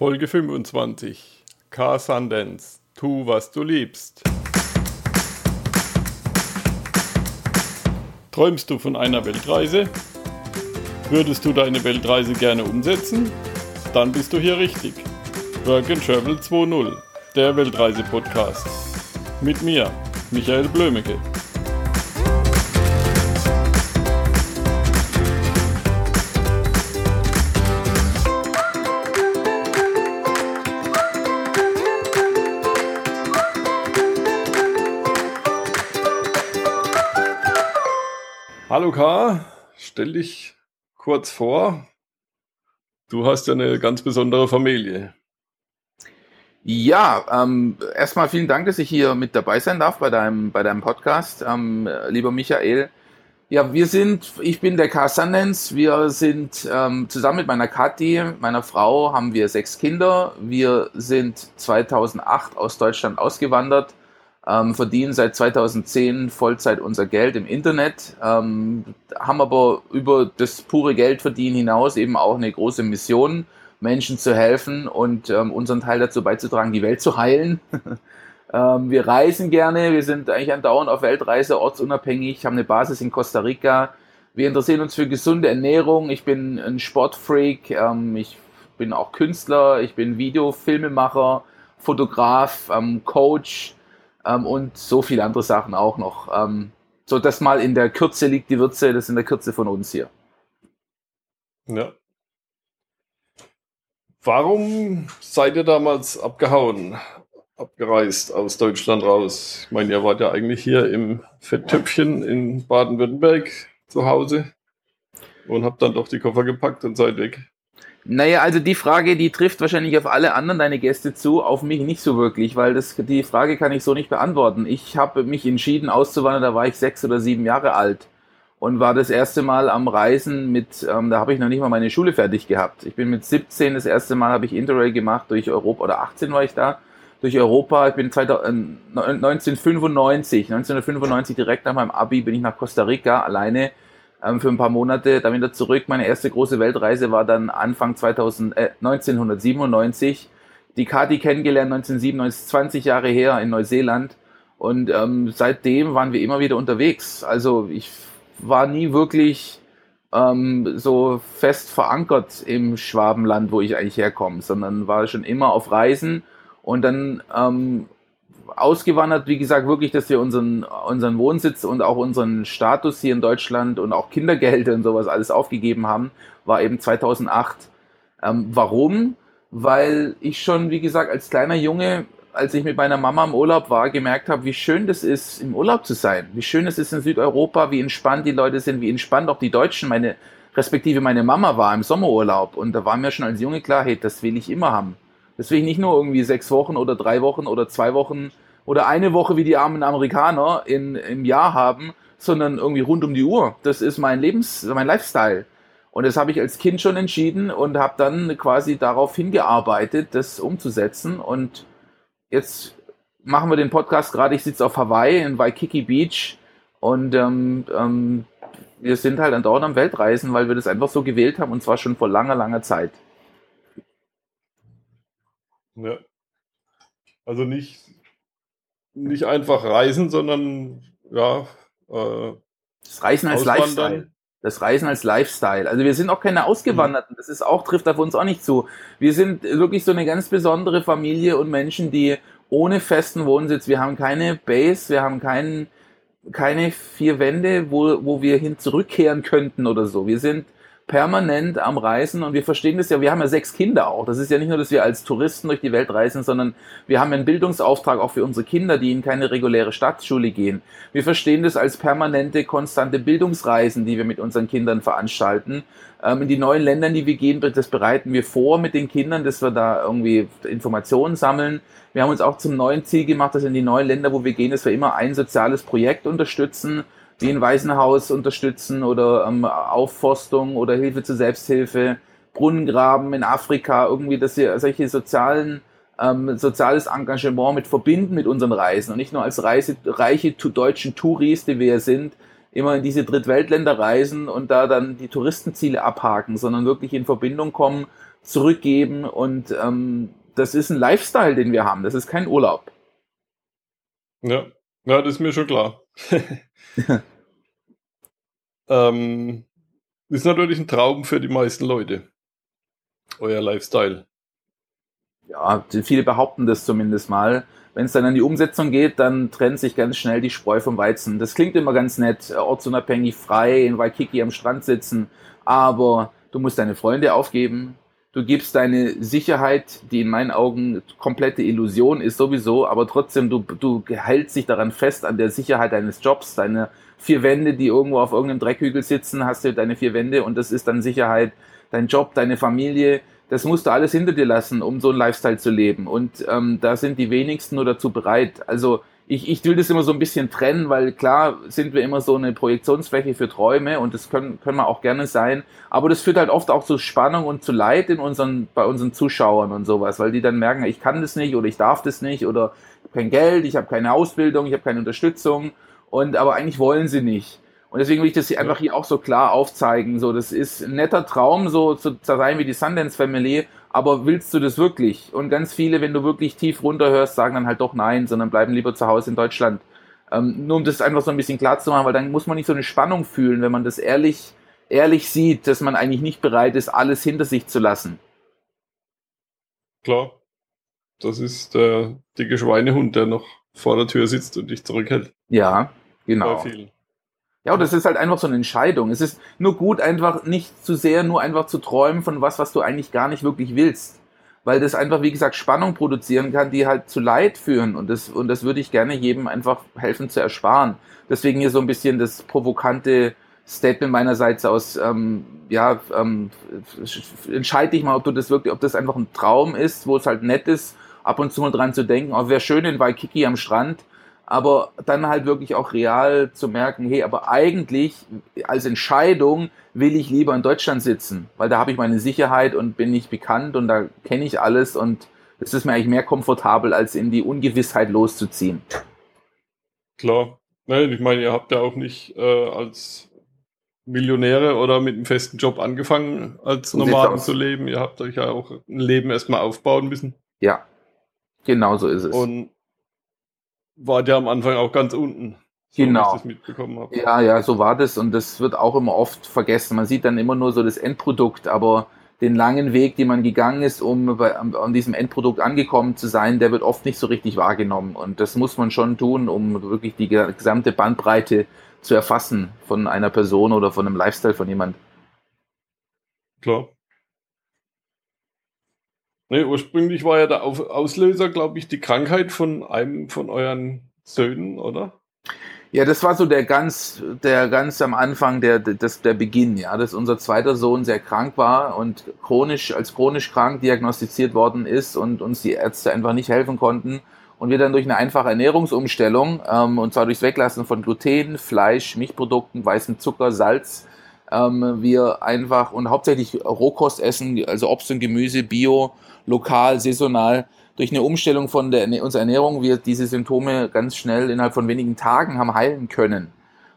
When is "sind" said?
53.86-54.32, 56.08-56.66, 60.94-61.50, 80.02-80.30, 188.60-188.80, 218.98-219.18, 235.94-236.08, 239.12-239.42, 250.18-250.46, 291.80-292.14, 346.76-346.98, 351.48-351.74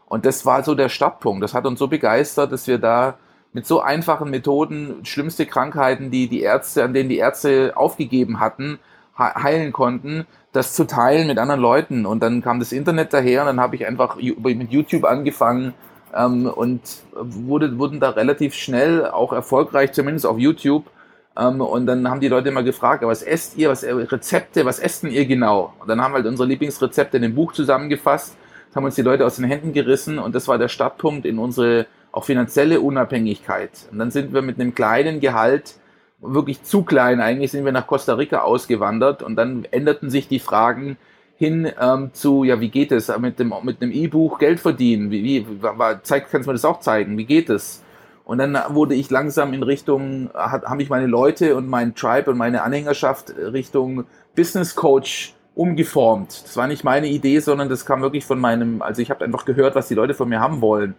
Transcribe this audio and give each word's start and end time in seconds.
Und 0.06 0.26
das 0.26 0.44
war 0.44 0.62
so 0.62 0.74
der 0.74 0.88
Startpunkt. 0.88 1.42
Das 1.42 1.54
hat 1.54 1.66
uns 1.66 1.78
so 1.78 1.88
begeistert, 1.88 2.52
dass 2.52 2.66
wir 2.66 2.78
da 2.78 3.16
mit 3.52 3.66
so 3.66 3.80
einfachen 3.80 4.30
Methoden 4.30 5.04
schlimmste 5.04 5.46
Krankheiten, 5.46 6.10
die 6.10 6.28
die 6.28 6.40
Ärzte, 6.40 6.84
an 6.84 6.92
denen 6.92 7.08
die 7.08 7.18
Ärzte 7.18 7.72
aufgegeben 7.76 8.40
hatten, 8.40 8.78
heilen 9.16 9.72
konnten, 9.72 10.26
das 10.52 10.74
zu 10.74 10.86
teilen 10.86 11.28
mit 11.28 11.38
anderen 11.38 11.60
Leuten. 11.60 12.04
Und 12.04 12.22
dann 12.22 12.42
kam 12.42 12.58
das 12.58 12.72
Internet 12.72 13.12
daher 13.12 13.42
und 13.42 13.46
dann 13.46 13.60
habe 13.60 13.76
ich 13.76 13.86
einfach 13.86 14.16
mit 14.16 14.72
YouTube 14.72 15.04
angefangen 15.04 15.72
ähm, 16.14 16.46
und 16.46 16.80
wurde, 17.14 17.78
wurden 17.78 18.00
da 18.00 18.10
relativ 18.10 18.54
schnell 18.54 19.06
auch 19.06 19.32
erfolgreich, 19.32 19.92
zumindest 19.92 20.26
auf 20.26 20.38
YouTube, 20.38 20.84
ähm, 21.36 21.60
und 21.60 21.86
dann 21.86 22.08
haben 22.08 22.20
die 22.20 22.28
Leute 22.28 22.48
immer 22.48 22.62
gefragt, 22.62 23.02
was 23.04 23.22
esst 23.22 23.56
ihr, 23.56 23.68
was 23.68 23.82
äh, 23.82 23.92
Rezepte, 23.92 24.64
was 24.64 24.78
essen 24.78 25.10
ihr 25.10 25.26
genau? 25.26 25.74
Und 25.80 25.88
dann 25.88 26.00
haben 26.00 26.12
wir 26.12 26.16
halt 26.16 26.26
unsere 26.26 26.48
Lieblingsrezepte 26.48 27.16
in 27.16 27.22
dem 27.22 27.34
Buch 27.34 27.52
zusammengefasst, 27.52 28.36
haben 28.74 28.84
uns 28.84 28.94
die 28.96 29.02
Leute 29.02 29.24
aus 29.24 29.36
den 29.36 29.44
Händen 29.44 29.72
gerissen 29.72 30.18
und 30.18 30.34
das 30.34 30.48
war 30.48 30.58
der 30.58 30.68
Startpunkt 30.68 31.26
in 31.26 31.38
unsere 31.38 31.86
auch 32.12 32.24
finanzielle 32.24 32.80
Unabhängigkeit. 32.80 33.70
Und 33.90 33.98
dann 33.98 34.10
sind 34.10 34.32
wir 34.32 34.42
mit 34.42 34.60
einem 34.60 34.74
kleinen 34.74 35.20
Gehalt, 35.20 35.74
wirklich 36.20 36.62
zu 36.62 36.82
klein 36.82 37.20
eigentlich, 37.20 37.50
sind 37.50 37.64
wir 37.64 37.72
nach 37.72 37.86
Costa 37.86 38.14
Rica 38.14 38.40
ausgewandert 38.40 39.22
und 39.22 39.36
dann 39.36 39.64
änderten 39.70 40.10
sich 40.10 40.28
die 40.28 40.38
Fragen 40.38 40.96
hin 41.36 41.70
ähm, 41.80 42.10
zu, 42.12 42.44
ja, 42.44 42.60
wie 42.60 42.68
geht 42.68 42.92
es 42.92 43.16
mit 43.18 43.38
dem 43.38 43.52
mit 43.62 43.82
einem 43.82 43.92
E-Buch 43.92 44.38
Geld 44.38 44.60
verdienen? 44.60 45.10
Wie, 45.10 45.24
wie 45.24 45.62
war, 45.62 46.02
zeig, 46.02 46.30
kannst 46.30 46.46
du 46.46 46.50
mir 46.50 46.54
das 46.54 46.64
auch 46.64 46.80
zeigen? 46.80 47.18
Wie 47.18 47.24
geht 47.24 47.50
es? 47.50 47.82
Und 48.24 48.38
dann 48.38 48.58
wurde 48.70 48.94
ich 48.94 49.10
langsam 49.10 49.52
in 49.52 49.62
Richtung, 49.62 50.30
habe 50.34 50.82
ich 50.82 50.88
meine 50.88 51.06
Leute 51.06 51.56
und 51.56 51.68
mein 51.68 51.94
Tribe 51.94 52.30
und 52.30 52.38
meine 52.38 52.62
Anhängerschaft 52.62 53.34
Richtung 53.36 54.04
Business 54.34 54.74
Coach 54.74 55.34
umgeformt. 55.54 56.42
Das 56.44 56.56
war 56.56 56.66
nicht 56.66 56.84
meine 56.84 57.08
Idee, 57.08 57.38
sondern 57.40 57.68
das 57.68 57.84
kam 57.84 58.00
wirklich 58.00 58.24
von 58.24 58.40
meinem, 58.40 58.82
also 58.82 59.02
ich 59.02 59.10
habe 59.10 59.24
einfach 59.24 59.44
gehört, 59.44 59.74
was 59.74 59.88
die 59.88 59.94
Leute 59.94 60.14
von 60.14 60.28
mir 60.28 60.40
haben 60.40 60.60
wollen. 60.62 60.94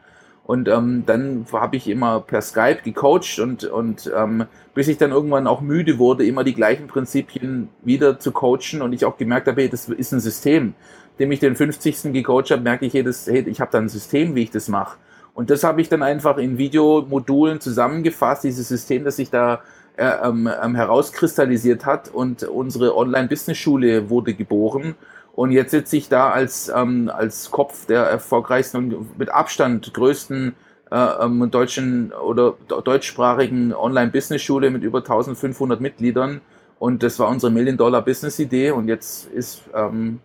Und 0.45 0.67
ähm, 0.67 1.03
dann 1.07 1.47
habe 1.51 1.75
ich 1.75 1.87
immer 1.87 2.21
per 2.21 2.41
Skype 2.41 2.83
gecoacht 2.83 3.39
und, 3.39 3.63
und 3.63 4.11
ähm, 4.15 4.45
bis 4.75 4.87
ich 4.87 4.99
dann 4.99 5.09
irgendwann 5.09 5.47
auch 5.47 5.61
müde 5.61 5.97
wurde, 5.97 6.23
immer 6.23 6.43
die 6.43 6.53
gleichen 6.53 6.85
Prinzipien 6.85 7.69
wieder 7.81 8.19
zu 8.19 8.31
coachen 8.31 8.83
und 8.83 8.93
ich 8.93 9.05
auch 9.05 9.17
gemerkt 9.17 9.47
habe, 9.47 9.61
hey, 9.61 9.69
das 9.69 9.89
ist 9.89 10.11
ein 10.11 10.19
System. 10.19 10.75
Dem 11.17 11.31
ich 11.31 11.39
den 11.39 11.55
50. 11.55 12.13
gecoacht 12.13 12.51
habe, 12.51 12.61
merke 12.61 12.85
ich, 12.85 12.93
hey, 12.93 13.01
das, 13.01 13.25
hey 13.25 13.41
ich 13.49 13.59
habe 13.59 13.71
da 13.71 13.79
ein 13.79 13.89
System, 13.89 14.35
wie 14.35 14.43
ich 14.43 14.51
das 14.51 14.67
mache. 14.67 14.99
Und 15.35 15.49
das 15.49 15.63
habe 15.63 15.81
ich 15.81 15.89
dann 15.89 16.01
einfach 16.01 16.37
in 16.37 16.57
Videomodulen 16.57 17.59
zusammengefasst, 17.59 18.45
dieses 18.45 18.69
System, 18.69 19.03
das 19.03 19.17
sich 19.17 19.29
da 19.29 19.61
äh, 19.97 20.07
ähm, 20.23 20.49
ähm, 20.63 20.75
herauskristallisiert 20.75 21.85
hat 21.85 22.09
und 22.09 22.43
unsere 22.43 22.97
Online-Business-Schule 22.97 24.09
wurde 24.09 24.33
geboren. 24.33 24.95
Und 25.33 25.51
jetzt 25.51 25.71
sitze 25.71 25.97
ich 25.97 26.07
da 26.07 26.31
als, 26.31 26.71
ähm, 26.73 27.11
als 27.13 27.51
Kopf 27.51 27.85
der 27.85 28.03
erfolgreichsten 28.03 28.77
und 28.77 29.19
mit 29.19 29.29
Abstand 29.29 29.93
größten 29.93 30.55
äh, 30.89 30.95
ähm, 30.95 31.51
deutschen 31.51 32.13
oder 32.13 32.55
deutschsprachigen 32.67 33.73
Online-Business-Schule 33.73 34.69
mit 34.69 34.83
über 34.83 34.99
1500 34.99 35.81
Mitgliedern. 35.81 36.39
Und 36.79 37.03
das 37.03 37.19
war 37.19 37.27
unsere 37.27 37.51
Million-Dollar-Business-Idee. 37.51 38.71
Und 38.71 38.87
jetzt 38.87 39.27
ist 39.27 39.63
ähm, 39.73 40.21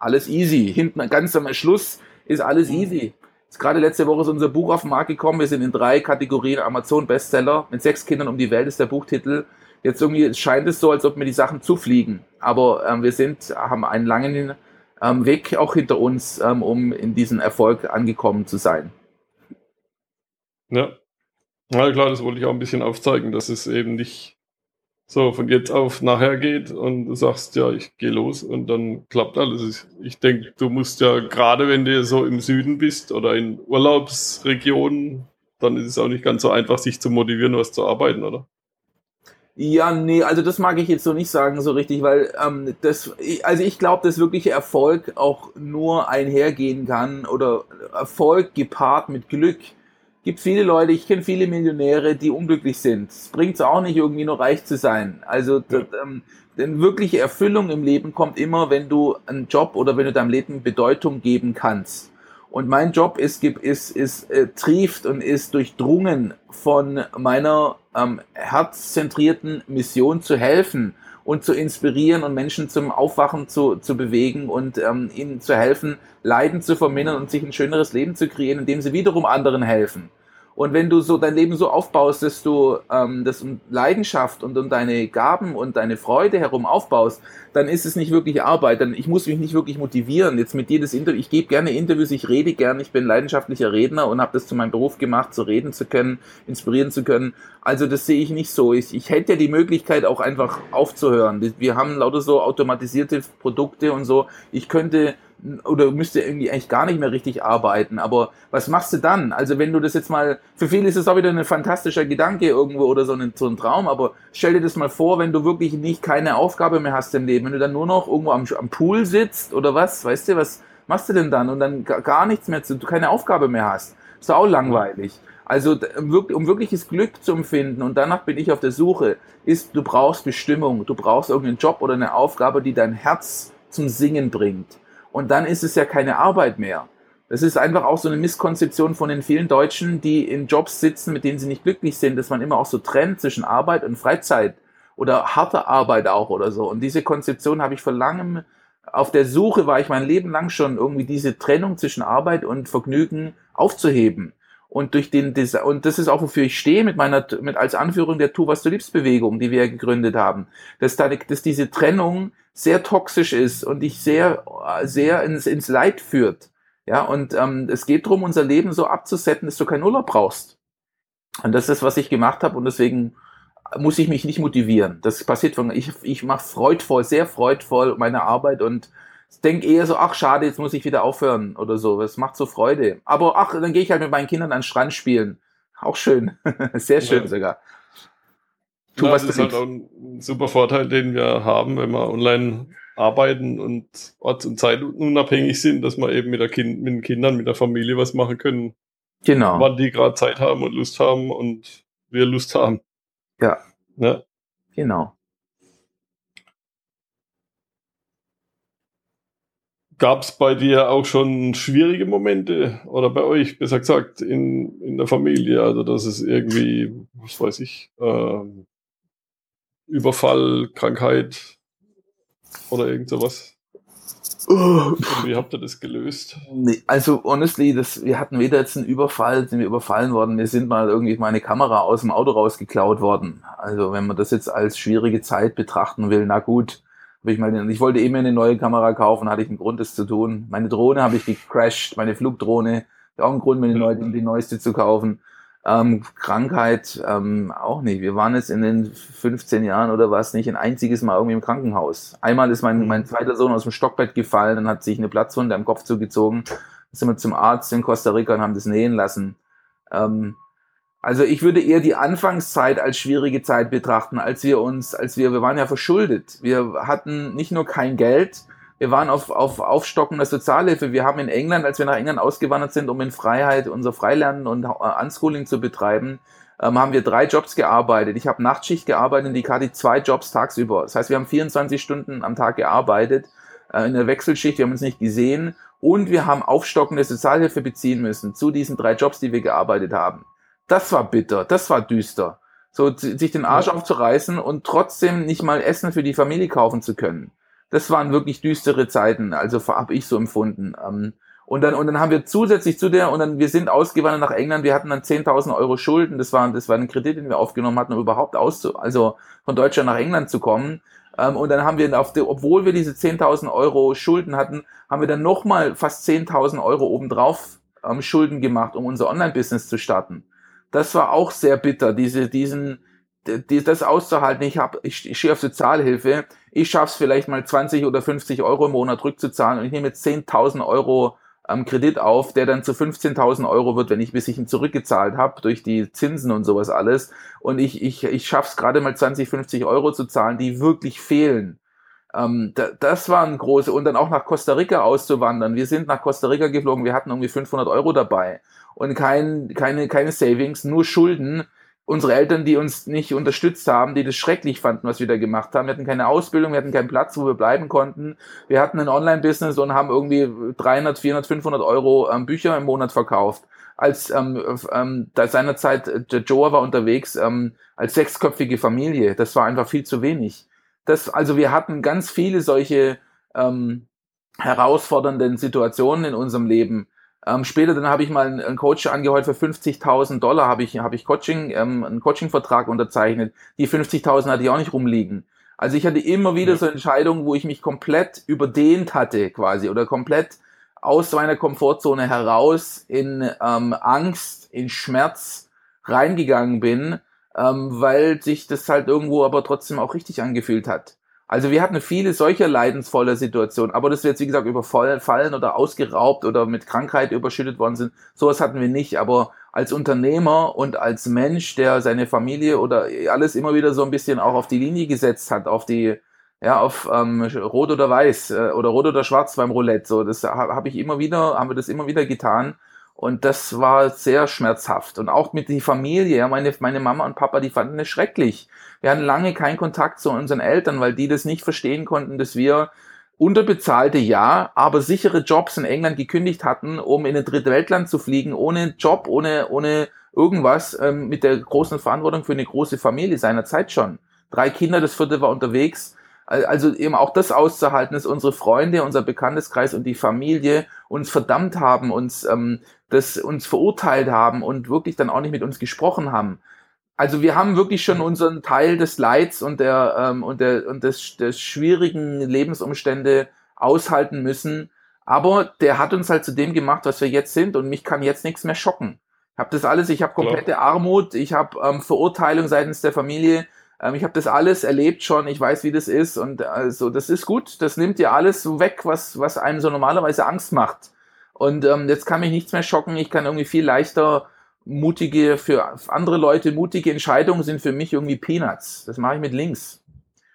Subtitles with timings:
[0.00, 0.72] alles easy.
[0.72, 3.14] Hinten ganz am Schluss ist alles easy.
[3.48, 5.40] Ist gerade letzte Woche ist unser Buch auf den Markt gekommen.
[5.40, 7.66] Wir sind in drei Kategorien Amazon Bestseller.
[7.70, 9.46] Mit sechs Kindern um die Welt ist der Buchtitel.
[9.82, 12.24] Jetzt irgendwie scheint es so, als ob mir die Sachen zufliegen.
[12.40, 14.54] Aber ähm, wir sind, haben einen langen
[15.00, 18.92] ähm, Weg auch hinter uns, ähm, um in diesen Erfolg angekommen zu sein.
[20.70, 20.90] Ja.
[21.70, 24.37] Na klar, das wollte ich auch ein bisschen aufzeigen, dass es eben nicht
[25.10, 29.08] so von jetzt auf nachher geht und du sagst, ja, ich gehe los und dann
[29.08, 29.88] klappt alles.
[30.02, 35.24] Ich denke, du musst ja gerade, wenn du so im Süden bist oder in Urlaubsregionen,
[35.60, 38.46] dann ist es auch nicht ganz so einfach, sich zu motivieren, was zu arbeiten, oder?
[39.56, 43.10] Ja, nee, also das mag ich jetzt so nicht sagen so richtig, weil ähm, das,
[43.42, 49.58] also ich glaube, dass wirklich Erfolg auch nur einhergehen kann oder Erfolg gepaart mit Glück
[50.28, 53.10] gibt viele Leute, ich kenne viele Millionäre, die unglücklich sind.
[53.10, 55.22] Es bringt auch nicht, irgendwie nur reich zu sein.
[55.26, 56.20] Also, das, ähm,
[56.58, 60.28] denn wirkliche Erfüllung im Leben kommt immer, wenn du einen Job oder wenn du deinem
[60.28, 62.12] Leben Bedeutung geben kannst.
[62.50, 69.62] Und mein Job ist, ist, ist äh, trieft und ist durchdrungen von meiner ähm, herzzentrierten
[69.66, 70.94] Mission zu helfen
[71.28, 75.98] und zu inspirieren und Menschen zum Aufwachen zu, zu bewegen und ähm, ihnen zu helfen,
[76.22, 80.08] Leiden zu vermindern und sich ein schöneres Leben zu kreieren, indem sie wiederum anderen helfen.
[80.58, 84.58] Und wenn du so dein Leben so aufbaust, dass du ähm, das um Leidenschaft und
[84.58, 87.22] um deine Gaben und deine Freude herum aufbaust,
[87.52, 88.80] dann ist es nicht wirklich Arbeit.
[88.80, 90.36] Dann ich muss mich nicht wirklich motivieren.
[90.36, 94.08] Jetzt mit jedes Interview, ich gebe gerne Interviews, ich rede gerne, ich bin leidenschaftlicher Redner
[94.08, 97.34] und habe das zu meinem Beruf gemacht, zu reden zu können, inspirieren zu können.
[97.60, 98.72] Also das sehe ich nicht so.
[98.72, 101.54] Ich, ich hätte ja die Möglichkeit auch einfach aufzuhören.
[101.56, 104.26] Wir haben lauter so automatisierte Produkte und so.
[104.50, 105.14] Ich könnte
[105.64, 107.98] oder müsste irgendwie eigentlich gar nicht mehr richtig arbeiten.
[107.98, 109.32] Aber was machst du dann?
[109.32, 112.46] Also wenn du das jetzt mal, für viele ist es auch wieder ein fantastischer Gedanke
[112.46, 115.44] irgendwo oder so ein, so ein Traum, aber stell dir das mal vor, wenn du
[115.44, 118.46] wirklich nicht keine Aufgabe mehr hast im Leben, wenn du dann nur noch irgendwo am,
[118.58, 121.48] am Pool sitzt oder was, weißt du, was machst du denn dann?
[121.48, 123.96] Und dann gar nichts mehr, zu, du keine Aufgabe mehr hast.
[124.20, 125.20] Ist auch langweilig.
[125.44, 129.16] Also um wirkliches Glück zu empfinden, und danach bin ich auf der Suche,
[129.46, 133.88] ist, du brauchst Bestimmung, du brauchst irgendeinen Job oder eine Aufgabe, die dein Herz zum
[133.88, 134.78] Singen bringt
[135.18, 136.88] und dann ist es ja keine Arbeit mehr.
[137.28, 141.12] Das ist einfach auch so eine Misskonzeption von den vielen Deutschen, die in Jobs sitzen,
[141.12, 143.96] mit denen sie nicht glücklich sind, dass man immer auch so trennt zwischen Arbeit und
[143.96, 144.54] Freizeit
[144.96, 146.70] oder harter Arbeit auch oder so.
[146.70, 148.44] Und diese Konzeption habe ich vor langem
[148.92, 152.68] auf der Suche war ich mein Leben lang schon irgendwie diese Trennung zwischen Arbeit und
[152.68, 154.32] Vergnügen aufzuheben.
[154.70, 155.34] Und durch den
[155.64, 158.62] und das ist auch wofür ich stehe mit meiner mit als Anführung der Tu was
[158.62, 160.46] du liebst Bewegung, die wir ja gegründet haben,
[160.78, 164.42] dass da dass diese Trennung sehr toxisch ist und dich sehr,
[164.82, 166.50] sehr ins, ins Leid führt.
[166.86, 170.58] Ja, und ähm, es geht darum, unser Leben so abzusetzen, dass du keinen Urlaub brauchst.
[171.44, 173.14] Und das ist, was ich gemacht habe und deswegen
[173.76, 174.98] muss ich mich nicht motivieren.
[175.02, 178.90] Das passiert von, ich, ich mache freudvoll, sehr freudvoll meine Arbeit und
[179.42, 182.00] denke eher so, ach schade, jetzt muss ich wieder aufhören oder so.
[182.02, 183.00] Es macht so Freude.
[183.04, 185.38] Aber ach, dann gehe ich halt mit meinen Kindern an den Strand spielen.
[185.80, 186.32] Auch schön.
[186.74, 187.28] sehr schön ja.
[187.28, 187.58] sogar.
[188.96, 192.08] Tu, ja, was das ist halt auch ein super Vorteil, den wir haben, wenn wir
[192.08, 192.66] online
[192.96, 193.86] arbeiten und
[194.18, 197.54] orts- und zeitunabhängig sind, dass wir eben mit, der kind, mit den Kindern, mit der
[197.54, 198.74] Familie was machen können.
[199.24, 199.60] Genau.
[199.60, 202.80] Wann die gerade Zeit haben und Lust haben und wir Lust haben.
[203.40, 203.58] Ja.
[203.96, 204.22] ja.
[204.74, 205.17] Genau.
[209.98, 214.96] Gab es bei dir auch schon schwierige Momente oder bei euch, besser gesagt, in, in
[214.96, 215.62] der Familie?
[215.62, 218.66] Also, dass es irgendwie, was weiß ich, ähm,
[219.88, 221.58] Überfall, Krankheit
[222.70, 223.58] oder irgend sowas?
[224.48, 226.38] Wie habt ihr das gelöst?
[226.52, 230.46] Nee, also honestly, das, wir hatten weder jetzt einen Überfall, sind wir überfallen worden, wir
[230.46, 233.42] sind mal irgendwie meine Kamera aus dem Auto rausgeklaut worden.
[233.58, 236.82] Also wenn man das jetzt als schwierige Zeit betrachten will, na gut.
[237.22, 239.94] Hab ich, mal, ich wollte eben eine neue Kamera kaufen, hatte ich einen Grund, das
[239.94, 240.46] zu tun.
[240.50, 242.84] Meine Drohne habe ich gecrashed, meine Flugdrohne,
[243.18, 245.20] auch ein Grund, mir die, die neueste zu kaufen.
[245.66, 248.00] Ähm, Krankheit ähm, auch nicht.
[248.00, 251.40] Wir waren jetzt in den 15 Jahren oder was nicht ein einziges Mal irgendwie im
[251.40, 252.16] Krankenhaus.
[252.20, 255.54] Einmal ist mein, mein zweiter Sohn aus dem Stockbett gefallen und hat sich eine Platzwunde
[255.54, 256.44] am Kopf zugezogen.
[256.46, 256.58] Dann
[256.92, 259.34] sind wir zum Arzt in Costa Rica und haben das nähen lassen.
[259.90, 260.36] Ähm,
[261.00, 265.32] also ich würde eher die Anfangszeit als schwierige Zeit betrachten, als wir uns, als wir,
[265.32, 266.38] wir waren ja verschuldet.
[266.42, 268.44] Wir hatten nicht nur kein Geld,
[268.78, 270.92] wir waren auf, auf Aufstocken der Sozialhilfe.
[270.92, 274.46] Wir haben in England, als wir nach England ausgewandert sind, um in Freiheit unser Freilernen
[274.46, 276.20] und Unschooling zu betreiben,
[276.60, 278.16] ähm, haben wir drei Jobs gearbeitet.
[278.16, 280.82] Ich habe Nachtschicht gearbeitet und die Kati zwei Jobs tagsüber.
[280.82, 283.26] Das heißt, wir haben 24 Stunden am Tag gearbeitet
[283.72, 284.58] äh, in der Wechselschicht.
[284.58, 288.94] Wir haben uns nicht gesehen und wir haben aufstockende Sozialhilfe beziehen müssen zu diesen drei
[288.94, 290.24] Jobs, die wir gearbeitet haben.
[290.68, 292.38] Das war bitter, das war düster.
[292.70, 293.72] So sich den Arsch ja.
[293.72, 297.32] aufzureißen und trotzdem nicht mal Essen für die Familie kaufen zu können.
[297.70, 300.74] Das waren wirklich düstere Zeiten, also habe ich so empfunden.
[300.86, 301.14] Ähm,
[301.46, 304.36] und dann, und dann haben wir zusätzlich zu der, und dann, wir sind ausgewandert nach
[304.36, 307.38] England, wir hatten dann 10.000 Euro Schulden, das war, das war ein Kredit, den wir
[307.38, 310.82] aufgenommen hatten, um überhaupt auszu, also von Deutschland nach England zu kommen.
[311.16, 315.00] Ähm, und dann haben wir, auf der, obwohl wir diese 10.000 Euro Schulden hatten, haben
[315.00, 320.24] wir dann nochmal fast 10.000 Euro obendrauf ähm, Schulden gemacht, um unser Online-Business zu starten.
[320.70, 322.84] Das war auch sehr bitter, diese, diesen,
[323.26, 324.42] die, das auszuhalten.
[324.44, 326.26] Ich habe, ich, ich stehe auf Sozialhilfe.
[326.50, 330.06] Ich schaff's vielleicht mal 20 oder 50 Euro im Monat rückzuzahlen und ich nehme jetzt
[330.06, 334.36] 10.000 Euro am Kredit auf, der dann zu 15.000 Euro wird, wenn ich bis ich
[334.36, 337.10] ihn zurückgezahlt habe durch die Zinsen und sowas alles.
[337.40, 341.58] Und ich, ich, ich schaff's gerade mal 20, 50 Euro zu zahlen, die wirklich fehlen.
[342.14, 345.54] Ähm, da, das war ein große und dann auch nach Costa Rica auszuwandern.
[345.54, 348.40] Wir sind nach Costa Rica geflogen, wir hatten irgendwie 500 Euro dabei
[348.74, 351.44] und kein, keine, keine Savings, nur Schulden
[351.88, 355.54] unsere Eltern, die uns nicht unterstützt haben, die das schrecklich fanden, was wir da gemacht
[355.54, 355.66] haben.
[355.66, 358.18] Wir hatten keine Ausbildung, wir hatten keinen Platz, wo wir bleiben konnten.
[358.46, 362.92] Wir hatten ein Online-Business und haben irgendwie 300, 400, 500 Euro ähm, Bücher im Monat
[362.92, 363.44] verkauft.
[363.78, 369.14] Als ähm, ähm, da seinerzeit äh, der Joe war unterwegs ähm, als sechsköpfige Familie.
[369.14, 370.46] Das war einfach viel zu wenig.
[370.88, 372.98] Das, also wir hatten ganz viele solche
[373.34, 373.86] ähm,
[374.38, 376.88] herausfordernden Situationen in unserem Leben
[377.26, 380.78] ähm, später dann habe ich mal einen, einen Coach angeheuert für 50.000 Dollar, habe ich,
[380.78, 383.34] hab ich Coaching, ähm, einen Coaching-Vertrag unterzeichnet.
[383.58, 385.24] Die 50.000 hatte ich auch nicht rumliegen.
[385.56, 389.86] Also ich hatte immer wieder so Entscheidungen, wo ich mich komplett überdehnt hatte quasi oder
[389.86, 390.38] komplett
[390.80, 395.50] aus meiner Komfortzone heraus in ähm, Angst, in Schmerz
[395.84, 397.00] reingegangen bin,
[397.38, 400.96] ähm, weil sich das halt irgendwo aber trotzdem auch richtig angefühlt hat.
[401.30, 405.56] Also wir hatten viele solcher leidensvoller Situationen, aber dass wir jetzt, wie gesagt, überfallen oder
[405.56, 408.98] ausgeraubt oder mit Krankheit überschüttet worden sind, sowas hatten wir nicht.
[408.98, 413.90] Aber als Unternehmer und als Mensch, der seine Familie oder alles immer wieder so ein
[413.90, 415.96] bisschen auch auf die Linie gesetzt hat, auf die,
[416.40, 420.24] ja, auf ähm, Rot oder Weiß äh, oder Rot oder Schwarz beim Roulette, so, das
[420.24, 422.54] habe hab ich immer wieder, haben wir das immer wieder getan.
[423.00, 424.98] Und das war sehr schmerzhaft.
[424.98, 428.48] Und auch mit die Familie, ja, meine, meine Mama und Papa, die fanden es schrecklich.
[428.80, 432.34] Wir hatten lange keinen Kontakt zu unseren Eltern, weil die das nicht verstehen konnten, dass
[432.34, 432.72] wir
[433.16, 438.00] unterbezahlte, ja, aber sichere Jobs in England gekündigt hatten, um in ein dritte Weltland zu
[438.00, 443.16] fliegen, ohne Job, ohne, ohne irgendwas, ähm, mit der großen Verantwortung für eine große Familie
[443.16, 444.00] seiner Zeit schon.
[444.32, 445.96] Drei Kinder, das vierte war unterwegs
[446.28, 451.56] also eben auch das auszuhalten, dass unsere Freunde, unser Bekannteskreis und die Familie uns verdammt
[451.56, 456.12] haben, uns ähm, das uns verurteilt haben und wirklich dann auch nicht mit uns gesprochen
[456.12, 456.40] haben.
[456.96, 460.82] Also wir haben wirklich schon unseren Teil des Leids und der ähm, und der und
[460.82, 464.70] des, des schwierigen Lebensumstände aushalten müssen.
[465.04, 468.02] Aber der hat uns halt zu dem gemacht, was wir jetzt sind und mich kann
[468.02, 468.98] jetzt nichts mehr schocken.
[469.34, 473.46] Ich habe das alles, ich habe komplette Armut, ich habe ähm, Verurteilung seitens der Familie,
[473.80, 477.08] ähm, ich habe das alles erlebt schon, ich weiß, wie das ist und also das
[477.10, 480.90] ist gut, das nimmt dir alles so weg, was, was einem so normalerweise Angst macht.
[481.38, 484.26] Und ähm, jetzt kann mich nichts mehr schocken, ich kann irgendwie viel leichter
[484.64, 488.84] mutige, für andere Leute mutige Entscheidungen sind für mich irgendwie Peanuts.
[488.84, 489.82] Das mache ich mit links.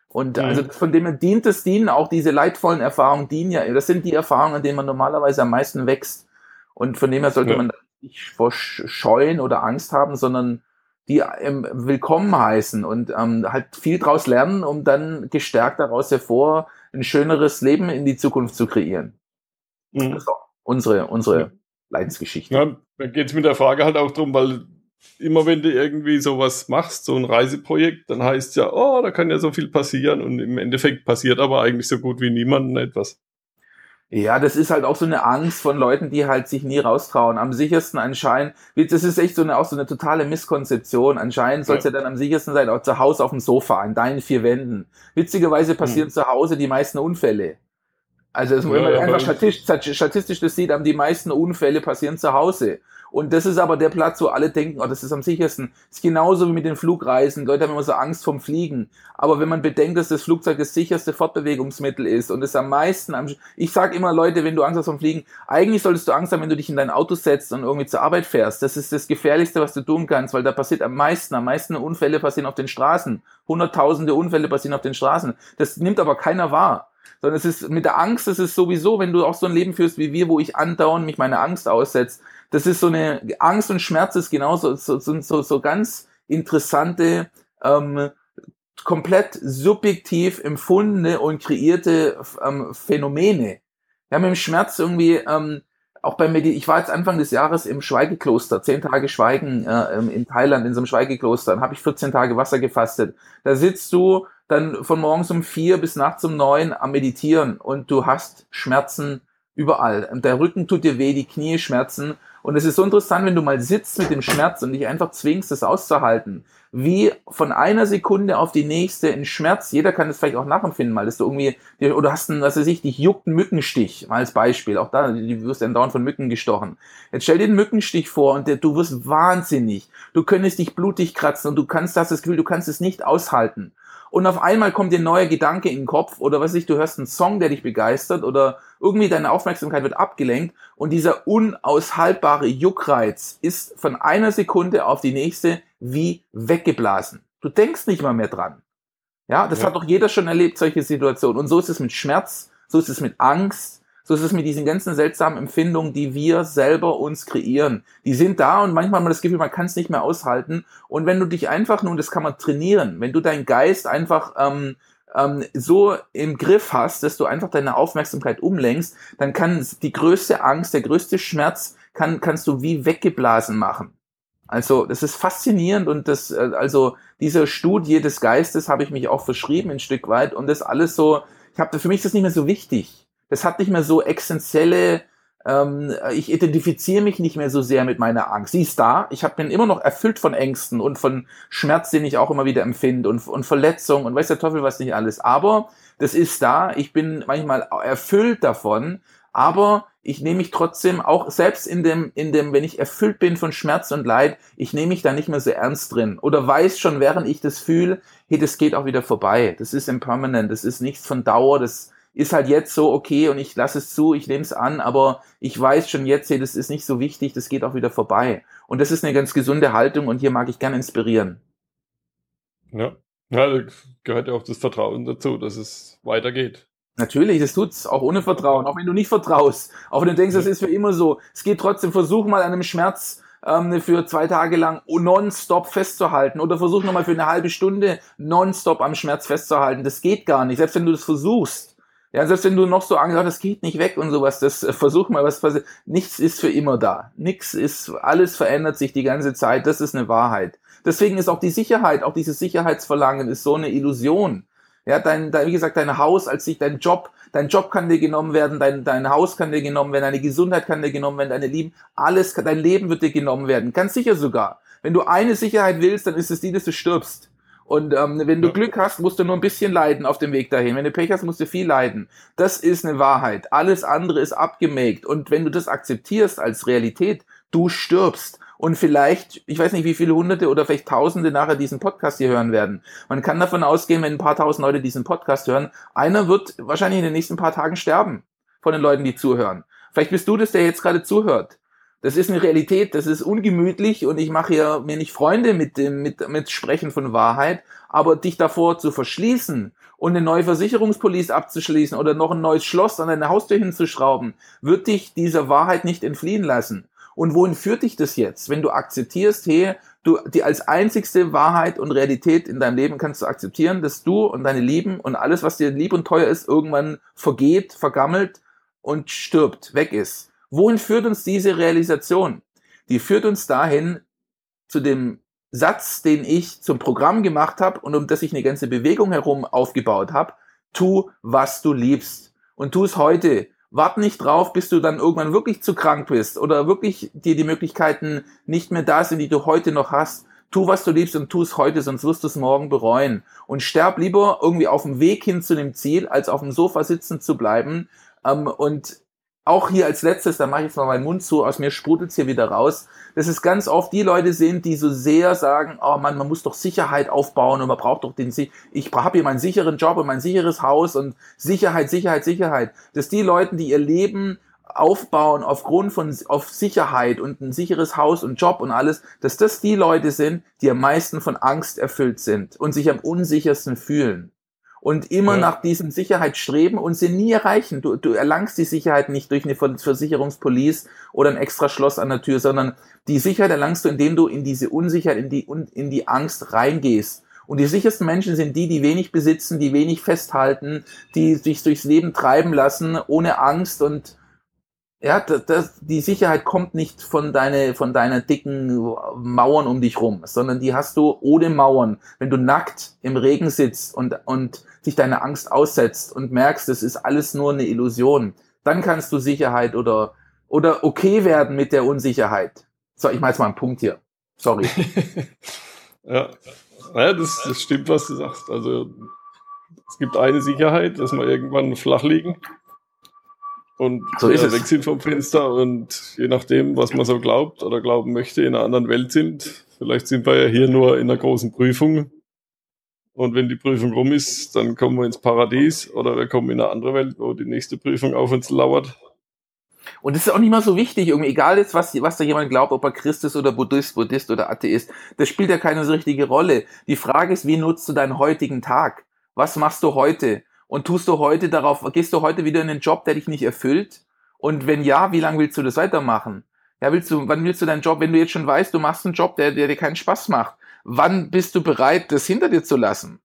[0.07, 0.43] Und mhm.
[0.43, 4.05] also von dem her dient es dienen, auch diese leidvollen Erfahrungen dienen ja, das sind
[4.05, 6.25] die Erfahrungen, an denen man normalerweise am meisten wächst.
[6.73, 7.57] Und von dem her sollte ja.
[7.57, 10.61] man nicht vor Scheuen oder Angst haben, sondern
[11.09, 16.67] die ähm, willkommen heißen und ähm, halt viel draus lernen, um dann gestärkt daraus hervor
[16.93, 19.19] ein schöneres Leben in die Zukunft zu kreieren.
[19.91, 20.13] Mhm.
[20.13, 20.29] Das ist
[20.63, 21.51] unsere, unsere.
[21.93, 22.53] Leidensgeschichte.
[22.53, 24.65] Ja, da geht es mit der Frage halt auch drum, weil
[25.19, 29.29] immer wenn du irgendwie sowas machst, so ein Reiseprojekt, dann heißt ja, oh, da kann
[29.29, 33.21] ja so viel passieren und im Endeffekt passiert aber eigentlich so gut wie niemandem etwas.
[34.09, 37.39] Ja, das ist halt auch so eine Angst von Leuten, die halt sich nie raustrauen.
[37.39, 41.17] Am sichersten anscheinend, das ist echt so eine, auch so eine totale Misskonzeption.
[41.17, 41.89] Anscheinend soll es ja.
[41.89, 41.97] ja.
[41.97, 44.85] dann am sichersten sein, auch zu Hause auf dem Sofa, in deinen vier Wänden.
[45.15, 46.13] Witzigerweise passieren hm.
[46.13, 47.57] zu Hause die meisten Unfälle.
[48.33, 52.33] Also wenn man ja, einfach statistisch, statistisch das sieht, haben die meisten Unfälle passieren zu
[52.33, 52.79] Hause.
[53.11, 55.71] Und das ist aber der Platz, wo alle denken, oh, das ist am sichersten.
[55.87, 57.45] Das ist genauso wie mit den Flugreisen.
[57.45, 58.89] Leute haben immer so Angst vom Fliegen.
[59.13, 63.13] Aber wenn man bedenkt, dass das Flugzeug das sicherste Fortbewegungsmittel ist und es am meisten
[63.13, 66.33] am, ich sage immer Leute, wenn du Angst hast vom Fliegen, eigentlich solltest du Angst
[66.33, 68.63] haben, wenn du dich in dein Auto setzt und irgendwie zur Arbeit fährst.
[68.63, 71.75] Das ist das Gefährlichste, was du tun kannst, weil da passiert am meisten, am meisten
[71.75, 73.21] Unfälle passieren auf den Straßen.
[73.47, 75.35] Hunderttausende Unfälle passieren auf den Straßen.
[75.59, 76.89] Das nimmt aber keiner wahr
[77.21, 79.73] sondern es ist mit der Angst, das ist sowieso, wenn du auch so ein Leben
[79.73, 83.71] führst wie wir, wo ich andauernd mich meine Angst aussetze, das ist so eine Angst
[83.71, 87.29] und Schmerz ist genauso so, so, so, so ganz interessante,
[87.63, 88.09] ähm,
[88.83, 93.59] komplett subjektiv empfundene und kreierte ähm, Phänomene.
[94.09, 95.61] Wir haben im Schmerz irgendwie ähm,
[96.03, 99.97] auch bei Medi ich war jetzt Anfang des Jahres im Schweigekloster, zehn Tage Schweigen äh,
[99.99, 103.15] in Thailand in so einem Schweigekloster, dann habe ich 14 Tage Wasser gefastet.
[103.43, 107.89] Da sitzt du dann von morgens um vier bis nachts um neun am Meditieren und
[107.89, 109.21] du hast Schmerzen
[109.55, 110.09] überall.
[110.13, 112.15] Der Rücken tut dir weh, die Knie schmerzen.
[112.41, 115.11] Und es ist so interessant, wenn du mal sitzt mit dem Schmerz und dich einfach
[115.11, 116.43] zwingst, das auszuhalten.
[116.75, 120.91] Wie von einer Sekunde auf die nächste in Schmerz, jeder kann das vielleicht auch nachempfinden,
[120.91, 121.55] mal, dass du irgendwie,
[121.91, 124.79] oder hast einen, was weiß ich, dich juckt ein Mückenstich, mal als Beispiel.
[124.79, 126.77] Auch da, du wirst dann dauernd von Mücken gestochen.
[127.11, 129.87] Jetzt stell dir den Mückenstich vor und der, du wirst wahnsinnig.
[130.13, 133.05] Du könntest dich blutig kratzen und du kannst, hast das Gefühl, du kannst es nicht
[133.05, 133.71] aushalten
[134.13, 136.75] und auf einmal kommt dir ein neuer Gedanke in den Kopf oder was ich, du
[136.75, 142.45] hörst einen Song, der dich begeistert oder irgendwie deine Aufmerksamkeit wird abgelenkt und dieser unaushaltbare
[142.45, 147.23] Juckreiz ist von einer Sekunde auf die nächste wie weggeblasen.
[147.41, 148.61] Du denkst nicht mal mehr dran.
[149.27, 149.67] Ja, das ja.
[149.67, 151.37] hat doch jeder schon erlebt, solche Situationen.
[151.37, 154.45] Und so ist es mit Schmerz, so ist es mit Angst, so ist es mit
[154.45, 157.83] diesen ganzen seltsamen Empfindungen, die wir selber uns kreieren.
[158.05, 160.65] Die sind da und manchmal hat man das Gefühl, man kann es nicht mehr aushalten.
[160.87, 164.33] Und wenn du dich einfach nun, das kann man trainieren, wenn du deinen Geist einfach
[164.37, 164.75] ähm,
[165.15, 170.43] ähm, so im Griff hast, dass du einfach deine Aufmerksamkeit umlenkst, dann kann die größte
[170.43, 173.93] Angst, der größte Schmerz, kann, kannst du wie weggeblasen machen.
[174.53, 179.07] Also das ist faszinierend und das, äh, also diese Studie des Geistes habe ich mich
[179.07, 181.21] auch verschrieben ein Stück weit und das alles so,
[181.53, 184.03] ich habe für mich ist das nicht mehr so wichtig das hat nicht mehr so
[184.03, 185.01] essentielle,
[185.43, 188.51] ähm, ich identifiziere mich nicht mehr so sehr mit meiner Angst.
[188.51, 192.05] Sie ist da, ich hab, bin immer noch erfüllt von Ängsten und von Schmerz, den
[192.05, 195.19] ich auch immer wieder empfinde und, und Verletzung und weiß der Teufel was nicht alles.
[195.19, 199.01] Aber das ist da, ich bin manchmal erfüllt davon,
[199.33, 203.37] aber ich nehme mich trotzdem auch selbst in dem, in dem, wenn ich erfüllt bin
[203.37, 206.77] von Schmerz und Leid, ich nehme mich da nicht mehr so ernst drin oder weiß
[206.77, 209.55] schon, während ich das fühle, hey, das geht auch wieder vorbei.
[209.57, 213.39] Das ist impermanent, das ist nichts von Dauer, das ist halt jetzt so okay und
[213.39, 216.55] ich lasse es zu, ich nehme es an, aber ich weiß schon jetzt, hey, das
[216.55, 218.43] ist nicht so wichtig, das geht auch wieder vorbei.
[218.67, 221.41] Und das ist eine ganz gesunde Haltung und hier mag ich gerne inspirieren.
[222.71, 222.97] Ja,
[223.29, 223.63] ja da
[224.03, 226.67] gehört ja auch das Vertrauen dazu, dass es weitergeht.
[226.95, 230.35] Natürlich, das tut's auch ohne Vertrauen, auch wenn du nicht vertraust, auch wenn du denkst,
[230.35, 231.19] das ist für immer so.
[231.33, 236.39] Es geht trotzdem, versuch mal an einem Schmerz ähm, für zwei Tage lang nonstop festzuhalten
[236.39, 239.83] oder versuch nochmal für eine halbe Stunde nonstop am Schmerz festzuhalten.
[239.83, 241.75] Das geht gar nicht, selbst wenn du das versuchst.
[242.11, 244.61] Ja, selbst wenn du noch so Angst hast, das geht nicht weg und sowas, das
[244.61, 245.65] äh, versuch mal was passiert.
[245.85, 247.11] Nichts ist für immer da.
[247.17, 249.65] Nichts ist, alles verändert sich die ganze Zeit.
[249.65, 250.59] Das ist eine Wahrheit.
[250.85, 254.45] Deswegen ist auch die Sicherheit, auch dieses Sicherheitsverlangen ist so eine Illusion.
[254.85, 257.99] Ja, dein, dein, wie gesagt, dein Haus als sich, dein Job, dein Job kann dir
[257.99, 261.29] genommen werden, dein, dein Haus kann dir genommen werden, deine Gesundheit kann dir genommen werden,
[261.29, 263.71] deine Lieben, alles, dein Leben wird dir genommen werden.
[263.71, 264.59] Ganz sicher sogar.
[264.81, 267.29] Wenn du eine Sicherheit willst, dann ist es die, dass du stirbst.
[267.65, 268.53] Und ähm, wenn du ja.
[268.53, 270.75] Glück hast, musst du nur ein bisschen leiden auf dem Weg dahin.
[270.75, 272.09] Wenn du Pech hast, musst du viel leiden.
[272.35, 273.53] Das ist eine Wahrheit.
[273.53, 275.05] Alles andere ist abgemägt.
[275.05, 278.39] Und wenn du das akzeptierst als Realität, du stirbst.
[278.63, 282.29] Und vielleicht, ich weiß nicht, wie viele Hunderte oder vielleicht Tausende nachher diesen Podcast hier
[282.29, 282.81] hören werden.
[283.09, 286.99] Man kann davon ausgehen, wenn ein paar tausend Leute diesen Podcast hören, einer wird wahrscheinlich
[286.99, 288.23] in den nächsten paar Tagen sterben
[288.61, 289.65] von den Leuten, die zuhören.
[289.91, 291.57] Vielleicht bist du das, der jetzt gerade zuhört.
[292.01, 295.75] Das ist eine Realität, das ist ungemütlich und ich mache ja mir nicht Freunde mit
[295.75, 301.35] dem, mit, mit Sprechen von Wahrheit, aber dich davor zu verschließen und eine neue Versicherungspolice
[301.35, 306.05] abzuschließen oder noch ein neues Schloss an deine Haustür hinzuschrauben, wird dich dieser Wahrheit nicht
[306.05, 306.87] entfliehen lassen.
[307.15, 308.49] Und wohin führt dich das jetzt?
[308.49, 313.21] Wenn du akzeptierst, hey, du, die als einzigste Wahrheit und Realität in deinem Leben kannst
[313.21, 316.47] du akzeptieren, dass du und deine Lieben und alles, was dir lieb und teuer ist,
[316.47, 318.41] irgendwann vergeht, vergammelt
[318.81, 320.31] und stirbt, weg ist.
[320.49, 322.41] Wohin führt uns diese Realisation?
[322.89, 324.01] Die führt uns dahin
[324.67, 325.19] zu dem
[325.51, 329.45] Satz, den ich zum Programm gemacht habe und um das ich eine ganze Bewegung herum
[329.45, 330.33] aufgebaut habe.
[330.73, 332.33] Tu, was du liebst.
[332.55, 333.47] Und tu es heute.
[333.73, 337.43] Wart nicht drauf, bis du dann irgendwann wirklich zu krank bist oder wirklich dir die
[337.43, 340.27] Möglichkeiten nicht mehr da sind, die du heute noch hast.
[340.51, 343.23] Tu, was du liebst und tu es heute, sonst wirst du es morgen bereuen.
[343.47, 346.83] Und sterb lieber irgendwie auf dem Weg hin zu dem Ziel, als auf dem Sofa
[346.83, 347.89] sitzen zu bleiben
[348.25, 349.02] Ähm, und
[349.45, 352.15] auch hier als letztes, da mache ich jetzt mal meinen Mund zu, aus mir sprudelt's
[352.15, 355.97] hier wieder raus, dass es ganz oft die Leute sind, die so sehr sagen, oh
[355.97, 358.33] Mann, man muss doch Sicherheit aufbauen und man braucht doch den,
[358.71, 362.71] ich habe hier meinen sicheren Job und mein sicheres Haus und Sicherheit, Sicherheit, Sicherheit.
[362.93, 368.23] Dass die Leute, die ihr Leben aufbauen aufgrund von auf Sicherheit und ein sicheres Haus
[368.23, 372.19] und Job und alles, dass das die Leute sind, die am meisten von Angst erfüllt
[372.19, 374.31] sind und sich am unsichersten fühlen
[374.83, 375.39] und immer ja.
[375.39, 377.81] nach diesem Sicherheit streben und sie nie erreichen.
[377.81, 382.21] Du, du erlangst die Sicherheit nicht durch eine Versicherungspolice oder ein extra Schloss an der
[382.21, 382.73] Tür, sondern
[383.07, 387.23] die Sicherheit erlangst du, indem du in diese Unsicherheit, in die, in die Angst reingehst.
[387.47, 390.83] Und die sichersten Menschen sind die, die wenig besitzen, die wenig festhalten,
[391.15, 394.17] die sich durchs Leben treiben lassen, ohne Angst und
[395.03, 398.73] ja, das, das, die Sicherheit kommt nicht von deine, von deiner dicken
[399.17, 401.99] Mauern um dich rum, sondern die hast du ohne Mauern.
[402.19, 406.83] Wenn du nackt im Regen sitzt und, und dich deine Angst aussetzt und merkst, das
[406.83, 410.13] ist alles nur eine Illusion, dann kannst du Sicherheit oder,
[410.47, 412.65] oder okay werden mit der Unsicherheit.
[412.95, 413.99] So, ich mache jetzt mal einen Punkt hier.
[414.37, 414.69] Sorry.
[416.03, 416.29] ja,
[416.95, 418.49] ja das, das stimmt, was du sagst.
[418.49, 418.89] Also,
[419.89, 422.37] es gibt eine Sicherheit, dass wir irgendwann flach liegen
[423.77, 427.81] und so ist weg sind vom Fenster und je nachdem, was man so glaubt oder
[427.81, 429.65] glauben möchte, in einer anderen Welt sind.
[429.77, 432.11] Vielleicht sind wir ja hier nur in einer großen Prüfung.
[433.13, 436.59] Und wenn die Prüfung rum ist, dann kommen wir ins Paradies oder wir kommen in
[436.59, 438.97] eine andere Welt, wo die nächste Prüfung auf uns lauert.
[440.01, 442.49] Und es ist auch nicht mal so wichtig, irgendwie, egal jetzt, was, was da jemand
[442.49, 445.91] glaubt, ob er Christ ist oder Buddhist, Buddhist oder Atheist, das spielt ja keine so
[445.91, 446.65] richtige Rolle.
[446.87, 449.05] Die Frage ist, wie nutzt du deinen heutigen Tag?
[449.35, 450.43] Was machst du heute?
[450.73, 453.43] Und tust du heute darauf, gehst du heute wieder in einen Job, der dich nicht
[453.43, 454.01] erfüllt?
[454.39, 456.45] Und wenn ja, wie lange willst du das weitermachen?
[456.81, 459.05] Ja, willst du, wann willst du deinen Job, wenn du jetzt schon weißt, du machst
[459.05, 460.55] einen Job, der, der dir keinen Spaß macht?
[460.83, 463.19] Wann bist du bereit, das hinter dir zu lassen?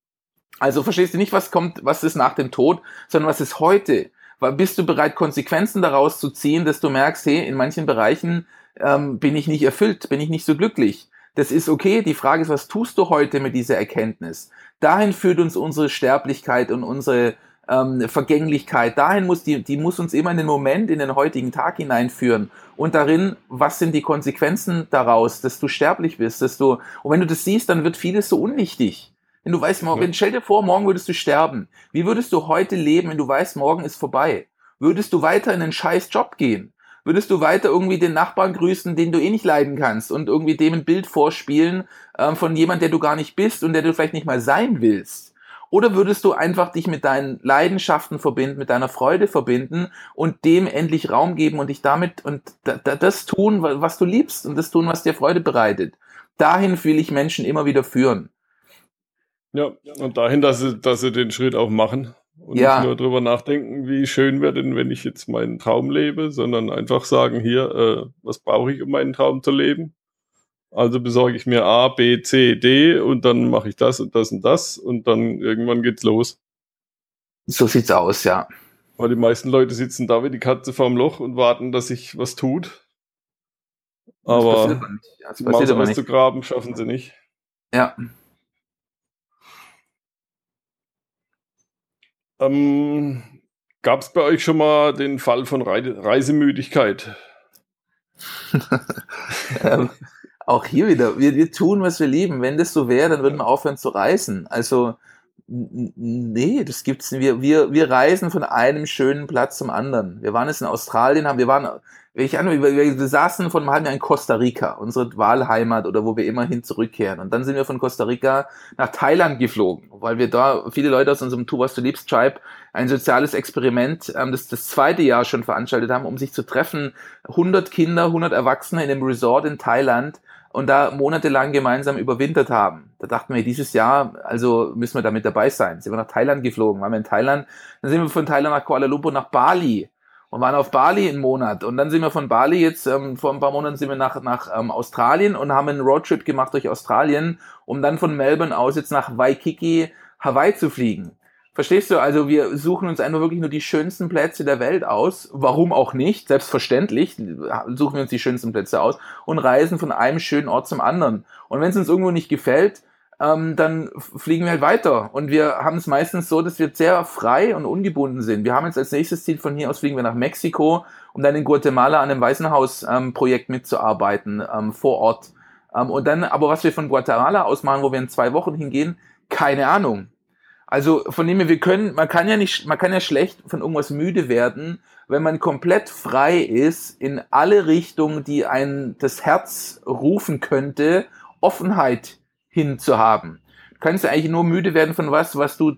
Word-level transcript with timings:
Also 0.59 0.83
verstehst 0.83 1.15
du 1.15 1.17
nicht, 1.17 1.33
was 1.33 1.51
kommt, 1.51 1.83
was 1.83 2.05
ist 2.05 2.17
nach 2.17 2.35
dem 2.35 2.51
Tod, 2.51 2.83
sondern 3.09 3.31
was 3.31 3.41
ist 3.41 3.61
heute? 3.61 4.11
Bist 4.59 4.77
du 4.77 4.85
bereit, 4.85 5.15
Konsequenzen 5.15 5.81
daraus 5.81 6.21
zu 6.21 6.29
ziehen, 6.29 6.67
dass 6.67 6.81
du 6.81 6.91
merkst, 6.91 7.25
hey, 7.25 7.49
in 7.49 7.55
manchen 7.55 7.87
Bereichen 7.87 8.47
ähm, 8.79 9.21
bin 9.21 9.35
ich 9.37 9.49
nicht 9.49 9.63
erfüllt, 9.63 10.11
bin 10.11 10.21
ich 10.21 10.29
nicht 10.29 10.45
so 10.45 10.55
glücklich. 10.55 11.09
Das 11.39 11.53
ist 11.53 11.69
okay. 11.69 12.03
Die 12.03 12.15
Frage 12.15 12.43
ist, 12.43 12.49
was 12.49 12.67
tust 12.67 12.99
du 12.99 13.11
heute 13.11 13.39
mit 13.39 13.55
dieser 13.55 13.77
Erkenntnis? 13.77 14.51
Dahin 14.81 15.13
führt 15.13 15.39
uns 15.39 15.55
unsere 15.55 15.89
Sterblichkeit 15.89 16.73
und 16.73 16.83
unsere 16.83 17.35
ähm, 17.69 18.09
Vergänglichkeit. 18.09 18.99
Dahin 18.99 19.25
muss 19.25 19.45
die, 19.45 19.63
die 19.63 19.77
muss 19.77 20.01
uns 20.01 20.15
immer 20.15 20.33
in 20.33 20.39
den 20.39 20.47
Moment, 20.47 20.91
in 20.91 20.99
den 20.99 21.15
heutigen 21.15 21.53
Tag 21.53 21.77
hineinführen. 21.77 22.51
Und 22.77 22.97
darin, 22.97 23.37
was 23.49 23.79
sind 23.79 23.95
die 23.95 24.03
Konsequenzen 24.03 24.89
daraus, 24.91 25.41
dass 25.41 25.61
du 25.61 25.69
sterblich 25.69 26.19
bist, 26.19 26.43
dass 26.43 26.59
du, 26.59 26.79
und 27.05 27.13
wenn 27.13 27.21
du 27.21 27.27
das 27.27 27.45
siehst, 27.45 27.69
dann 27.69 27.85
wird 27.85 27.97
vieles 27.97 28.29
so 28.29 28.41
unwichtig. 28.43 29.15
Wenn 29.45 29.53
du 29.53 29.61
weißt, 29.61 29.85
morgen, 29.85 30.01
wenn, 30.01 30.15
stell 30.15 30.33
dir 30.33 30.41
vor, 30.41 30.65
morgen 30.65 30.87
würdest 30.87 31.09
du 31.09 31.15
sterben. 31.15 31.69
Wie 31.93 32.05
würdest 32.05 32.33
du 32.33 32.49
heute 32.49 32.75
leben, 32.75 33.11
wenn 33.11 33.17
du 33.17 33.29
weißt, 33.29 33.55
morgen 33.55 33.85
ist 33.85 33.95
vorbei? 33.95 34.49
Würdest 34.81 35.13
du 35.13 35.23
weiter 35.23 35.55
in 35.55 35.63
einen 35.63 35.71
scheiß 35.71 36.09
Job 36.11 36.37
gehen? 36.37 36.73
Würdest 37.09 37.31
du 37.31 37.41
weiter 37.41 37.71
irgendwie 37.71 37.99
den 37.99 38.13
Nachbarn 38.13 38.53
grüßen, 38.53 38.95
den 38.95 39.13
du 39.13 39.19
eh 39.19 39.31
nicht 39.31 39.47
leiden 39.47 39.77
kannst 39.77 40.13
und 40.13 40.29
irgendwie 40.29 40.59
dem 40.59 40.75
ein 40.75 40.85
Bild 40.85 41.07
vorspielen 41.07 41.85
ähm, 42.19 42.37
von 42.37 42.55
jemand, 42.55 42.83
der 42.83 42.91
du 42.91 42.99
gar 42.99 43.17
nicht 43.17 43.35
bist 43.35 43.65
und 43.65 43.73
der 43.73 43.81
du 43.81 43.95
vielleicht 43.95 44.13
nicht 44.13 44.27
mal 44.27 44.43
sein 44.43 44.83
willst? 44.83 45.33
Oder 45.71 45.95
würdest 45.95 46.23
du 46.25 46.35
einfach 46.35 46.71
dich 46.71 46.87
mit 46.87 47.07
deinen 47.07 47.41
Leidenschaften 47.43 48.19
verbinden, 48.19 48.59
mit 48.59 48.69
deiner 48.69 48.91
Freude 48.91 49.27
verbinden 49.27 49.91
und 50.15 50.45
dem 50.45 50.67
endlich 50.67 51.11
Raum 51.11 51.35
geben 51.35 51.61
und 51.61 51.69
dich 51.69 51.81
damit 51.81 52.27
und 52.27 52.43
das 52.85 53.25
tun, 53.25 53.63
was 53.63 53.97
du 53.97 54.05
liebst 54.05 54.45
und 54.45 54.57
das 54.57 54.71
tun, 54.71 54.87
was 54.87 55.03
dir 55.03 55.15
Freude 55.15 55.41
bereitet? 55.41 55.95
Dahin 56.37 56.85
will 56.85 56.99
ich 56.99 57.11
Menschen 57.11 57.47
immer 57.47 57.65
wieder 57.65 57.85
führen. 57.85 58.29
Ja, 59.55 59.71
und 59.99 60.19
dahin, 60.19 60.43
dass 60.43 60.61
sie, 60.61 60.77
dass 60.77 61.01
sie 61.01 61.11
den 61.11 61.31
Schritt 61.31 61.55
auch 61.55 61.71
machen 61.71 62.15
und 62.41 62.59
ja. 62.59 62.79
nicht 62.79 62.87
nur 62.87 62.97
drüber 62.97 63.21
nachdenken, 63.21 63.87
wie 63.89 64.07
schön 64.07 64.41
wäre 64.41 64.55
denn, 64.55 64.77
wenn 64.77 64.91
ich 64.91 65.05
jetzt 65.05 65.29
meinen 65.29 65.59
Traum 65.59 65.91
lebe, 65.91 66.31
sondern 66.31 66.71
einfach 66.71 67.05
sagen, 67.05 67.41
hier, 67.41 67.75
äh, 67.75 68.11
was 68.23 68.39
brauche 68.39 68.73
ich, 68.73 68.83
um 68.83 68.91
meinen 68.91 69.13
Traum 69.13 69.43
zu 69.43 69.51
leben? 69.51 69.95
Also 70.71 71.01
besorge 71.01 71.37
ich 71.37 71.47
mir 71.47 71.65
A, 71.65 71.89
B, 71.89 72.21
C, 72.23 72.57
D 72.57 72.99
und 72.99 73.25
dann 73.25 73.49
mache 73.49 73.71
ich 73.71 73.77
das 73.77 74.01
und 74.01 74.15
das 74.15 74.33
und 74.33 74.43
das 74.43 74.77
und 74.77 75.07
dann 75.07 75.39
irgendwann 75.39 75.83
geht's 75.83 76.03
los. 76.03 76.41
So 77.47 77.67
sieht's 77.67 77.91
aus, 77.91 78.25
ja. 78.25 78.47
Weil 78.99 79.09
die 79.09 79.17
meisten 79.17 79.49
Leute 79.49 79.75
sitzen 79.75 80.07
da 80.07 80.23
wie 80.23 80.31
die 80.31 80.39
Katze 80.39 80.73
vorm 80.73 80.97
Loch 80.97 81.21
und 81.21 81.37
warten, 81.37 81.73
dass 81.73 81.89
sich 81.89 82.19
was 82.19 82.35
tut. 82.35 82.87
Aber 84.25 84.81
das 85.23 85.43
passiert 85.43 85.71
das 85.71 85.77
Maus 85.77 85.95
zu 85.95 86.05
graben 86.05 86.43
schaffen 86.43 86.75
sie 86.75 86.85
nicht. 86.85 87.15
Ja. 87.73 87.97
Ähm, 92.41 93.23
Gab 93.83 94.01
es 94.03 94.13
bei 94.13 94.23
euch 94.23 94.43
schon 94.43 94.57
mal 94.57 94.93
den 94.93 95.19
Fall 95.19 95.47
von 95.47 95.63
Reisemüdigkeit? 95.63 97.15
ähm, 99.63 99.91
auch 100.45 100.65
hier 100.65 100.89
wieder, 100.89 101.19
wir, 101.19 101.37
wir 101.37 101.53
tun, 101.53 101.81
was 101.81 102.01
wir 102.01 102.09
lieben. 102.09 102.43
Wenn 102.43 102.59
das 102.59 102.73
so 102.73 102.89
wäre, 102.89 103.09
dann 103.11 103.23
würden 103.23 103.39
wir 103.39 103.47
aufhören 103.47 103.77
zu 103.77 103.91
reisen. 103.91 104.47
Also, 104.49 104.97
nee, 105.49 106.63
das 106.63 106.85
gibt's 106.85 107.11
nicht. 107.11 107.21
Wir, 107.21 107.41
wir, 107.41 107.73
wir 107.73 107.91
reisen 107.91 108.31
von 108.31 108.43
einem 108.43 108.87
schönen 108.87 109.27
Platz 109.27 109.57
zum 109.57 109.71
anderen. 109.71 110.21
Wir 110.21 110.35
waren 110.35 110.49
jetzt 110.49 110.61
in 110.61 110.67
Australien, 110.67 111.27
haben, 111.27 111.39
wir 111.39 111.47
waren, 111.47 111.81
ich 112.13 112.33
wir, 112.33 112.63
wir 112.63 113.09
saßen 113.09 113.51
von 113.51 113.63
einem 113.63 113.71
halben 113.71 113.87
Jahr 113.87 113.95
in 113.95 114.01
Costa 114.01 114.35
Rica, 114.35 114.73
unsere 114.73 115.17
Wahlheimat 115.17 115.87
oder 115.87 116.05
wo 116.05 116.17
wir 116.19 116.27
immerhin 116.27 116.63
zurückkehren. 116.63 117.19
Und 117.19 117.33
dann 117.33 117.45
sind 117.45 117.55
wir 117.55 117.65
von 117.65 117.79
Costa 117.79 118.05
Rica 118.05 118.47
nach 118.77 118.89
Thailand 118.93 119.39
geflogen, 119.39 119.89
weil 119.91 120.19
wir 120.19 120.29
da 120.29 120.65
viele 120.71 120.91
Leute 120.91 121.13
aus 121.13 121.23
unserem 121.23 121.47
Tour 121.47 121.61
Was 121.61 121.75
Du 121.75 121.81
liebst 121.81 122.11
Tribe 122.11 122.41
ein 122.75 122.89
soziales 122.89 123.33
Experiment, 123.33 124.13
ähm, 124.17 124.33
das 124.33 124.49
das 124.49 124.67
zweite 124.67 125.03
Jahr 125.03 125.25
schon 125.25 125.45
veranstaltet 125.45 125.91
haben, 125.91 126.05
um 126.05 126.19
sich 126.19 126.35
zu 126.35 126.43
treffen. 126.43 126.93
100 127.27 127.71
Kinder, 127.71 128.07
100 128.07 128.35
Erwachsene 128.35 128.85
in 128.85 128.91
einem 128.91 129.03
Resort 129.03 129.47
in 129.47 129.57
Thailand 129.57 130.21
und 130.51 130.67
da 130.67 130.91
monatelang 130.91 131.53
gemeinsam 131.53 131.97
überwintert 131.99 132.51
haben. 132.51 132.91
Da 132.99 133.07
dachten 133.07 133.35
wir, 133.35 133.45
dieses 133.45 133.73
Jahr, 133.73 134.15
also 134.25 134.73
müssen 134.75 134.95
wir 134.95 135.03
damit 135.03 135.25
dabei 135.25 135.51
sein. 135.51 135.81
Sind 135.81 135.93
wir 135.93 135.97
nach 135.97 136.09
Thailand 136.09 136.43
geflogen, 136.43 136.81
waren 136.81 136.93
wir 136.93 136.99
in 136.99 137.05
Thailand, 137.05 137.47
dann 137.83 137.91
sind 137.91 138.01
wir 138.01 138.09
von 138.09 138.27
Thailand 138.27 138.55
nach 138.55 138.65
Kuala 138.65 138.87
Lumpur 138.87 139.13
nach 139.13 139.31
Bali 139.31 139.91
und 140.31 140.41
waren 140.41 140.55
auf 140.55 140.71
Bali 140.71 141.09
einen 141.09 141.21
Monat. 141.21 141.65
Und 141.65 141.77
dann 141.77 141.91
sind 141.91 142.03
wir 142.03 142.11
von 142.11 142.29
Bali 142.29 142.61
jetzt, 142.61 142.87
ähm, 142.87 143.17
vor 143.17 143.33
ein 143.33 143.41
paar 143.41 143.53
Monaten 143.53 143.77
sind 143.77 143.89
wir 143.89 143.97
nach, 143.97 144.21
nach 144.23 144.49
ähm, 144.55 144.71
Australien 144.71 145.37
und 145.37 145.53
haben 145.53 145.69
einen 145.69 145.81
Roadtrip 145.81 146.25
gemacht 146.25 146.53
durch 146.55 146.69
Australien, 146.69 147.39
um 147.65 147.83
dann 147.83 147.99
von 147.99 148.17
Melbourne 148.17 148.57
aus 148.57 148.77
jetzt 148.77 148.93
nach 148.93 149.17
Waikiki, 149.17 149.93
Hawaii 150.21 150.55
zu 150.55 150.71
fliegen. 150.71 151.13
Verstehst 151.59 151.91
du? 151.91 151.99
Also 151.99 152.29
wir 152.29 152.57
suchen 152.57 152.89
uns 152.89 153.01
einfach 153.01 153.19
wirklich 153.19 153.41
nur 153.41 153.49
die 153.49 153.61
schönsten 153.61 154.09
Plätze 154.09 154.45
der 154.45 154.61
Welt 154.61 154.85
aus. 154.85 155.29
Warum 155.33 155.73
auch 155.73 155.93
nicht? 155.93 156.29
Selbstverständlich 156.29 157.17
suchen 157.17 157.95
wir 157.95 158.03
uns 158.03 158.11
die 158.11 158.21
schönsten 158.21 158.53
Plätze 158.53 158.81
aus 158.81 158.97
und 159.27 159.41
reisen 159.41 159.81
von 159.81 159.91
einem 159.91 160.21
schönen 160.21 160.47
Ort 160.47 160.69
zum 160.69 160.81
anderen. 160.81 161.25
Und 161.49 161.61
wenn 161.61 161.71
es 161.71 161.77
uns 161.77 161.89
irgendwo 161.89 162.13
nicht 162.13 162.29
gefällt, 162.29 162.83
ähm, 163.19 163.57
dann 163.57 163.91
fliegen 163.97 164.45
wir 164.45 164.53
halt 164.53 164.61
weiter. 164.61 165.13
Und 165.13 165.33
wir 165.33 165.57
haben 165.57 165.79
es 165.79 165.89
meistens 165.89 166.29
so, 166.29 166.43
dass 166.43 166.61
wir 166.61 166.71
sehr 166.73 167.05
frei 167.05 167.57
und 167.57 167.65
ungebunden 167.65 168.23
sind. 168.23 168.45
Wir 168.45 168.55
haben 168.55 168.67
jetzt 168.67 168.79
als 168.79 168.93
nächstes 168.93 169.25
Ziel 169.25 169.39
von 169.39 169.57
hier 169.57 169.69
aus 169.69 169.81
fliegen 169.81 169.97
wir 169.97 170.05
nach 170.05 170.15
Mexiko, 170.15 170.87
um 171.13 171.25
dann 171.25 171.35
in 171.35 171.43
Guatemala 171.43 172.01
an 172.01 172.09
einem 172.09 172.21
Waisenhaus-Projekt 172.21 173.49
ähm, 173.49 173.57
mitzuarbeiten 173.57 174.45
ähm, 174.57 174.73
vor 174.73 174.99
Ort. 174.99 175.31
Ähm, 175.75 175.91
und 175.91 176.07
dann, 176.07 176.23
aber 176.23 176.51
was 176.51 176.63
wir 176.63 176.73
von 176.73 176.89
Guatemala 176.89 177.43
aus 177.43 177.65
machen, 177.65 177.83
wo 177.83 177.91
wir 177.91 177.99
in 177.99 178.09
zwei 178.09 178.33
Wochen 178.33 178.55
hingehen, 178.55 178.97
keine 179.29 179.67
Ahnung. 179.67 180.07
Also 180.71 181.03
von 181.09 181.27
dem 181.27 181.39
her, 181.39 181.49
wir 181.49 181.61
können, 181.61 181.95
man 181.95 182.09
kann 182.09 182.29
ja 182.29 182.37
nicht, 182.37 182.67
man 182.67 182.77
kann 182.77 182.93
ja 182.93 183.01
schlecht 183.01 183.43
von 183.47 183.63
irgendwas 183.63 183.89
müde 183.89 184.29
werden, 184.29 184.81
wenn 185.09 185.23
man 185.23 185.39
komplett 185.39 185.89
frei 185.89 186.41
ist 186.41 187.01
in 187.01 187.23
alle 187.31 187.67
Richtungen, 187.67 188.23
die 188.23 188.45
ein 188.45 188.95
das 188.99 189.25
Herz 189.25 189.81
rufen 189.87 190.41
könnte, 190.41 191.07
Offenheit 191.41 192.19
hinzuhaben. 192.49 193.41
Du 193.71 193.79
kannst 193.81 194.05
ja 194.05 194.11
eigentlich 194.11 194.31
nur 194.31 194.45
müde 194.45 194.75
werden 194.75 194.93
von 194.93 195.11
was, 195.11 195.37
was 195.37 195.57
du 195.57 195.77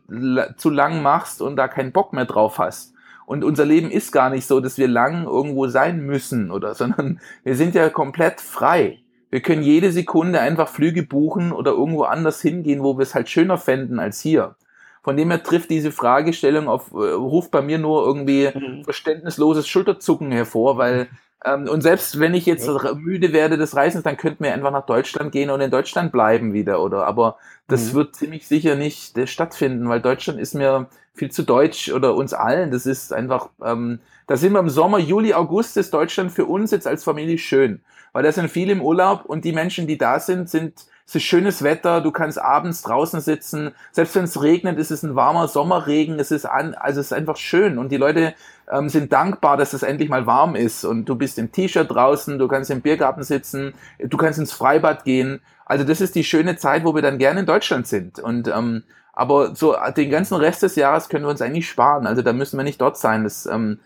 zu 0.56 0.70
lang 0.70 1.02
machst 1.02 1.40
und 1.40 1.54
da 1.54 1.68
keinen 1.68 1.92
Bock 1.92 2.12
mehr 2.12 2.24
drauf 2.24 2.58
hast. 2.58 2.92
Und 3.26 3.44
unser 3.44 3.64
Leben 3.64 3.92
ist 3.92 4.10
gar 4.10 4.28
nicht 4.28 4.48
so, 4.48 4.58
dass 4.58 4.76
wir 4.76 4.88
lang 4.88 5.24
irgendwo 5.24 5.68
sein 5.68 6.00
müssen 6.00 6.50
oder, 6.50 6.74
sondern 6.74 7.20
wir 7.44 7.54
sind 7.54 7.76
ja 7.76 7.90
komplett 7.90 8.40
frei. 8.40 9.04
Wir 9.30 9.40
können 9.40 9.62
jede 9.62 9.92
Sekunde 9.92 10.40
einfach 10.40 10.68
Flüge 10.68 11.04
buchen 11.04 11.52
oder 11.52 11.70
irgendwo 11.70 12.02
anders 12.02 12.40
hingehen, 12.40 12.82
wo 12.82 12.98
wir 12.98 13.04
es 13.04 13.14
halt 13.14 13.28
schöner 13.28 13.56
fänden 13.56 14.00
als 14.00 14.20
hier. 14.20 14.56
Von 15.02 15.16
dem 15.16 15.30
her 15.30 15.42
trifft 15.42 15.70
diese 15.70 15.92
Fragestellung 15.92 16.68
auf, 16.68 16.92
äh, 16.92 17.12
ruft 17.12 17.50
bei 17.50 17.62
mir 17.62 17.78
nur 17.78 18.04
irgendwie 18.04 18.50
mhm. 18.54 18.84
verständnisloses 18.84 19.66
Schulterzucken 19.66 20.30
hervor, 20.30 20.76
weil 20.76 21.08
ähm, 21.44 21.68
und 21.68 21.80
selbst 21.80 22.20
wenn 22.20 22.34
ich 22.34 22.44
jetzt 22.46 22.66
ja. 22.66 22.94
müde 22.94 23.32
werde 23.32 23.56
des 23.56 23.74
Reisens, 23.74 24.04
dann 24.04 24.16
könnten 24.16 24.44
wir 24.44 24.52
einfach 24.52 24.72
nach 24.72 24.84
Deutschland 24.84 25.32
gehen 25.32 25.50
und 25.50 25.60
in 25.60 25.70
Deutschland 25.70 26.12
bleiben 26.12 26.52
wieder, 26.52 26.82
oder? 26.82 27.06
Aber 27.06 27.38
das 27.66 27.92
mhm. 27.92 27.96
wird 27.96 28.16
ziemlich 28.16 28.46
sicher 28.46 28.76
nicht 28.76 29.16
äh, 29.16 29.26
stattfinden, 29.26 29.88
weil 29.88 30.00
Deutschland 30.00 30.38
ist 30.38 30.54
mir 30.54 30.88
viel 31.14 31.30
zu 31.30 31.42
deutsch 31.42 31.90
oder 31.90 32.14
uns 32.14 32.34
allen. 32.34 32.70
Das 32.70 32.86
ist 32.86 33.12
einfach, 33.12 33.48
ähm, 33.64 34.00
da 34.26 34.36
sind 34.36 34.52
wir 34.52 34.60
im 34.60 34.68
Sommer, 34.68 34.98
Juli, 34.98 35.32
August 35.32 35.76
ist 35.76 35.94
Deutschland 35.94 36.30
für 36.30 36.44
uns 36.44 36.70
jetzt 36.72 36.86
als 36.86 37.04
Familie 37.04 37.38
schön, 37.38 37.80
weil 38.12 38.22
da 38.22 38.32
sind 38.32 38.50
viele 38.50 38.72
im 38.72 38.82
Urlaub 38.82 39.24
und 39.24 39.44
die 39.44 39.52
Menschen, 39.52 39.86
die 39.86 39.98
da 39.98 40.20
sind, 40.20 40.50
sind 40.50 40.86
es 41.10 41.16
ist 41.16 41.24
schönes 41.24 41.64
Wetter, 41.64 42.00
du 42.02 42.12
kannst 42.12 42.40
abends 42.40 42.82
draußen 42.82 43.20
sitzen, 43.20 43.72
selbst 43.90 44.14
wenn 44.14 44.22
es 44.22 44.40
regnet, 44.40 44.78
ist 44.78 44.92
es 44.92 45.02
ein 45.02 45.16
warmer 45.16 45.48
Sommerregen, 45.48 46.20
es 46.20 46.30
ist 46.30 46.44
an, 46.44 46.74
also 46.74 47.00
es 47.00 47.06
ist 47.06 47.12
einfach 47.12 47.36
schön 47.36 47.78
und 47.78 47.90
die 47.90 47.96
Leute 47.96 48.32
ähm, 48.70 48.88
sind 48.88 49.12
dankbar, 49.12 49.56
dass 49.56 49.72
es 49.72 49.82
endlich 49.82 50.08
mal 50.08 50.26
warm 50.26 50.54
ist 50.54 50.84
und 50.84 51.06
du 51.06 51.16
bist 51.16 51.40
im 51.40 51.50
T-Shirt 51.50 51.90
draußen, 51.90 52.38
du 52.38 52.46
kannst 52.46 52.70
im 52.70 52.80
Biergarten 52.80 53.24
sitzen, 53.24 53.74
du 53.98 54.16
kannst 54.16 54.38
ins 54.38 54.52
Freibad 54.52 55.02
gehen. 55.02 55.40
Also 55.66 55.82
das 55.82 56.00
ist 56.00 56.14
die 56.14 56.22
schöne 56.22 56.54
Zeit, 56.54 56.84
wo 56.84 56.94
wir 56.94 57.02
dann 57.02 57.18
gerne 57.18 57.40
in 57.40 57.46
Deutschland 57.46 57.88
sind 57.88 58.20
und 58.20 58.46
ähm, 58.46 58.84
aber 59.12 59.56
so 59.56 59.74
den 59.96 60.10
ganzen 60.10 60.36
Rest 60.36 60.62
des 60.62 60.76
Jahres 60.76 61.08
können 61.08 61.24
wir 61.24 61.30
uns 61.30 61.42
eigentlich 61.42 61.68
sparen. 61.68 62.06
Also 62.06 62.22
da 62.22 62.32
müssen 62.32 62.56
wir 62.56 62.62
nicht 62.62 62.80
dort 62.80 62.96
sein. 62.96 63.24
Das, 63.24 63.46
ähm, 63.46 63.80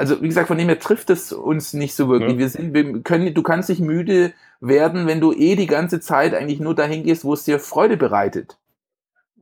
also 0.00 0.22
wie 0.22 0.28
gesagt, 0.28 0.48
von 0.48 0.56
dem 0.56 0.68
her 0.68 0.78
trifft 0.78 1.10
es 1.10 1.30
uns 1.30 1.74
nicht 1.74 1.94
so 1.94 2.08
wirklich. 2.08 2.32
Ja. 2.32 2.38
Wir 2.38 2.48
sind, 2.48 2.72
wir 2.72 3.02
können, 3.02 3.34
du 3.34 3.42
kannst 3.42 3.68
dich 3.68 3.80
müde 3.80 4.32
werden, 4.60 5.06
wenn 5.06 5.20
du 5.20 5.32
eh 5.32 5.56
die 5.56 5.66
ganze 5.66 6.00
Zeit 6.00 6.34
eigentlich 6.34 6.58
nur 6.58 6.74
dahin 6.74 7.04
gehst, 7.04 7.22
wo 7.22 7.34
es 7.34 7.44
dir 7.44 7.58
Freude 7.58 7.98
bereitet. 7.98 8.56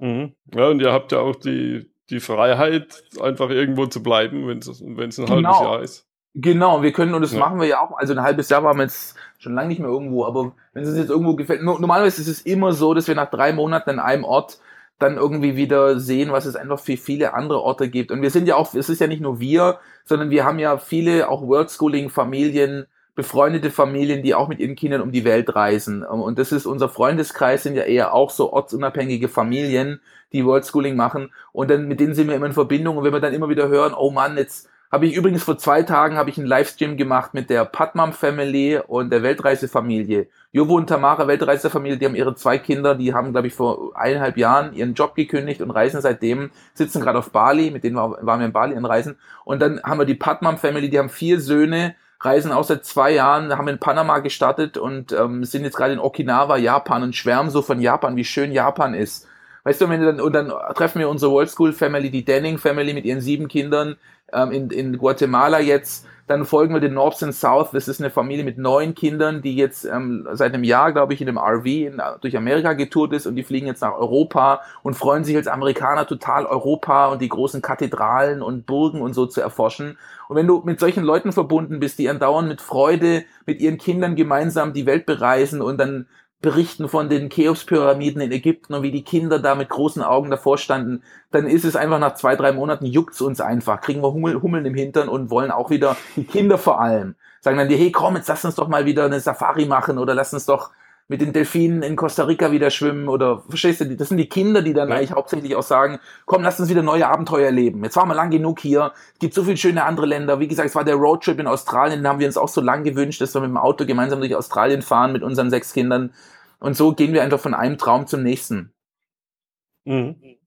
Mhm. 0.00 0.32
Ja, 0.52 0.68
und 0.68 0.80
ihr 0.80 0.92
habt 0.92 1.12
ja 1.12 1.20
auch 1.20 1.36
die, 1.36 1.88
die 2.10 2.18
Freiheit, 2.18 3.04
einfach 3.20 3.50
irgendwo 3.50 3.86
zu 3.86 4.02
bleiben, 4.02 4.48
wenn 4.48 4.58
es 4.58 4.80
ein 4.80 4.96
genau. 4.96 5.28
halbes 5.28 5.60
Jahr 5.60 5.82
ist. 5.82 6.06
Genau, 6.34 6.82
wir 6.82 6.92
können, 6.92 7.14
und 7.14 7.22
das 7.22 7.32
ja. 7.32 7.38
machen 7.38 7.60
wir 7.60 7.66
ja 7.66 7.80
auch, 7.80 7.96
also 7.96 8.12
ein 8.12 8.22
halbes 8.22 8.48
Jahr 8.48 8.64
waren 8.64 8.76
wir 8.76 8.84
jetzt 8.84 9.14
schon 9.38 9.54
lange 9.54 9.68
nicht 9.68 9.80
mehr 9.80 9.88
irgendwo, 9.88 10.24
aber 10.24 10.52
wenn 10.72 10.82
es 10.82 10.88
uns 10.88 10.98
jetzt 10.98 11.10
irgendwo 11.10 11.36
gefällt, 11.36 11.62
normalerweise 11.62 12.20
ist 12.20 12.28
es 12.28 12.42
immer 12.42 12.72
so, 12.72 12.94
dass 12.94 13.06
wir 13.06 13.14
nach 13.14 13.30
drei 13.30 13.52
Monaten 13.52 13.90
an 13.90 14.00
einem 14.00 14.24
Ort 14.24 14.58
dann 14.98 15.16
irgendwie 15.16 15.56
wieder 15.56 16.00
sehen, 16.00 16.32
was 16.32 16.44
es 16.44 16.56
einfach 16.56 16.80
für 16.80 16.96
viele 16.96 17.34
andere 17.34 17.60
Orte 17.60 17.88
gibt. 17.88 18.10
Und 18.10 18.22
wir 18.22 18.30
sind 18.30 18.48
ja 18.48 18.56
auch, 18.56 18.74
es 18.74 18.88
ist 18.88 19.00
ja 19.00 19.06
nicht 19.06 19.22
nur 19.22 19.38
wir, 19.40 19.78
sondern 20.04 20.30
wir 20.30 20.44
haben 20.44 20.58
ja 20.58 20.76
viele 20.78 21.28
auch 21.28 21.46
World 21.46 21.70
Schooling 21.70 22.10
Familien, 22.10 22.86
befreundete 23.14 23.70
Familien, 23.70 24.22
die 24.22 24.34
auch 24.34 24.48
mit 24.48 24.60
ihren 24.60 24.76
Kindern 24.76 25.00
um 25.00 25.10
die 25.10 25.24
Welt 25.24 25.54
reisen. 25.54 26.04
Und 26.04 26.38
das 26.38 26.52
ist 26.52 26.66
unser 26.66 26.88
Freundeskreis, 26.88 27.64
sind 27.64 27.74
ja 27.74 27.82
eher 27.82 28.14
auch 28.14 28.30
so 28.30 28.52
ortsunabhängige 28.52 29.28
Familien, 29.28 30.00
die 30.32 30.44
World 30.44 30.72
machen. 30.94 31.32
Und 31.52 31.70
dann 31.70 31.88
mit 31.88 32.00
denen 32.00 32.14
sind 32.14 32.28
wir 32.28 32.36
immer 32.36 32.46
in 32.46 32.52
Verbindung. 32.52 32.96
Und 32.96 33.04
wenn 33.04 33.12
wir 33.12 33.20
dann 33.20 33.34
immer 33.34 33.48
wieder 33.48 33.68
hören, 33.68 33.94
oh 33.94 34.10
Mann, 34.10 34.36
jetzt 34.36 34.68
habe 34.90 35.06
ich 35.06 35.14
übrigens 35.14 35.42
vor 35.42 35.58
zwei 35.58 35.82
Tagen 35.82 36.16
habe 36.16 36.30
ich 36.30 36.38
einen 36.38 36.46
Livestream 36.46 36.96
gemacht 36.96 37.34
mit 37.34 37.50
der 37.50 37.64
Patmam 37.64 38.12
Family 38.12 38.80
und 38.86 39.10
der 39.10 39.22
Weltreisefamilie. 39.22 40.28
Jovo 40.50 40.76
und 40.76 40.86
Tamara 40.86 41.26
Weltreisefamilie, 41.26 41.98
die 41.98 42.06
haben 42.06 42.14
ihre 42.14 42.34
zwei 42.34 42.56
Kinder, 42.58 42.94
die 42.94 43.12
haben, 43.12 43.32
glaube 43.32 43.48
ich, 43.48 43.54
vor 43.54 43.92
eineinhalb 43.94 44.38
Jahren 44.38 44.72
ihren 44.72 44.94
Job 44.94 45.14
gekündigt 45.14 45.60
und 45.60 45.70
reisen 45.70 46.00
seitdem, 46.00 46.50
sitzen 46.72 47.02
gerade 47.02 47.18
auf 47.18 47.30
Bali, 47.32 47.70
mit 47.70 47.84
denen 47.84 47.96
waren 47.96 48.40
wir 48.40 48.46
in 48.46 48.52
Bali 48.52 48.74
an 48.76 48.86
Reisen. 48.86 49.18
Und 49.44 49.60
dann 49.60 49.82
haben 49.82 49.98
wir 49.98 50.06
die 50.06 50.14
Patmam 50.14 50.56
Family, 50.56 50.88
die 50.88 50.98
haben 50.98 51.10
vier 51.10 51.38
Söhne, 51.38 51.94
reisen 52.20 52.50
auch 52.50 52.64
seit 52.64 52.86
zwei 52.86 53.12
Jahren, 53.12 53.56
haben 53.56 53.68
in 53.68 53.78
Panama 53.78 54.20
gestartet 54.20 54.78
und 54.78 55.12
ähm, 55.12 55.44
sind 55.44 55.64
jetzt 55.64 55.76
gerade 55.76 55.92
in 55.92 56.00
Okinawa, 56.00 56.56
Japan 56.56 57.02
und 57.02 57.14
schwärmen 57.14 57.50
so 57.50 57.60
von 57.60 57.80
Japan, 57.80 58.16
wie 58.16 58.24
schön 58.24 58.52
Japan 58.52 58.94
ist. 58.94 59.28
Weißt 59.64 59.82
du, 59.82 59.88
wenn 59.90 60.00
dann, 60.00 60.20
und 60.20 60.32
dann 60.32 60.48
treffen 60.74 60.98
wir 60.98 61.10
unsere 61.10 61.30
World 61.30 61.50
School 61.50 61.72
Family, 61.74 62.10
die 62.10 62.24
Denning 62.24 62.56
Family 62.56 62.94
mit 62.94 63.04
ihren 63.04 63.20
sieben 63.20 63.48
Kindern 63.48 63.96
ähm, 64.32 64.52
in, 64.52 64.70
in 64.70 64.98
Guatemala 64.98 65.60
jetzt 65.60 66.06
dann 66.28 66.44
folgen 66.44 66.74
wir 66.74 66.80
den 66.80 66.94
North 66.94 67.22
and 67.22 67.34
South. 67.34 67.70
Das 67.72 67.88
ist 67.88 68.00
eine 68.00 68.10
Familie 68.10 68.44
mit 68.44 68.58
neun 68.58 68.94
Kindern, 68.94 69.40
die 69.40 69.56
jetzt 69.56 69.86
ähm, 69.86 70.28
seit 70.32 70.52
einem 70.52 70.62
Jahr, 70.62 70.92
glaube 70.92 71.14
ich, 71.14 71.22
in 71.22 71.28
einem 71.28 71.38
RV 71.38 71.64
in, 71.64 72.02
durch 72.20 72.36
Amerika 72.36 72.74
getourt 72.74 73.14
ist 73.14 73.26
und 73.26 73.34
die 73.34 73.42
fliegen 73.42 73.66
jetzt 73.66 73.80
nach 73.80 73.94
Europa 73.94 74.60
und 74.82 74.94
freuen 74.94 75.24
sich 75.24 75.36
als 75.36 75.48
Amerikaner 75.48 76.06
total 76.06 76.44
Europa 76.44 77.06
und 77.06 77.22
die 77.22 77.30
großen 77.30 77.62
Kathedralen 77.62 78.42
und 78.42 78.66
Burgen 78.66 79.00
und 79.00 79.14
so 79.14 79.24
zu 79.24 79.40
erforschen. 79.40 79.96
Und 80.28 80.36
wenn 80.36 80.46
du 80.46 80.60
mit 80.64 80.78
solchen 80.78 81.02
Leuten 81.02 81.32
verbunden 81.32 81.80
bist, 81.80 81.98
die 81.98 82.10
andauernd 82.10 82.48
mit 82.48 82.60
Freude 82.60 83.24
mit 83.46 83.60
ihren 83.60 83.78
Kindern 83.78 84.14
gemeinsam 84.14 84.74
die 84.74 84.84
Welt 84.84 85.06
bereisen 85.06 85.62
und 85.62 85.78
dann 85.78 86.06
berichten 86.40 86.88
von 86.88 87.08
den 87.08 87.30
Cheops-Pyramiden 87.30 88.20
in 88.20 88.30
Ägypten 88.30 88.74
und 88.74 88.82
wie 88.82 88.92
die 88.92 89.02
Kinder 89.02 89.40
da 89.40 89.54
mit 89.54 89.68
großen 89.68 90.02
Augen 90.02 90.30
davor 90.30 90.56
standen, 90.56 91.02
dann 91.30 91.46
ist 91.46 91.64
es 91.64 91.74
einfach 91.74 91.98
nach 91.98 92.14
zwei, 92.14 92.36
drei 92.36 92.52
Monaten 92.52 92.86
juckt's 92.86 93.20
uns 93.20 93.40
einfach, 93.40 93.80
kriegen 93.80 94.02
wir 94.02 94.12
Hummel, 94.12 94.40
Hummeln 94.40 94.64
im 94.64 94.74
Hintern 94.74 95.08
und 95.08 95.30
wollen 95.30 95.50
auch 95.50 95.70
wieder 95.70 95.96
Kinder 96.30 96.58
vor 96.58 96.80
allem. 96.80 97.16
Sagen 97.40 97.58
dann 97.58 97.68
die, 97.68 97.76
hey 97.76 97.90
komm, 97.90 98.16
jetzt 98.16 98.28
lass 98.28 98.44
uns 98.44 98.54
doch 98.54 98.68
mal 98.68 98.84
wieder 98.84 99.04
eine 99.04 99.20
Safari 99.20 99.66
machen 99.66 99.98
oder 99.98 100.14
lass 100.14 100.32
uns 100.32 100.46
doch 100.46 100.70
mit 101.10 101.22
den 101.22 101.32
Delfinen 101.32 101.82
in 101.82 101.96
Costa 101.96 102.24
Rica 102.24 102.52
wieder 102.52 102.70
schwimmen 102.70 103.08
oder 103.08 103.42
verstehst 103.48 103.80
du, 103.80 103.96
das 103.96 104.08
sind 104.08 104.18
die 104.18 104.28
Kinder, 104.28 104.60
die 104.60 104.74
dann 104.74 104.90
ja. 104.90 104.96
eigentlich 104.96 105.12
hauptsächlich 105.12 105.56
auch 105.56 105.62
sagen, 105.62 105.98
komm, 106.26 106.42
lass 106.42 106.60
uns 106.60 106.68
wieder 106.68 106.82
neue 106.82 107.08
Abenteuer 107.08 107.46
erleben. 107.46 107.82
Jetzt 107.82 107.96
waren 107.96 108.08
wir 108.08 108.14
lang 108.14 108.30
genug 108.30 108.60
hier, 108.60 108.92
es 109.14 109.18
gibt 109.18 109.32
so 109.32 109.42
viele 109.42 109.56
schöne 109.56 109.84
andere 109.84 110.04
Länder. 110.04 110.38
Wie 110.38 110.48
gesagt, 110.48 110.68
es 110.68 110.74
war 110.74 110.84
der 110.84 110.96
Roadtrip 110.96 111.40
in 111.40 111.46
Australien, 111.46 112.00
den 112.00 112.08
haben 112.08 112.18
wir 112.20 112.26
uns 112.26 112.36
auch 112.36 112.48
so 112.48 112.60
lang 112.60 112.84
gewünscht, 112.84 113.22
dass 113.22 113.34
wir 113.34 113.40
mit 113.40 113.48
dem 113.48 113.56
Auto 113.56 113.86
gemeinsam 113.86 114.20
durch 114.20 114.36
Australien 114.36 114.82
fahren 114.82 115.12
mit 115.12 115.22
unseren 115.22 115.48
sechs 115.48 115.72
Kindern. 115.72 116.12
Und 116.60 116.76
so 116.76 116.92
gehen 116.92 117.14
wir 117.14 117.22
einfach 117.22 117.40
von 117.40 117.54
einem 117.54 117.78
Traum 117.78 118.06
zum 118.06 118.22
nächsten. 118.22 118.72
Mhm. 119.86 120.37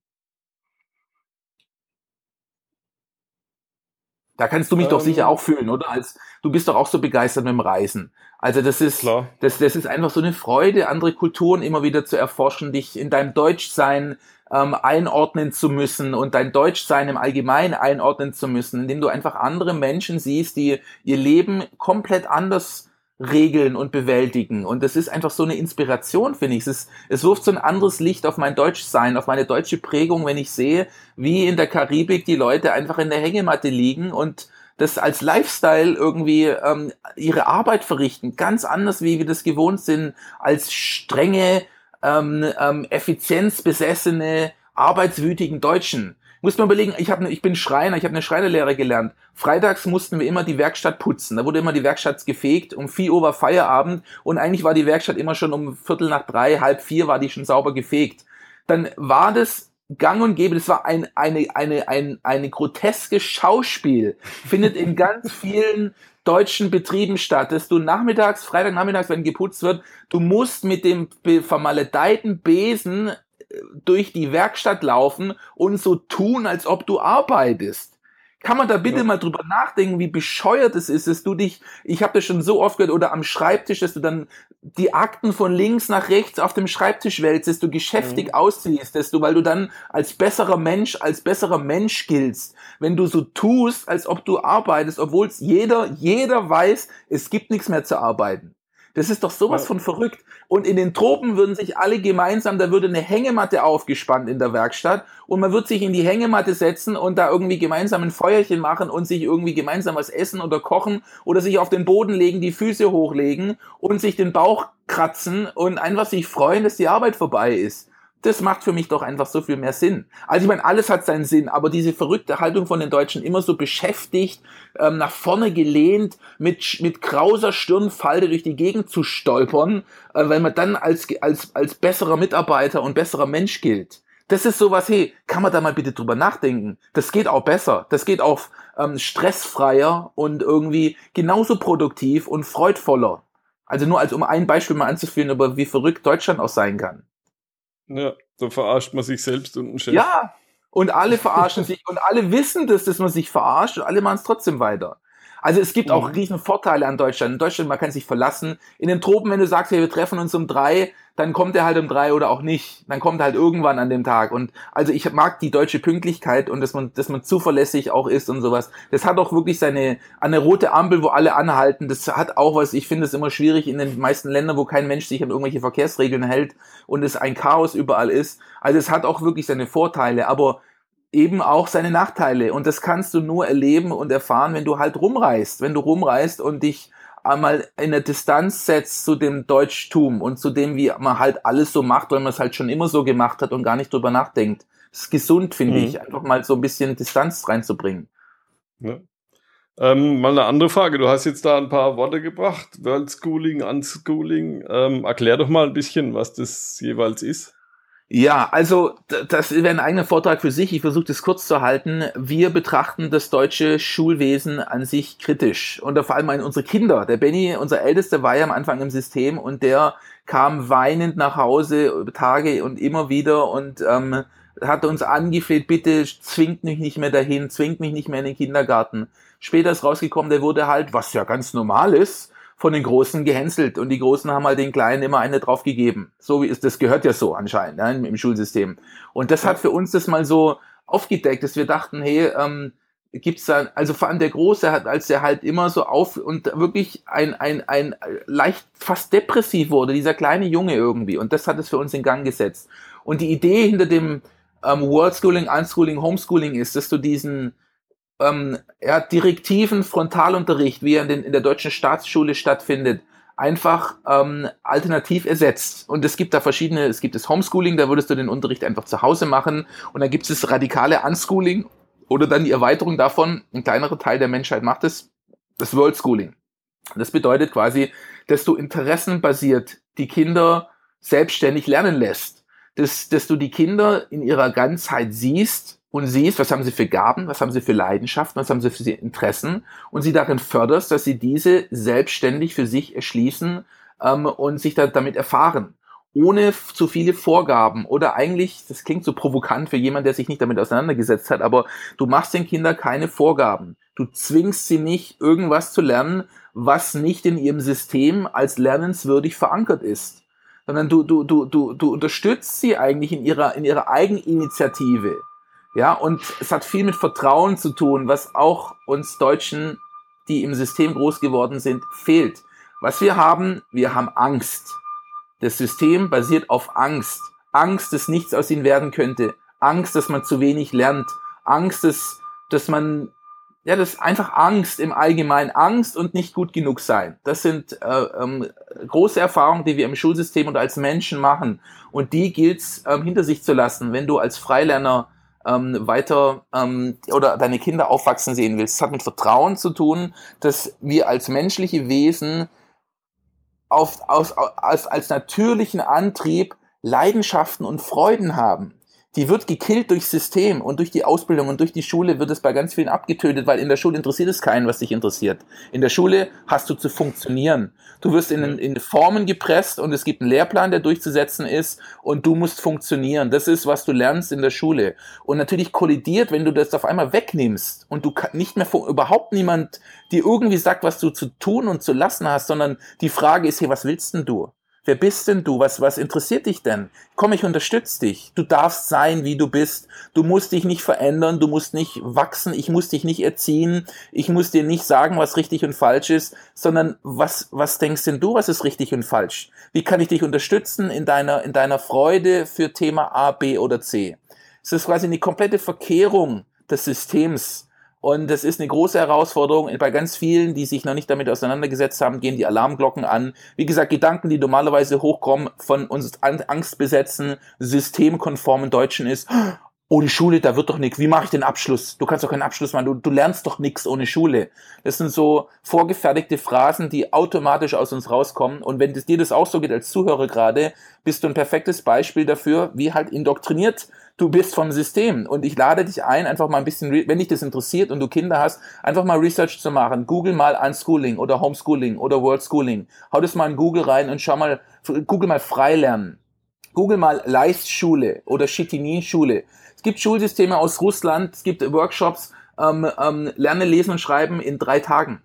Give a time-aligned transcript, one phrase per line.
[4.42, 5.92] Da kannst du mich ähm, doch sicher auch fühlen, oder?
[5.92, 8.12] Als du bist doch auch so begeistert mit dem Reisen.
[8.40, 9.28] Also das ist, klar.
[9.40, 13.12] das, das ist einfach so eine Freude, andere Kulturen immer wieder zu erforschen, dich in
[13.12, 14.18] deinem Deutschsein
[14.52, 19.36] ähm, einordnen zu müssen und dein Deutschsein im Allgemeinen einordnen zu müssen, indem du einfach
[19.36, 22.90] andere Menschen siehst, die ihr Leben komplett anders
[23.22, 24.66] regeln und bewältigen.
[24.66, 26.62] Und das ist einfach so eine Inspiration, finde ich.
[26.62, 30.26] Es, ist, es wirft so ein anderes Licht auf mein Deutschsein, auf meine deutsche Prägung,
[30.26, 34.50] wenn ich sehe, wie in der Karibik die Leute einfach in der Hängematte liegen und
[34.78, 38.36] das als Lifestyle irgendwie ähm, ihre Arbeit verrichten.
[38.36, 41.64] Ganz anders, wie wir das gewohnt sind, als strenge,
[42.02, 46.16] ähm, ähm, effizienzbesessene, arbeitswütigen Deutschen.
[46.42, 49.14] Muss man überlegen, ich, hab, ne, ich bin Schreiner, ich habe eine Schreinerlehre gelernt.
[49.34, 51.38] Freitags mussten wir immer die Werkstatt putzen.
[51.38, 52.74] Da wurde immer die Werkstatt gefegt.
[52.74, 56.26] Um 4 Uhr war Feierabend und eigentlich war die Werkstatt immer schon um Viertel nach
[56.26, 58.26] drei, halb vier war die schon sauber gefegt.
[58.66, 64.18] Dann war das gang und gäbe, das war ein, eine, eine, ein, eine groteske Schauspiel,
[64.22, 70.20] findet in ganz vielen deutschen Betrieben statt, dass du nachmittags, Freitagnachmittags, wenn geputzt wird, du
[70.20, 71.10] musst mit dem
[71.44, 73.12] vermaledeiten Besen
[73.86, 77.92] durch die Werkstatt laufen und so tun, als ob du arbeitest.
[78.44, 79.04] Kann man da bitte ja.
[79.04, 82.60] mal drüber nachdenken, wie bescheuert es ist, dass du dich, ich habe das schon so
[82.60, 84.28] oft gehört, oder am Schreibtisch, dass du dann
[84.62, 88.34] die Akten von links nach rechts auf dem Schreibtisch wälzt, dass du geschäftig mhm.
[88.34, 93.06] ausziehst, dass du, weil du dann als besserer Mensch, als besserer Mensch giltst, wenn du
[93.06, 97.84] so tust, als ob du arbeitest, obwohl es jeder, jeder weiß, es gibt nichts mehr
[97.84, 98.56] zu arbeiten.
[98.94, 100.20] Das ist doch sowas von verrückt.
[100.48, 104.52] Und in den Tropen würden sich alle gemeinsam, da würde eine Hängematte aufgespannt in der
[104.52, 108.60] Werkstatt und man würde sich in die Hängematte setzen und da irgendwie gemeinsam ein Feuerchen
[108.60, 112.42] machen und sich irgendwie gemeinsam was essen oder kochen oder sich auf den Boden legen,
[112.42, 117.16] die Füße hochlegen und sich den Bauch kratzen und einfach sich freuen, dass die Arbeit
[117.16, 117.91] vorbei ist
[118.22, 120.06] das macht für mich doch einfach so viel mehr Sinn.
[120.28, 123.42] Also ich meine, alles hat seinen Sinn, aber diese verrückte Haltung von den Deutschen immer
[123.42, 124.42] so beschäftigt,
[124.80, 130.40] ähm, nach vorne gelehnt, mit, mit krauser Stirnfalte durch die Gegend zu stolpern, äh, weil
[130.40, 134.02] man dann als, als, als besserer Mitarbeiter und besserer Mensch gilt.
[134.28, 136.78] Das ist sowas, hey, kann man da mal bitte drüber nachdenken?
[136.94, 137.88] Das geht auch besser.
[137.90, 138.42] Das geht auch
[138.78, 143.24] ähm, stressfreier und irgendwie genauso produktiv und freudvoller.
[143.66, 147.04] Also nur als um ein Beispiel mal anzuführen, über wie verrückt Deutschland auch sein kann.
[147.98, 149.94] Ja, da verarscht man sich selbst und einen Chef.
[149.94, 150.34] Ja,
[150.70, 154.16] und alle verarschen sich und alle wissen das, dass man sich verarscht und alle machen
[154.16, 155.01] es trotzdem weiter.
[155.42, 156.14] Also es gibt auch mhm.
[156.14, 157.34] riesen Vorteile an Deutschland.
[157.34, 158.60] In Deutschland, man kann sich verlassen.
[158.78, 161.66] In den Tropen, wenn du sagst, hey, wir treffen uns um drei, dann kommt er
[161.66, 162.86] halt um drei oder auch nicht.
[162.88, 164.32] Dann kommt er halt irgendwann an dem Tag.
[164.32, 168.30] Und also ich mag die deutsche Pünktlichkeit und dass man, dass man zuverlässig auch ist
[168.30, 168.72] und sowas.
[168.92, 171.88] Das hat auch wirklich seine, eine rote Ampel, wo alle anhalten.
[171.88, 174.88] Das hat auch was, ich finde es immer schwierig in den meisten Ländern, wo kein
[174.88, 176.56] Mensch sich an irgendwelche Verkehrsregeln hält
[176.88, 178.40] und es ein Chaos überall ist.
[178.62, 180.28] Also es hat auch wirklich seine Vorteile.
[180.28, 180.62] Aber
[181.12, 182.54] eben auch seine Nachteile.
[182.54, 185.62] Und das kannst du nur erleben und erfahren, wenn du halt rumreist.
[185.62, 186.92] Wenn du rumreist und dich
[187.24, 191.74] einmal in der Distanz setzt zu dem Deutschtum und zu dem, wie man halt alles
[191.74, 194.12] so macht, weil man es halt schon immer so gemacht hat und gar nicht drüber
[194.12, 194.66] nachdenkt.
[194.92, 195.86] Das ist gesund, finde mhm.
[195.86, 198.10] ich, einfach mal so ein bisschen Distanz reinzubringen.
[198.80, 199.00] Ja.
[199.80, 200.98] Ähm, mal eine andere Frage.
[200.98, 202.84] Du hast jetzt da ein paar Worte gebracht.
[202.84, 204.64] World Schooling, Unschooling.
[204.70, 207.54] Ähm, erklär doch mal ein bisschen, was das jeweils ist.
[208.14, 208.96] Ja, also
[209.30, 210.74] das wäre ein eigener Vortrag für sich.
[210.74, 212.04] Ich versuche das kurz zu halten.
[212.14, 217.06] Wir betrachten das deutsche Schulwesen an sich kritisch und vor allem unsere Kinder.
[217.06, 219.96] Der Benny, unser Ältester, war ja am Anfang im System und der
[220.26, 224.26] kam weinend nach Hause Tage und immer wieder und ähm,
[224.60, 228.36] hat uns angefleht, bitte zwingt mich nicht mehr dahin, zwingt mich nicht mehr in den
[228.36, 229.08] Kindergarten.
[229.40, 233.80] Später ist rausgekommen, der wurde halt, was ja ganz normal ist, von den Großen gehänselt
[233.80, 236.12] und die Großen haben halt den Kleinen immer eine drauf gegeben.
[236.20, 238.78] So wie ist das gehört ja so anscheinend ne, im, Schulsystem.
[239.14, 242.74] Und das hat für uns das mal so aufgedeckt, dass wir dachten, hey, ähm,
[243.14, 246.52] gibt's da, also vor allem der Große hat, als er halt immer so auf und
[246.54, 247.96] wirklich ein, ein, ein
[248.28, 251.18] leicht fast depressiv wurde, dieser kleine Junge irgendwie.
[251.18, 252.70] Und das hat es für uns in Gang gesetzt.
[253.04, 254.22] Und die Idee hinter dem
[254.64, 257.56] ähm, World Schooling, Unschooling, Homeschooling ist, dass du diesen,
[258.22, 263.02] ähm, ja, direktiven Frontalunterricht, wie er in, den, in der deutschen Staatsschule stattfindet,
[263.38, 265.90] einfach ähm, alternativ ersetzt.
[265.90, 268.86] Und es gibt da verschiedene, es gibt das Homeschooling, da würdest du den Unterricht einfach
[268.86, 269.66] zu Hause machen.
[269.94, 271.66] Und dann gibt es das radikale Unschooling
[272.08, 275.12] oder dann die Erweiterung davon, ein kleinerer Teil der Menschheit macht es,
[275.58, 276.36] das World Schooling.
[276.96, 277.92] Das bedeutet quasi,
[278.28, 280.70] dass du interessenbasiert die Kinder
[281.00, 282.46] selbstständig lernen lässt.
[282.76, 286.88] Dass, dass du die Kinder in ihrer Ganzheit siehst und siehst, was haben sie für
[286.88, 290.90] Gaben, was haben sie für Leidenschaften, was haben sie für Interessen und sie darin förderst,
[290.92, 293.66] dass sie diese selbstständig für sich erschließen
[294.02, 295.76] ähm, und sich da, damit erfahren.
[296.14, 300.42] Ohne zu viele Vorgaben oder eigentlich, das klingt so provokant für jemanden, der sich nicht
[300.42, 301.66] damit auseinandergesetzt hat, aber
[301.98, 303.78] du machst den Kindern keine Vorgaben.
[303.96, 306.24] Du zwingst sie nicht, irgendwas zu lernen,
[306.54, 310.24] was nicht in ihrem System als lernenswürdig verankert ist.
[310.66, 315.18] Sondern du, du, du, du, du unterstützt sie eigentlich in ihrer, in ihrer Eigeninitiative
[315.74, 319.80] ja, und es hat viel mit Vertrauen zu tun, was auch uns Deutschen,
[320.28, 322.44] die im System groß geworden sind, fehlt.
[322.82, 324.76] Was wir haben, wir haben Angst.
[325.40, 327.22] Das System basiert auf Angst.
[327.52, 329.36] Angst, dass nichts aus ihnen werden könnte.
[329.60, 331.08] Angst, dass man zu wenig lernt.
[331.46, 332.20] Angst, dass,
[332.50, 333.12] dass man,
[333.64, 335.52] ja, das ist einfach Angst im Allgemeinen.
[335.52, 337.18] Angst und nicht gut genug sein.
[337.24, 338.48] Das sind äh, ähm,
[338.88, 341.62] große Erfahrungen, die wir im Schulsystem und als Menschen machen.
[341.92, 345.08] Und die gilt's ähm, hinter sich zu lassen, wenn du als Freilerner
[345.46, 348.76] ähm, weiter ähm, oder deine Kinder aufwachsen sehen willst.
[348.76, 352.50] Es hat mit Vertrauen zu tun, dass wir als menschliche Wesen
[353.70, 358.74] auf, aus, als, als natürlichen Antrieb Leidenschaften und Freuden haben.
[359.16, 362.40] Die wird gekillt durchs System und durch die Ausbildung und durch die Schule wird es
[362.40, 365.42] bei ganz vielen abgetötet, weil in der Schule interessiert es keinen, was dich interessiert.
[365.74, 367.74] In der Schule hast du zu funktionieren.
[368.00, 372.26] Du wirst in, in Formen gepresst und es gibt einen Lehrplan, der durchzusetzen ist und
[372.26, 373.32] du musst funktionieren.
[373.32, 374.96] Das ist, was du lernst in der Schule.
[375.26, 379.82] Und natürlich kollidiert, wenn du das auf einmal wegnimmst und du nicht mehr überhaupt niemand
[380.12, 383.60] dir irgendwie sagt, was du zu tun und zu lassen hast, sondern die Frage ist
[383.60, 384.52] hier, was willst denn du?
[384.84, 385.60] Wer bist denn du?
[385.60, 386.90] Was, was interessiert dich denn?
[387.16, 388.32] Komm, ich unterstütze dich.
[388.34, 389.88] Du darfst sein, wie du bist.
[390.16, 391.40] Du musst dich nicht verändern.
[391.40, 392.54] Du musst nicht wachsen.
[392.56, 393.86] Ich muss dich nicht erziehen.
[394.12, 398.20] Ich muss dir nicht sagen, was richtig und falsch ist, sondern was, was denkst denn
[398.20, 399.52] du, was ist richtig und falsch?
[399.72, 403.82] Wie kann ich dich unterstützen in deiner, in deiner Freude für Thema A, B oder
[403.82, 404.18] C?
[404.64, 407.68] Es ist quasi eine komplette Verkehrung des Systems
[408.02, 409.70] und das ist eine große Herausforderung.
[409.78, 413.34] Bei ganz vielen, die sich noch nicht damit auseinandergesetzt haben, gehen die Alarmglocken an.
[413.56, 419.30] Wie gesagt, Gedanken, die normalerweise hochkommen von uns angstbesetzten, systemkonformen Deutschen ist,
[419.88, 421.00] ohne Schule, da wird doch nichts.
[421.00, 421.98] Wie mache ich den Abschluss?
[421.98, 422.86] Du kannst doch keinen Abschluss machen.
[422.86, 424.50] Du, du lernst doch nichts ohne Schule.
[424.86, 428.64] Das sind so vorgefertigte Phrasen, die automatisch aus uns rauskommen.
[428.64, 430.72] Und wenn das, dir das auch so geht als Zuhörer gerade,
[431.04, 435.26] bist du ein perfektes Beispiel dafür, wie halt indoktriniert du bist vom System.
[435.26, 438.08] Und ich lade dich ein, einfach mal ein bisschen, wenn dich das interessiert und du
[438.08, 440.06] Kinder hast, einfach mal Research zu machen.
[440.08, 442.88] Google mal Unschooling oder Homeschooling oder World Schooling.
[443.12, 444.62] Hau das mal in Google rein und schau mal,
[445.08, 446.20] Google mal Freilernen.
[446.74, 449.44] Google mal Leistschule oder Chitinin-Schule.
[449.76, 454.60] Es gibt Schulsysteme aus Russland, es gibt Workshops, ähm, ähm, lerne lesen und schreiben in
[454.60, 455.22] drei Tagen.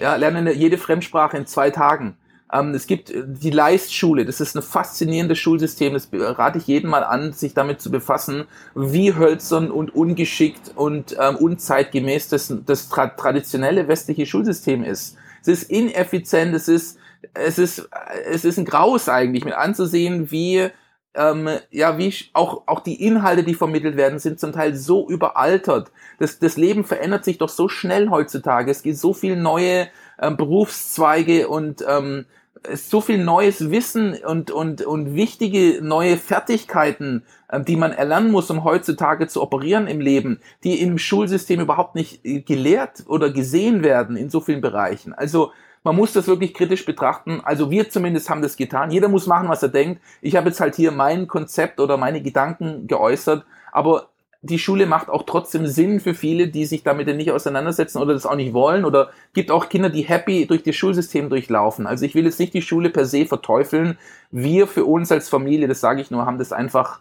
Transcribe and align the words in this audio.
Ja, 0.00 0.16
lerne 0.16 0.52
jede 0.52 0.78
Fremdsprache 0.78 1.36
in 1.36 1.46
zwei 1.46 1.70
Tagen. 1.70 2.16
Ähm, 2.52 2.74
es 2.74 2.86
gibt 2.86 3.10
äh, 3.10 3.24
die 3.26 3.50
Leistschule, 3.50 4.24
das 4.24 4.40
ist 4.40 4.56
ein 4.56 4.62
faszinierendes 4.62 5.38
Schulsystem, 5.38 5.92
das 5.92 6.08
rate 6.12 6.58
ich 6.58 6.66
jedem 6.66 6.90
mal 6.90 7.04
an, 7.04 7.32
sich 7.32 7.54
damit 7.54 7.80
zu 7.80 7.90
befassen, 7.90 8.44
wie 8.74 9.14
hölzern 9.14 9.70
und 9.70 9.94
ungeschickt 9.94 10.72
und 10.74 11.16
ähm, 11.20 11.36
unzeitgemäß 11.36 12.28
das, 12.28 12.54
das 12.66 12.88
tra 12.88 13.08
traditionelle 13.08 13.88
westliche 13.88 14.26
Schulsystem 14.26 14.84
ist. 14.84 15.16
Es 15.42 15.48
ist 15.48 15.70
ineffizient, 15.70 16.54
es 16.54 16.68
ist, 16.68 16.98
es 17.34 17.58
ist, 17.58 17.88
es 18.30 18.44
ist 18.44 18.58
ein 18.58 18.64
Graus 18.64 19.08
eigentlich, 19.08 19.44
mit 19.44 19.54
anzusehen, 19.54 20.30
wie 20.30 20.70
ähm, 21.14 21.48
ja, 21.70 21.98
wie 21.98 22.14
auch, 22.34 22.62
auch 22.66 22.80
die 22.80 23.04
Inhalte, 23.04 23.42
die 23.42 23.54
vermittelt 23.54 23.96
werden, 23.96 24.18
sind 24.18 24.38
zum 24.38 24.52
Teil 24.52 24.76
so 24.76 25.08
überaltert. 25.08 25.90
Das, 26.18 26.38
das 26.38 26.56
Leben 26.56 26.84
verändert 26.84 27.24
sich 27.24 27.38
doch 27.38 27.48
so 27.48 27.68
schnell 27.68 28.10
heutzutage. 28.10 28.70
Es 28.70 28.82
gibt 28.82 28.96
so 28.96 29.12
viele 29.12 29.36
neue 29.36 29.88
ähm, 30.20 30.36
Berufszweige 30.36 31.48
und 31.48 31.84
ähm, 31.86 32.26
so 32.74 33.00
viel 33.00 33.22
neues 33.22 33.70
Wissen 33.70 34.16
und, 34.24 34.50
und, 34.50 34.82
und 34.82 35.14
wichtige 35.14 35.80
neue 35.82 36.16
Fertigkeiten, 36.16 37.24
ähm, 37.50 37.64
die 37.64 37.76
man 37.76 37.92
erlernen 37.92 38.30
muss, 38.30 38.50
um 38.50 38.64
heutzutage 38.64 39.26
zu 39.28 39.42
operieren 39.42 39.86
im 39.86 40.00
Leben, 40.00 40.40
die 40.64 40.80
im 40.80 40.98
Schulsystem 40.98 41.60
überhaupt 41.60 41.94
nicht 41.94 42.24
äh, 42.24 42.40
gelehrt 42.40 43.04
oder 43.06 43.30
gesehen 43.30 43.82
werden 43.82 44.16
in 44.16 44.30
so 44.30 44.40
vielen 44.40 44.60
Bereichen. 44.60 45.12
Also 45.14 45.52
man 45.82 45.96
muss 45.96 46.12
das 46.12 46.26
wirklich 46.26 46.52
kritisch 46.52 46.84
betrachten. 46.84 47.40
Also 47.42 47.70
wir 47.70 47.88
zumindest 47.88 48.28
haben 48.28 48.42
das 48.42 48.56
getan. 48.56 48.90
Jeder 48.90 49.08
muss 49.08 49.26
machen, 49.26 49.48
was 49.48 49.62
er 49.62 49.70
denkt. 49.70 50.02
Ich 50.20 50.36
habe 50.36 50.48
jetzt 50.48 50.60
halt 50.60 50.76
hier 50.76 50.92
mein 50.92 51.26
Konzept 51.26 51.80
oder 51.80 51.96
meine 51.96 52.20
Gedanken 52.20 52.86
geäußert, 52.86 53.44
aber 53.72 54.08
die 54.42 54.58
Schule 54.58 54.86
macht 54.86 55.10
auch 55.10 55.24
trotzdem 55.24 55.66
Sinn 55.66 56.00
für 56.00 56.14
viele, 56.14 56.48
die 56.48 56.64
sich 56.64 56.82
damit 56.82 57.14
nicht 57.14 57.30
auseinandersetzen 57.30 57.98
oder 57.98 58.14
das 58.14 58.24
auch 58.24 58.36
nicht 58.36 58.54
wollen. 58.54 58.84
Oder 58.86 59.10
gibt 59.34 59.50
auch 59.50 59.68
Kinder, 59.68 59.90
die 59.90 60.02
happy 60.02 60.46
durch 60.46 60.62
das 60.62 60.76
Schulsystem 60.76 61.28
durchlaufen. 61.28 61.86
Also 61.86 62.06
ich 62.06 62.14
will 62.14 62.24
jetzt 62.24 62.40
nicht 62.40 62.54
die 62.54 62.62
Schule 62.62 62.88
per 62.88 63.04
se 63.04 63.26
verteufeln. 63.26 63.98
Wir 64.30 64.66
für 64.66 64.86
uns 64.86 65.12
als 65.12 65.28
Familie, 65.28 65.68
das 65.68 65.80
sage 65.80 66.00
ich 66.00 66.10
nur, 66.10 66.24
haben 66.24 66.38
das 66.38 66.52
einfach 66.52 67.00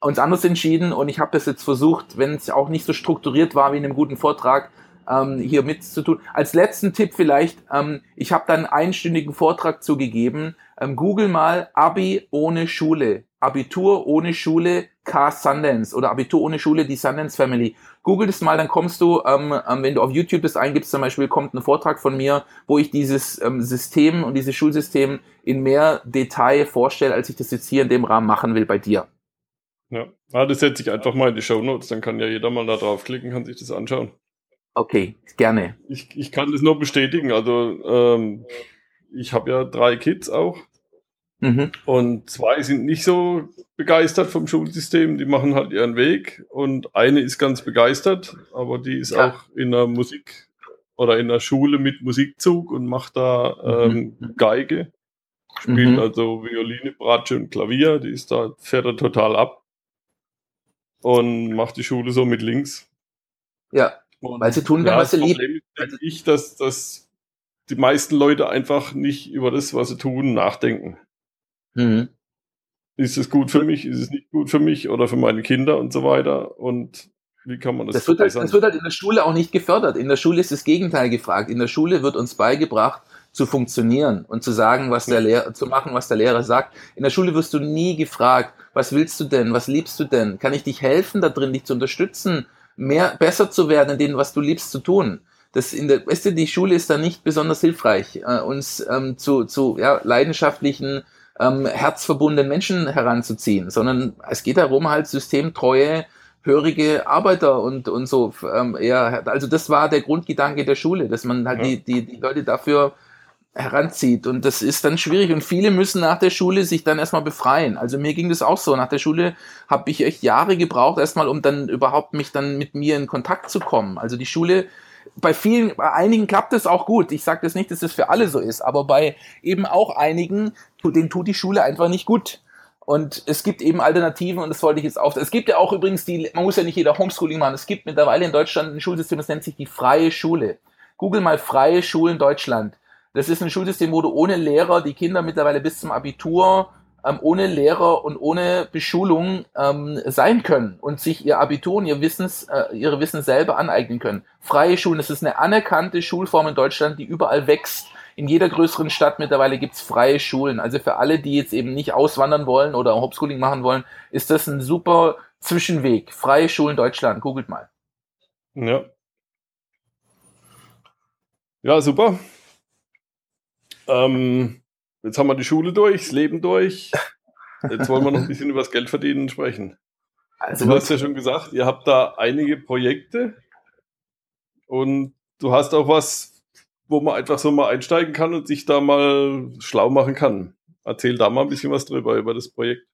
uns 0.00 0.18
anders 0.18 0.44
entschieden 0.44 0.92
und 0.92 1.08
ich 1.08 1.18
habe 1.18 1.30
das 1.32 1.46
jetzt 1.46 1.62
versucht, 1.62 2.18
wenn 2.18 2.34
es 2.34 2.50
auch 2.50 2.68
nicht 2.68 2.84
so 2.84 2.92
strukturiert 2.92 3.54
war 3.54 3.72
wie 3.72 3.78
in 3.78 3.84
einem 3.84 3.94
guten 3.94 4.16
Vortrag, 4.18 4.70
ähm, 5.08 5.38
hier 5.38 5.62
mitzutun. 5.62 6.20
Als 6.32 6.54
letzten 6.54 6.92
Tipp 6.92 7.12
vielleicht, 7.14 7.58
ähm, 7.72 8.02
ich 8.16 8.32
habe 8.32 8.44
dann 8.46 8.66
einen 8.66 8.86
einstündigen 8.86 9.32
Vortrag 9.32 9.82
zugegeben. 9.82 10.56
Ähm, 10.78 10.96
Google 10.96 11.28
mal 11.28 11.70
Abi 11.74 12.26
ohne 12.30 12.68
Schule, 12.68 13.24
Abitur 13.44 14.06
ohne 14.06 14.34
Schule, 14.34 14.88
K 15.04 15.30
Sundance 15.30 15.94
oder 15.94 16.10
Abitur 16.10 16.40
ohne 16.40 16.58
Schule, 16.58 16.86
die 16.86 16.96
Sundance 16.96 17.36
Family. 17.36 17.76
Google 18.02 18.26
das 18.26 18.40
mal, 18.40 18.56
dann 18.56 18.68
kommst 18.68 19.00
du, 19.00 19.22
ähm, 19.24 19.54
ähm, 19.68 19.82
wenn 19.82 19.94
du 19.94 20.02
auf 20.02 20.10
YouTube 20.10 20.42
das 20.42 20.56
eingibst, 20.56 20.90
zum 20.90 21.00
Beispiel 21.00 21.28
kommt 21.28 21.54
ein 21.54 21.62
Vortrag 21.62 22.00
von 22.00 22.16
mir, 22.16 22.44
wo 22.66 22.78
ich 22.78 22.90
dieses 22.90 23.40
ähm, 23.40 23.62
System 23.62 24.24
und 24.24 24.34
dieses 24.34 24.54
Schulsystem 24.54 25.20
in 25.44 25.62
mehr 25.62 26.02
Detail 26.04 26.66
vorstelle, 26.66 27.14
als 27.14 27.28
ich 27.28 27.36
das 27.36 27.50
jetzt 27.50 27.68
hier 27.68 27.82
in 27.82 27.88
dem 27.88 28.04
Rahmen 28.04 28.26
machen 28.26 28.54
will 28.54 28.66
bei 28.66 28.78
dir. 28.78 29.06
Ja, 29.90 30.06
ah, 30.32 30.46
das 30.46 30.60
setze 30.60 30.82
ich 30.82 30.90
einfach 30.90 31.14
mal 31.14 31.28
in 31.28 31.36
die 31.36 31.42
Show 31.42 31.62
Notes, 31.62 31.88
dann 31.88 32.00
kann 32.00 32.18
ja 32.18 32.26
jeder 32.26 32.50
mal 32.50 32.66
da 32.66 32.76
draufklicken, 32.76 33.30
kann 33.30 33.44
sich 33.44 33.58
das 33.58 33.70
anschauen. 33.70 34.10
Okay, 34.74 35.14
gerne. 35.36 35.76
Ich, 35.88 36.16
ich 36.16 36.32
kann 36.32 36.50
das 36.50 36.60
nur 36.60 36.78
bestätigen. 36.78 37.30
Also 37.30 37.78
ähm, 37.84 38.44
ich 39.14 39.32
habe 39.32 39.50
ja 39.50 39.64
drei 39.64 39.96
Kids 39.96 40.28
auch. 40.28 40.58
Mhm. 41.44 41.72
Und 41.84 42.30
zwei 42.30 42.62
sind 42.62 42.86
nicht 42.86 43.04
so 43.04 43.50
begeistert 43.76 44.30
vom 44.30 44.46
Schulsystem, 44.46 45.18
die 45.18 45.26
machen 45.26 45.54
halt 45.54 45.72
ihren 45.72 45.94
Weg. 45.94 46.42
Und 46.48 46.96
eine 46.96 47.20
ist 47.20 47.38
ganz 47.38 47.60
begeistert, 47.60 48.34
aber 48.54 48.78
die 48.78 48.98
ist 48.98 49.10
ja. 49.10 49.28
auch 49.28 49.44
in 49.54 49.70
der 49.70 49.86
Musik 49.86 50.48
oder 50.96 51.18
in 51.18 51.28
der 51.28 51.40
Schule 51.40 51.78
mit 51.78 52.00
Musikzug 52.00 52.70
und 52.70 52.86
macht 52.86 53.16
da 53.16 53.56
ähm, 53.62 54.16
mhm. 54.18 54.34
Geige. 54.38 54.90
Spielt 55.60 55.90
mhm. 55.90 55.98
also 55.98 56.42
Violine, 56.42 56.92
Bratsche 56.92 57.36
und 57.36 57.50
Klavier. 57.50 57.98
Die 57.98 58.10
ist 58.10 58.30
da, 58.30 58.54
fährt 58.58 58.86
er 58.86 58.96
total 58.96 59.36
ab. 59.36 59.62
Und 61.02 61.52
macht 61.52 61.76
die 61.76 61.84
Schule 61.84 62.10
so 62.12 62.24
mit 62.24 62.40
links. 62.40 62.90
Ja. 63.70 63.92
Und 64.20 64.40
Weil 64.40 64.52
sie 64.54 64.64
tun, 64.64 64.86
ja, 64.86 64.96
was 64.96 65.10
sie 65.10 65.18
lieben. 65.18 65.60
Denke 65.78 65.98
ich, 66.00 66.24
dass, 66.24 66.56
dass 66.56 67.10
die 67.68 67.76
meisten 67.76 68.14
Leute 68.14 68.48
einfach 68.48 68.94
nicht 68.94 69.30
über 69.30 69.50
das, 69.50 69.74
was 69.74 69.90
sie 69.90 69.98
tun, 69.98 70.32
nachdenken. 70.32 70.96
Mhm. 71.74 72.08
Ist 72.96 73.16
es 73.16 73.28
gut 73.28 73.50
für 73.50 73.64
mich? 73.64 73.86
Ist 73.86 74.00
es 74.00 74.10
nicht 74.10 74.30
gut 74.30 74.50
für 74.50 74.60
mich 74.60 74.88
oder 74.88 75.08
für 75.08 75.16
meine 75.16 75.42
Kinder 75.42 75.78
und 75.78 75.92
so 75.92 76.04
weiter? 76.04 76.58
Und 76.58 77.10
wie 77.44 77.58
kann 77.58 77.76
man 77.76 77.86
das 77.86 77.94
das 77.94 78.08
wird, 78.08 78.20
halt, 78.20 78.34
das 78.34 78.52
wird 78.52 78.62
halt 78.62 78.74
in 78.74 78.84
der 78.84 78.90
Schule 78.90 79.24
auch 79.24 79.34
nicht 79.34 79.52
gefördert. 79.52 79.96
In 79.96 80.08
der 80.08 80.16
Schule 80.16 80.40
ist 80.40 80.52
das 80.52 80.64
Gegenteil 80.64 81.10
gefragt. 81.10 81.50
In 81.50 81.58
der 81.58 81.66
Schule 81.66 82.02
wird 82.02 82.16
uns 82.16 82.34
beigebracht, 82.34 83.02
zu 83.32 83.46
funktionieren 83.46 84.24
und 84.26 84.44
zu 84.44 84.52
sagen, 84.52 84.92
was 84.92 85.06
der 85.06 85.20
Lehrer, 85.20 85.52
zu 85.52 85.66
machen, 85.66 85.92
was 85.92 86.08
der 86.08 86.16
Lehrer 86.16 86.44
sagt. 86.44 86.74
In 86.94 87.02
der 87.02 87.10
Schule 87.10 87.34
wirst 87.34 87.52
du 87.52 87.58
nie 87.58 87.96
gefragt, 87.96 88.54
was 88.72 88.92
willst 88.92 89.18
du 89.18 89.24
denn? 89.24 89.52
Was 89.52 89.66
liebst 89.66 89.98
du 89.98 90.04
denn? 90.04 90.38
Kann 90.38 90.52
ich 90.52 90.62
dich 90.62 90.80
helfen 90.80 91.20
da 91.20 91.28
drin, 91.28 91.52
dich 91.52 91.64
zu 91.64 91.74
unterstützen? 91.74 92.46
mehr 92.76 93.16
besser 93.18 93.50
zu 93.50 93.68
werden 93.68 93.90
in 93.90 93.98
dem, 93.98 94.16
was 94.16 94.32
du 94.32 94.40
liebst 94.40 94.70
zu 94.70 94.80
tun. 94.80 95.20
Das 95.52 95.72
in 95.72 95.86
der, 95.86 96.04
weißt 96.04 96.26
du, 96.26 96.32
die 96.32 96.48
Schule 96.48 96.74
ist 96.74 96.90
da 96.90 96.98
nicht 96.98 97.22
besonders 97.22 97.60
hilfreich, 97.60 98.16
äh, 98.26 98.40
uns 98.40 98.84
ähm, 98.90 99.18
zu, 99.18 99.44
zu 99.44 99.76
ja, 99.78 100.00
leidenschaftlichen, 100.02 101.02
ähm, 101.40 101.66
herzverbundenen 101.66 102.48
Menschen 102.48 102.88
heranzuziehen, 102.88 103.70
sondern 103.70 104.14
es 104.28 104.42
geht 104.42 104.56
darum, 104.56 104.88
halt 104.88 105.06
systemtreue, 105.06 106.06
hörige 106.42 107.06
Arbeiter 107.06 107.60
und, 107.60 107.88
und 107.88 108.06
so. 108.06 108.34
Ähm, 108.54 108.76
ja, 108.80 109.22
also 109.24 109.46
das 109.46 109.70
war 109.70 109.88
der 109.88 110.02
Grundgedanke 110.02 110.64
der 110.64 110.74
Schule, 110.74 111.08
dass 111.08 111.24
man 111.24 111.48
halt 111.48 111.60
ja. 111.60 111.64
die, 111.64 111.84
die, 111.84 112.06
die 112.06 112.16
Leute 112.16 112.44
dafür 112.44 112.92
heranzieht. 113.54 114.26
Und 114.26 114.44
das 114.44 114.62
ist 114.62 114.84
dann 114.84 114.98
schwierig. 114.98 115.32
Und 115.32 115.42
viele 115.42 115.70
müssen 115.70 116.00
nach 116.00 116.18
der 116.18 116.30
Schule 116.30 116.64
sich 116.64 116.84
dann 116.84 116.98
erstmal 116.98 117.22
befreien. 117.22 117.78
Also 117.78 117.98
mir 117.98 118.14
ging 118.14 118.28
das 118.28 118.42
auch 118.42 118.58
so. 118.58 118.74
Nach 118.76 118.88
der 118.88 118.98
Schule 118.98 119.36
habe 119.68 119.90
ich 119.90 120.04
echt 120.04 120.22
Jahre 120.22 120.56
gebraucht, 120.56 120.98
erstmal, 120.98 121.28
um 121.28 121.40
dann 121.40 121.68
überhaupt 121.68 122.14
mich 122.14 122.32
dann 122.32 122.58
mit 122.58 122.74
mir 122.74 122.96
in 122.96 123.06
Kontakt 123.06 123.50
zu 123.50 123.60
kommen. 123.60 123.96
Also 123.96 124.16
die 124.16 124.26
Schule, 124.26 124.66
bei 125.16 125.34
vielen, 125.34 125.74
bei 125.76 125.92
einigen 125.92 126.26
klappt 126.26 126.52
es 126.52 126.66
auch 126.66 126.86
gut. 126.86 127.12
Ich 127.12 127.24
sage 127.24 127.40
das 127.42 127.54
nicht, 127.54 127.70
dass 127.70 127.82
es 127.82 127.92
für 127.92 128.08
alle 128.08 128.28
so 128.28 128.38
ist, 128.40 128.60
aber 128.60 128.84
bei 128.84 129.16
eben 129.42 129.66
auch 129.66 129.96
einigen, 129.96 130.52
denen 130.82 131.10
tut 131.10 131.28
die 131.28 131.34
Schule 131.34 131.62
einfach 131.62 131.88
nicht 131.88 132.04
gut. 132.06 132.40
Und 132.80 133.22
es 133.26 133.42
gibt 133.42 133.62
eben 133.62 133.80
Alternativen 133.80 134.42
und 134.42 134.50
das 134.50 134.62
wollte 134.62 134.80
ich 134.80 134.84
jetzt 134.84 135.00
auch. 135.00 135.16
Es 135.16 135.30
gibt 135.30 135.48
ja 135.48 135.56
auch 135.56 135.72
übrigens 135.72 136.04
die, 136.04 136.30
man 136.34 136.44
muss 136.44 136.56
ja 136.56 136.62
nicht 136.62 136.76
jeder 136.76 136.98
Homeschooling 136.98 137.38
machen. 137.38 137.54
Es 137.54 137.66
gibt 137.66 137.86
mittlerweile 137.86 138.26
in 138.26 138.32
Deutschland 138.32 138.74
ein 138.74 138.80
Schulsystem, 138.80 139.16
das 139.16 139.28
nennt 139.28 139.42
sich 139.42 139.56
die 139.56 139.66
freie 139.66 140.10
Schule. 140.10 140.58
Google 140.98 141.22
mal 141.22 141.38
freie 141.38 141.82
Schulen 141.82 142.18
Deutschland. 142.18 142.76
Das 143.14 143.28
ist 143.28 143.42
ein 143.42 143.50
Schulsystem, 143.50 143.92
wo 143.92 144.02
du 144.02 144.10
ohne 144.10 144.36
Lehrer 144.36 144.82
die 144.82 144.92
Kinder 144.92 145.22
mittlerweile 145.22 145.60
bis 145.60 145.80
zum 145.80 145.92
Abitur 145.92 146.68
ähm, 147.04 147.18
ohne 147.20 147.46
Lehrer 147.46 148.04
und 148.04 148.16
ohne 148.16 148.68
Beschulung 148.70 149.44
ähm, 149.56 150.00
sein 150.06 150.42
können 150.42 150.78
und 150.80 151.00
sich 151.00 151.24
ihr 151.26 151.38
Abitur 151.38 151.76
und 151.76 151.86
ihr 151.86 152.00
Wissens, 152.00 152.44
äh, 152.44 152.74
ihre 152.74 153.00
Wissen 153.00 153.22
selber 153.22 153.58
aneignen 153.58 153.98
können. 153.98 154.24
Freie 154.40 154.76
Schulen, 154.76 154.98
das 154.98 155.10
ist 155.10 155.24
eine 155.24 155.38
anerkannte 155.38 156.02
Schulform 156.02 156.48
in 156.48 156.54
Deutschland, 156.54 156.98
die 156.98 157.04
überall 157.04 157.46
wächst. 157.46 157.88
In 158.16 158.28
jeder 158.28 158.48
größeren 158.48 158.90
Stadt 158.90 159.18
mittlerweile 159.18 159.58
gibt's 159.58 159.80
freie 159.80 160.20
Schulen. 160.20 160.60
Also 160.60 160.78
für 160.78 160.96
alle, 160.96 161.18
die 161.18 161.34
jetzt 161.34 161.52
eben 161.52 161.74
nicht 161.74 161.92
auswandern 161.92 162.46
wollen 162.46 162.74
oder 162.74 162.94
Homeschooling 162.94 163.38
machen 163.38 163.64
wollen, 163.64 163.84
ist 164.10 164.30
das 164.30 164.46
ein 164.46 164.60
super 164.60 165.16
Zwischenweg. 165.40 166.12
Freie 166.12 166.48
Schulen 166.48 166.76
Deutschland, 166.76 167.20
googelt 167.20 167.48
mal. 167.48 167.68
Ja. 168.54 168.84
Ja, 171.62 171.80
super. 171.80 172.18
Ähm, 173.86 174.63
jetzt 175.04 175.18
haben 175.18 175.28
wir 175.28 175.34
die 175.34 175.44
Schule 175.44 175.72
durch, 175.72 176.02
das 176.02 176.12
Leben 176.12 176.40
durch. 176.40 176.90
Jetzt 177.70 177.88
wollen 177.88 178.04
wir 178.04 178.10
noch 178.10 178.20
ein 178.20 178.28
bisschen 178.28 178.50
über 178.50 178.60
das 178.60 178.70
Geld 178.70 178.90
verdienen 178.90 179.28
sprechen. 179.28 179.78
Also, 180.38 180.66
du 180.66 180.72
hast 180.72 180.90
ja 180.90 180.98
schon 180.98 181.14
gesagt, 181.14 181.52
ihr 181.52 181.64
habt 181.64 181.86
da 181.86 182.14
einige 182.18 182.56
Projekte 182.56 183.34
und 184.66 185.14
du 185.38 185.52
hast 185.52 185.72
auch 185.72 185.88
was, 185.88 186.42
wo 186.88 187.00
man 187.00 187.14
einfach 187.14 187.38
so 187.38 187.50
mal 187.50 187.70
einsteigen 187.70 188.12
kann 188.12 188.34
und 188.34 188.46
sich 188.46 188.66
da 188.66 188.80
mal 188.80 189.50
schlau 189.60 189.88
machen 189.88 190.14
kann. 190.14 190.56
Erzähl 190.84 191.16
da 191.16 191.30
mal 191.30 191.42
ein 191.42 191.48
bisschen 191.48 191.72
was 191.72 191.86
drüber, 191.86 192.16
über 192.16 192.34
das 192.34 192.50
Projekt. 192.50 192.86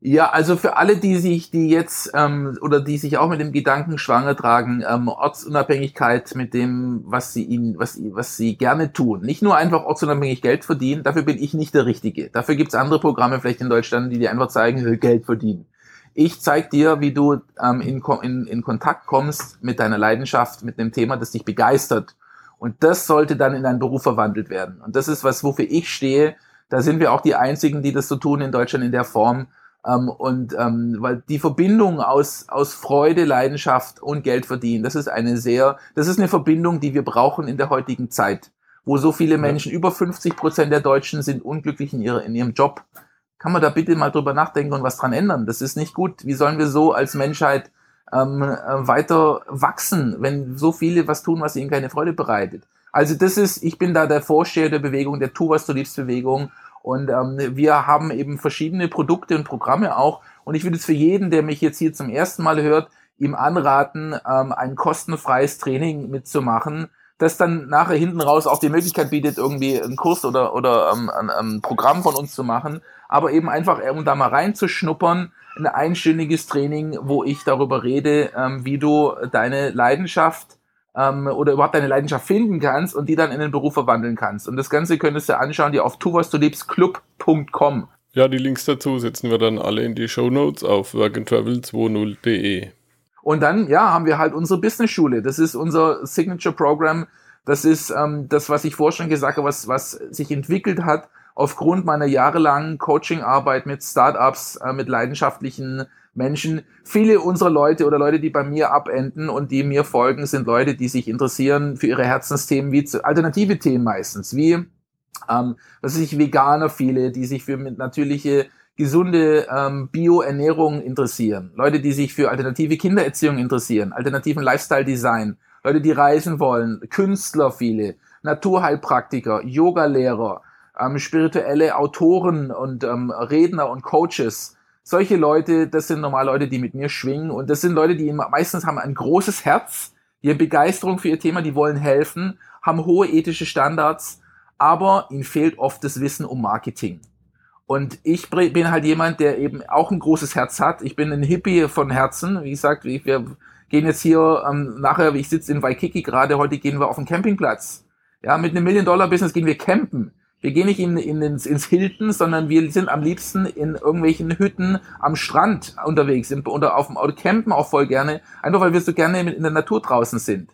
Ja, 0.00 0.28
also 0.30 0.56
für 0.56 0.76
alle, 0.76 0.98
die 0.98 1.16
sich, 1.16 1.50
die 1.50 1.68
jetzt 1.68 2.10
ähm, 2.14 2.58
oder 2.60 2.80
die 2.80 2.98
sich 2.98 3.16
auch 3.16 3.30
mit 3.30 3.40
dem 3.40 3.52
Gedanken 3.52 3.96
schwanger 3.96 4.36
tragen, 4.36 4.84
ähm, 4.86 5.08
Ortsunabhängigkeit 5.08 6.34
mit 6.34 6.52
dem, 6.52 7.02
was 7.06 7.32
sie 7.32 7.44
ihnen, 7.44 7.78
was, 7.78 7.98
was 8.12 8.36
sie 8.36 8.56
gerne 8.56 8.92
tun. 8.92 9.22
Nicht 9.22 9.40
nur 9.42 9.56
einfach 9.56 9.84
ortsunabhängig 9.84 10.42
Geld 10.42 10.66
verdienen, 10.66 11.02
dafür 11.02 11.22
bin 11.22 11.42
ich 11.42 11.54
nicht 11.54 11.74
der 11.74 11.86
Richtige. 11.86 12.28
Dafür 12.28 12.56
gibt's 12.56 12.74
andere 12.74 13.00
Programme 13.00 13.40
vielleicht 13.40 13.62
in 13.62 13.70
Deutschland, 13.70 14.12
die 14.12 14.18
dir 14.18 14.30
einfach 14.30 14.48
zeigen, 14.48 15.00
Geld 15.00 15.24
verdienen. 15.24 15.66
Ich 16.12 16.40
zeig 16.40 16.70
dir, 16.70 17.00
wie 17.00 17.12
du 17.12 17.40
ähm, 17.62 17.80
in, 17.80 18.02
in, 18.22 18.46
in 18.46 18.62
Kontakt 18.62 19.06
kommst 19.06 19.62
mit 19.62 19.80
deiner 19.80 19.98
Leidenschaft, 19.98 20.62
mit 20.62 20.78
einem 20.78 20.92
Thema, 20.92 21.16
das 21.16 21.30
dich 21.30 21.44
begeistert. 21.44 22.16
Und 22.58 22.82
das 22.84 23.06
sollte 23.06 23.36
dann 23.36 23.54
in 23.54 23.62
deinen 23.62 23.78
Beruf 23.78 24.02
verwandelt 24.02 24.50
werden. 24.50 24.80
Und 24.82 24.94
das 24.94 25.08
ist 25.08 25.24
was, 25.24 25.42
wofür 25.42 25.66
ich 25.68 25.88
stehe. 25.88 26.36
Da 26.68 26.82
sind 26.82 27.00
wir 27.00 27.12
auch 27.12 27.22
die 27.22 27.34
einzigen, 27.34 27.82
die 27.82 27.92
das 27.92 28.08
so 28.08 28.16
tun 28.16 28.40
in 28.40 28.52
Deutschland 28.52 28.84
in 28.84 28.92
der 28.92 29.04
Form 29.04 29.46
ähm, 29.86 30.08
und 30.08 30.54
ähm, 30.58 30.96
weil 30.98 31.22
die 31.28 31.38
Verbindung 31.38 32.00
aus, 32.00 32.46
aus 32.48 32.74
Freude, 32.74 33.24
Leidenschaft 33.24 34.02
und 34.02 34.24
Geld 34.24 34.46
verdienen, 34.46 34.82
das 34.82 34.96
ist 34.96 35.08
eine 35.08 35.36
sehr, 35.36 35.78
das 35.94 36.08
ist 36.08 36.18
eine 36.18 36.28
Verbindung, 36.28 36.80
die 36.80 36.92
wir 36.92 37.04
brauchen 37.04 37.46
in 37.46 37.56
der 37.56 37.70
heutigen 37.70 38.10
Zeit, 38.10 38.50
wo 38.84 38.96
so 38.96 39.12
viele 39.12 39.38
Menschen, 39.38 39.70
über 39.70 39.92
50 39.92 40.36
Prozent 40.36 40.72
der 40.72 40.80
Deutschen 40.80 41.22
sind 41.22 41.44
unglücklich 41.44 41.92
in, 41.92 42.02
ihre, 42.02 42.24
in 42.24 42.34
ihrem 42.34 42.52
Job. 42.52 42.82
Kann 43.38 43.52
man 43.52 43.62
da 43.62 43.70
bitte 43.70 43.94
mal 43.94 44.10
drüber 44.10 44.34
nachdenken 44.34 44.72
und 44.72 44.82
was 44.82 44.96
dran 44.96 45.12
ändern? 45.12 45.46
Das 45.46 45.60
ist 45.60 45.76
nicht 45.76 45.94
gut. 45.94 46.24
Wie 46.24 46.34
sollen 46.34 46.58
wir 46.58 46.66
so 46.66 46.92
als 46.92 47.14
Menschheit 47.14 47.70
ähm, 48.12 48.42
äh, 48.42 48.88
weiter 48.88 49.42
wachsen, 49.46 50.16
wenn 50.18 50.56
so 50.56 50.72
viele 50.72 51.06
was 51.06 51.22
tun, 51.22 51.40
was 51.40 51.54
ihnen 51.54 51.70
keine 51.70 51.90
Freude 51.90 52.12
bereitet? 52.12 52.64
Also 52.90 53.14
das 53.14 53.36
ist, 53.36 53.62
ich 53.62 53.78
bin 53.78 53.92
da 53.92 54.06
der 54.06 54.22
Vorsteher 54.22 54.70
der 54.70 54.78
Bewegung, 54.78 55.20
der 55.20 55.34
Tu, 55.34 55.50
was 55.50 55.66
du 55.66 55.74
liebst 55.74 55.96
Bewegung 55.96 56.50
und 56.86 57.10
ähm, 57.10 57.56
wir 57.56 57.88
haben 57.88 58.12
eben 58.12 58.38
verschiedene 58.38 58.86
Produkte 58.86 59.34
und 59.34 59.42
Programme 59.42 59.96
auch. 59.96 60.20
Und 60.44 60.54
ich 60.54 60.62
würde 60.62 60.76
es 60.76 60.84
für 60.84 60.92
jeden, 60.92 61.32
der 61.32 61.42
mich 61.42 61.60
jetzt 61.60 61.78
hier 61.78 61.92
zum 61.92 62.08
ersten 62.08 62.44
Mal 62.44 62.62
hört, 62.62 62.90
ihm 63.18 63.34
anraten, 63.34 64.14
ähm, 64.14 64.52
ein 64.52 64.76
kostenfreies 64.76 65.58
Training 65.58 66.10
mitzumachen, 66.10 66.88
das 67.18 67.38
dann 67.38 67.66
nachher 67.66 67.96
hinten 67.96 68.20
raus 68.20 68.46
auch 68.46 68.60
die 68.60 68.68
Möglichkeit 68.68 69.10
bietet, 69.10 69.36
irgendwie 69.36 69.82
einen 69.82 69.96
Kurs 69.96 70.24
oder, 70.24 70.54
oder 70.54 70.92
ähm, 70.92 71.10
ein, 71.10 71.28
ein 71.28 71.60
Programm 71.60 72.04
von 72.04 72.14
uns 72.14 72.32
zu 72.32 72.44
machen. 72.44 72.82
Aber 73.08 73.32
eben 73.32 73.48
einfach, 73.48 73.80
um 73.90 74.04
da 74.04 74.14
mal 74.14 74.28
reinzuschnuppern, 74.28 75.32
ein 75.56 75.66
einstündiges 75.66 76.46
Training, 76.46 76.96
wo 77.02 77.24
ich 77.24 77.42
darüber 77.42 77.82
rede, 77.82 78.30
ähm, 78.36 78.64
wie 78.64 78.78
du 78.78 79.12
deine 79.32 79.70
Leidenschaft 79.70 80.55
ähm, 80.96 81.26
oder 81.26 81.52
überhaupt 81.52 81.74
deine 81.74 81.88
Leidenschaft 81.88 82.26
finden 82.26 82.58
kannst 82.60 82.94
und 82.94 83.08
die 83.08 83.16
dann 83.16 83.32
in 83.32 83.40
den 83.40 83.50
Beruf 83.50 83.74
verwandeln 83.74 84.16
kannst. 84.16 84.48
Und 84.48 84.56
das 84.56 84.70
Ganze 84.70 84.98
könntest 84.98 85.28
du 85.28 85.38
anschauen, 85.38 85.72
die 85.72 85.80
auf 85.80 85.98
tuwasdulebsclub.com. 85.98 87.88
Ja, 88.12 88.28
die 88.28 88.38
Links 88.38 88.64
dazu 88.64 88.98
setzen 88.98 89.30
wir 89.30 89.38
dann 89.38 89.58
alle 89.58 89.82
in 89.82 89.94
die 89.94 90.08
Show 90.08 90.30
Notes 90.30 90.64
auf 90.64 90.94
workandtravel20.de. 90.94 92.68
Und 93.22 93.40
dann, 93.40 93.68
ja, 93.68 93.92
haben 93.92 94.06
wir 94.06 94.18
halt 94.18 94.32
unsere 94.32 94.60
Business-Schule. 94.60 95.20
Das 95.20 95.38
ist 95.38 95.54
unser 95.54 96.06
Signature-Programm. 96.06 97.08
Das 97.44 97.64
ist 97.64 97.90
ähm, 97.90 98.28
das, 98.28 98.48
was 98.48 98.64
ich 98.64 98.74
vorher 98.74 98.96
schon 98.96 99.08
gesagt 99.08 99.36
habe, 99.36 99.46
was, 99.46 99.68
was 99.68 99.90
sich 99.90 100.30
entwickelt 100.30 100.84
hat 100.84 101.08
aufgrund 101.34 101.84
meiner 101.84 102.06
jahrelangen 102.06 102.78
Coaching-Arbeit 102.78 103.66
mit 103.66 103.82
Startups, 103.84 104.56
äh, 104.56 104.72
mit 104.72 104.88
leidenschaftlichen 104.88 105.84
Menschen. 106.16 106.62
Viele 106.84 107.20
unserer 107.20 107.50
Leute 107.50 107.86
oder 107.86 107.98
Leute, 107.98 108.20
die 108.20 108.30
bei 108.30 108.44
mir 108.44 108.72
abenden 108.72 109.28
und 109.28 109.50
die 109.50 109.62
mir 109.62 109.84
folgen, 109.84 110.26
sind 110.26 110.46
Leute, 110.46 110.74
die 110.74 110.88
sich 110.88 111.08
interessieren 111.08 111.76
für 111.76 111.86
ihre 111.86 112.04
Herzensthemen, 112.04 112.72
wie 112.72 112.84
zu, 112.84 113.04
alternative 113.04 113.58
Themen 113.58 113.84
meistens, 113.84 114.34
wie 114.34 114.64
ähm, 115.28 115.56
was 115.80 115.94
weiß 115.94 116.02
ich, 116.02 116.18
Veganer 116.18 116.68
viele, 116.68 117.10
die 117.10 117.26
sich 117.26 117.44
für 117.44 117.56
natürliche, 117.56 118.46
gesunde 118.76 119.46
ähm, 119.50 119.88
Bioernährung 119.88 120.82
interessieren, 120.82 121.52
Leute, 121.54 121.80
die 121.80 121.92
sich 121.92 122.12
für 122.12 122.30
alternative 122.30 122.76
Kindererziehung 122.76 123.38
interessieren, 123.38 123.92
alternativen 123.92 124.42
Lifestyle-Design, 124.42 125.38
Leute, 125.64 125.80
die 125.80 125.92
reisen 125.92 126.38
wollen, 126.38 126.80
Künstler 126.90 127.50
viele, 127.50 127.96
Naturheilpraktiker, 128.22 129.42
Yogalehrer, 129.44 130.42
ähm, 130.78 130.98
spirituelle 130.98 131.76
Autoren 131.76 132.50
und 132.50 132.84
ähm, 132.84 133.10
Redner 133.10 133.70
und 133.70 133.82
Coaches, 133.82 134.55
solche 134.86 135.16
Leute, 135.16 135.66
das 135.66 135.88
sind 135.88 136.00
normal 136.00 136.26
Leute, 136.26 136.46
die 136.46 136.60
mit 136.60 136.74
mir 136.74 136.88
schwingen 136.88 137.32
und 137.32 137.50
das 137.50 137.60
sind 137.60 137.72
Leute, 137.72 137.96
die 137.96 138.12
meistens 138.12 138.64
haben 138.64 138.78
ein 138.78 138.94
großes 138.94 139.44
Herz, 139.44 139.92
die 140.22 140.30
haben 140.30 140.38
Begeisterung 140.38 141.00
für 141.00 141.08
ihr 141.08 141.18
Thema, 141.18 141.42
die 141.42 141.56
wollen 141.56 141.76
helfen, 141.76 142.38
haben 142.62 142.86
hohe 142.86 143.08
ethische 143.08 143.46
Standards, 143.46 144.20
aber 144.58 145.08
ihnen 145.10 145.24
fehlt 145.24 145.58
oft 145.58 145.82
das 145.82 146.00
Wissen 146.00 146.24
um 146.24 146.40
Marketing. 146.40 147.00
Und 147.66 147.98
ich 148.04 148.30
bin 148.30 148.70
halt 148.70 148.84
jemand, 148.84 149.18
der 149.18 149.38
eben 149.38 149.60
auch 149.68 149.90
ein 149.90 149.98
großes 149.98 150.36
Herz 150.36 150.60
hat. 150.60 150.82
Ich 150.82 150.94
bin 150.94 151.12
ein 151.12 151.24
Hippie 151.24 151.66
von 151.66 151.90
Herzen. 151.90 152.44
Wie 152.44 152.50
gesagt, 152.50 152.84
wir 152.84 153.00
gehen 153.68 153.86
jetzt 153.86 154.02
hier 154.02 154.44
ähm, 154.48 154.80
nachher, 154.80 155.12
ich 155.16 155.28
sitze 155.28 155.50
in 155.50 155.64
Waikiki 155.64 156.02
gerade, 156.02 156.38
heute 156.38 156.58
gehen 156.58 156.78
wir 156.78 156.86
auf 156.86 156.94
den 156.94 157.06
Campingplatz. 157.06 157.84
Ja, 158.22 158.38
mit 158.38 158.52
einem 158.52 158.62
Million-Dollar-Business 158.62 159.32
gehen 159.32 159.46
wir 159.46 159.58
campen. 159.58 160.12
Wir 160.40 160.52
gehen 160.52 160.66
nicht 160.66 160.80
in, 160.80 160.98
in, 160.98 161.22
ins, 161.22 161.46
ins 161.46 161.64
Hilton, 161.64 162.12
sondern 162.12 162.48
wir 162.48 162.70
sind 162.70 162.90
am 162.90 163.02
liebsten 163.02 163.46
in 163.46 163.74
irgendwelchen 163.74 164.38
Hütten 164.38 164.78
am 165.00 165.16
Strand 165.16 165.74
unterwegs 165.84 166.28
sind, 166.28 166.46
oder 166.46 166.76
auf 166.76 166.88
dem 166.88 166.98
Auto 166.98 167.14
campen 167.14 167.52
auch 167.52 167.68
voll 167.68 167.86
gerne, 167.86 168.20
einfach 168.42 168.60
weil 168.60 168.72
wir 168.72 168.80
so 168.80 168.92
gerne 168.92 169.20
in 169.20 169.42
der 169.42 169.50
Natur 169.50 169.80
draußen 169.80 170.18
sind. 170.18 170.50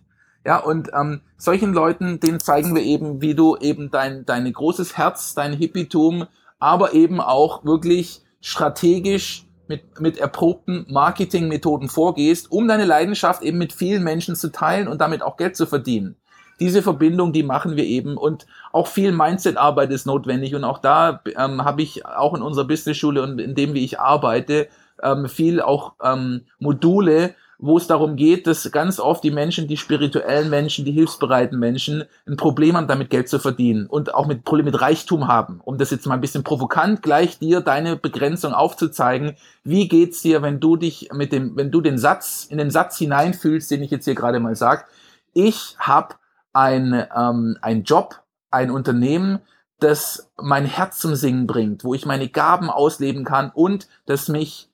Ja, 0.47 0.57
und 0.59 0.91
ähm, 0.95 1.21
solchen 1.37 1.73
Leuten, 1.73 2.21
denen 2.21 2.41
zeigen 2.41 2.75
wir 2.75 2.83
eben, 2.83 3.21
wie 3.21 3.35
du 3.35 3.57
eben 3.57 3.91
dein, 3.91 4.25
dein 4.25 4.51
großes 4.53 4.97
Herz, 4.97 5.35
dein 5.35 5.53
Hippietum, 5.53 6.27
aber 6.59 6.95
eben 6.95 7.21
auch 7.21 7.65
wirklich 7.65 8.23
strategisch 8.41 9.47
mit, 9.69 10.01
mit 10.01 10.19
erprobten 10.19 10.87
Marketingmethoden 10.91 11.89
vorgehst, 11.89 12.51
um 12.51 12.67
deine 12.67 12.85
Leidenschaft 12.85 13.43
eben 13.43 13.59
mit 13.59 13.73
vielen 13.73 14.03
Menschen 14.03 14.37
zu 14.37 14.51
teilen 14.51 14.89
und 14.89 15.01
damit 15.01 15.23
auch 15.23 15.37
Geld 15.37 15.57
zu 15.57 15.67
verdienen 15.67 16.17
diese 16.63 16.81
Verbindung, 16.81 17.33
die 17.33 17.43
machen 17.43 17.77
wir 17.77 17.85
eben 17.85 18.17
und 18.17 18.47
auch 18.71 18.87
viel 18.87 19.11
Mindset-Arbeit 19.11 19.91
ist 19.91 20.07
notwendig 20.07 20.55
und 20.55 20.63
auch 20.63 20.79
da 20.79 21.21
ähm, 21.37 21.65
habe 21.65 21.83
ich 21.83 22.07
auch 22.07 22.35
in 22.35 22.43
unserer 22.43 22.67
Business-Schule 22.67 23.21
und 23.21 23.41
in 23.41 23.57
dem, 23.57 23.75
wie 23.75 23.85
ich 23.85 23.99
arbeite, 23.99 24.69
ähm, 25.03 25.29
viel 25.29 25.61
auch 25.61 25.95
ähm, 26.01 26.43
Module, 26.61 27.35
wo 27.59 27.77
es 27.77 27.89
darum 27.89 28.15
geht, 28.15 28.47
dass 28.47 28.71
ganz 28.71 29.01
oft 29.01 29.25
die 29.25 29.33
Menschen, 29.33 29.67
die 29.67 29.77
spirituellen 29.77 30.51
Menschen, 30.51 30.85
die 30.85 30.93
hilfsbereiten 30.93 31.59
Menschen 31.59 32.05
ein 32.29 32.37
Problem 32.37 32.77
haben, 32.77 32.87
damit 32.87 33.11
Geld 33.11 33.29
zu 33.29 33.41
verdienen 33.41 33.87
und 33.87 34.15
auch 34.15 34.29
mit 34.29 34.45
Problem 34.45 34.67
mit 34.67 34.81
Reichtum 34.81 35.27
haben. 35.27 35.61
Um 35.65 35.79
das 35.79 35.91
jetzt 35.91 36.07
mal 36.07 36.15
ein 36.15 36.21
bisschen 36.21 36.45
provokant 36.45 37.03
gleich 37.03 37.41
dir 37.41 37.61
deine 37.61 37.97
Begrenzung 37.97 38.53
aufzuzeigen. 38.53 39.35
Wie 39.65 39.89
geht's 39.89 40.23
dir, 40.23 40.43
wenn 40.43 40.61
du 40.61 40.77
dich 40.77 41.11
mit 41.13 41.33
dem, 41.33 41.57
wenn 41.57 41.73
du 41.73 41.81
den 41.81 41.99
Satz, 41.99 42.47
in 42.49 42.59
den 42.59 42.71
Satz 42.71 42.99
hineinfühlst, 42.99 43.69
den 43.69 43.83
ich 43.83 43.91
jetzt 43.91 44.05
hier 44.05 44.15
gerade 44.15 44.39
mal 44.39 44.55
sag, 44.55 44.87
ich 45.35 45.77
habe 45.81 46.15
ein, 46.53 47.07
ähm, 47.17 47.57
ein 47.61 47.85
Job, 47.85 48.23
ein 48.51 48.71
Unternehmen, 48.71 49.41
das 49.79 50.31
mein 50.41 50.65
Herz 50.65 50.99
zum 50.99 51.15
Singen 51.15 51.47
bringt, 51.47 51.85
wo 51.85 51.95
ich 51.95 52.07
meine 52.07 52.29
Gaben 52.29 52.71
ausleben 52.71 53.25
kann 53.25 53.51
und 53.53 53.89
das 54.07 54.29
mich, 54.29 54.69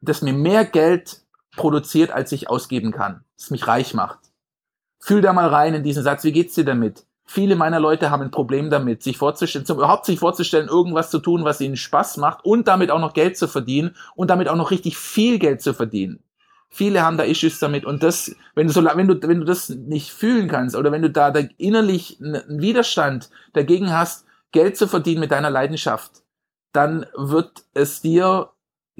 das 0.00 0.22
mir 0.22 0.32
mehr 0.32 0.64
Geld 0.64 1.22
produziert, 1.56 2.10
als 2.10 2.32
ich 2.32 2.48
ausgeben 2.48 2.92
kann, 2.92 3.24
das 3.36 3.50
mich 3.50 3.66
reich 3.66 3.94
macht. 3.94 4.18
Fühl 4.98 5.20
da 5.20 5.32
mal 5.32 5.48
rein 5.48 5.74
in 5.74 5.82
diesen 5.82 6.02
Satz, 6.02 6.24
wie 6.24 6.32
geht's 6.32 6.54
dir 6.54 6.64
damit? 6.64 7.04
Viele 7.28 7.56
meiner 7.56 7.80
Leute 7.80 8.10
haben 8.10 8.22
ein 8.22 8.30
Problem 8.30 8.70
damit, 8.70 9.02
sich 9.02 9.18
vorzustellen, 9.18 9.66
zum, 9.66 9.78
überhaupt 9.78 10.06
sich 10.06 10.20
vorzustellen, 10.20 10.68
irgendwas 10.68 11.10
zu 11.10 11.18
tun, 11.18 11.44
was 11.44 11.60
ihnen 11.60 11.76
Spaß 11.76 12.18
macht 12.18 12.44
und 12.44 12.68
damit 12.68 12.90
auch 12.90 13.00
noch 13.00 13.14
Geld 13.14 13.36
zu 13.36 13.48
verdienen 13.48 13.96
und 14.14 14.30
damit 14.30 14.48
auch 14.48 14.56
noch 14.56 14.70
richtig 14.70 14.96
viel 14.96 15.38
Geld 15.38 15.60
zu 15.60 15.74
verdienen. 15.74 16.20
Viele 16.76 17.02
haben 17.02 17.16
da 17.16 17.24
Issues 17.24 17.58
damit 17.58 17.86
und 17.86 18.02
das, 18.02 18.36
wenn 18.54 18.66
du 18.66 18.72
so, 18.74 18.84
wenn 18.84 19.08
du, 19.08 19.18
wenn 19.22 19.40
du 19.40 19.46
das 19.46 19.70
nicht 19.70 20.12
fühlen 20.12 20.46
kannst 20.46 20.76
oder 20.76 20.92
wenn 20.92 21.00
du 21.00 21.08
da, 21.08 21.30
da 21.30 21.40
innerlich 21.56 22.18
einen 22.20 22.60
Widerstand 22.60 23.30
dagegen 23.54 23.94
hast, 23.94 24.26
Geld 24.52 24.76
zu 24.76 24.86
verdienen 24.86 25.20
mit 25.20 25.30
deiner 25.30 25.48
Leidenschaft, 25.48 26.22
dann 26.74 27.06
wird 27.14 27.64
es 27.72 28.02
dir 28.02 28.50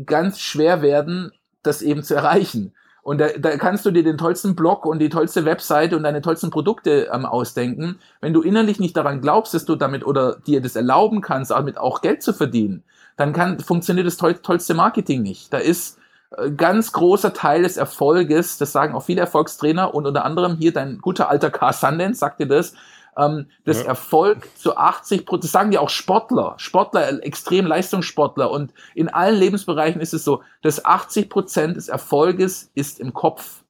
ganz 0.06 0.40
schwer 0.40 0.80
werden, 0.80 1.32
das 1.62 1.82
eben 1.82 2.02
zu 2.02 2.14
erreichen. 2.14 2.72
Und 3.02 3.18
da, 3.18 3.28
da 3.38 3.58
kannst 3.58 3.84
du 3.84 3.90
dir 3.90 4.02
den 4.02 4.16
tollsten 4.16 4.56
Blog 4.56 4.86
und 4.86 4.98
die 4.98 5.10
tollste 5.10 5.44
Webseite 5.44 5.98
und 5.98 6.02
deine 6.02 6.22
tollsten 6.22 6.48
Produkte 6.48 7.10
ähm, 7.12 7.26
ausdenken. 7.26 7.98
Wenn 8.22 8.32
du 8.32 8.40
innerlich 8.40 8.80
nicht 8.80 8.96
daran 8.96 9.20
glaubst, 9.20 9.52
dass 9.52 9.66
du 9.66 9.76
damit 9.76 10.06
oder 10.06 10.36
dir 10.46 10.62
das 10.62 10.76
erlauben 10.76 11.20
kannst, 11.20 11.50
damit 11.50 11.76
auch 11.76 12.00
Geld 12.00 12.22
zu 12.22 12.32
verdienen, 12.32 12.84
dann 13.18 13.34
kann, 13.34 13.60
funktioniert 13.60 14.06
das 14.06 14.16
toll, 14.16 14.34
tollste 14.34 14.72
Marketing 14.72 15.20
nicht. 15.20 15.52
Da 15.52 15.58
ist 15.58 15.98
ganz 16.56 16.92
großer 16.92 17.32
Teil 17.32 17.62
des 17.62 17.76
Erfolges, 17.76 18.58
das 18.58 18.72
sagen 18.72 18.94
auch 18.94 19.04
viele 19.04 19.20
Erfolgstrainer 19.20 19.94
und 19.94 20.06
unter 20.06 20.24
anderem 20.24 20.56
hier 20.56 20.72
dein 20.72 20.98
guter 20.98 21.28
alter 21.28 21.50
Car 21.50 21.72
Sundance 21.72 22.18
sagt 22.18 22.40
dir 22.40 22.48
das, 22.48 22.74
ähm, 23.16 23.46
das 23.64 23.82
ja. 23.82 23.88
Erfolg 23.88 24.48
zu 24.56 24.76
80 24.76 25.24
Prozent, 25.24 25.44
das 25.44 25.52
sagen 25.52 25.72
ja 25.72 25.80
auch 25.80 25.88
Sportler, 25.88 26.54
Sportler, 26.58 27.24
extrem 27.24 27.66
Leistungssportler 27.66 28.50
und 28.50 28.72
in 28.94 29.08
allen 29.08 29.36
Lebensbereichen 29.36 30.00
ist 30.00 30.14
es 30.14 30.24
so, 30.24 30.42
dass 30.62 30.84
80 30.84 31.30
Prozent 31.30 31.76
des 31.76 31.88
Erfolges 31.88 32.70
ist 32.74 33.00
im 33.00 33.12
Kopf. 33.12 33.62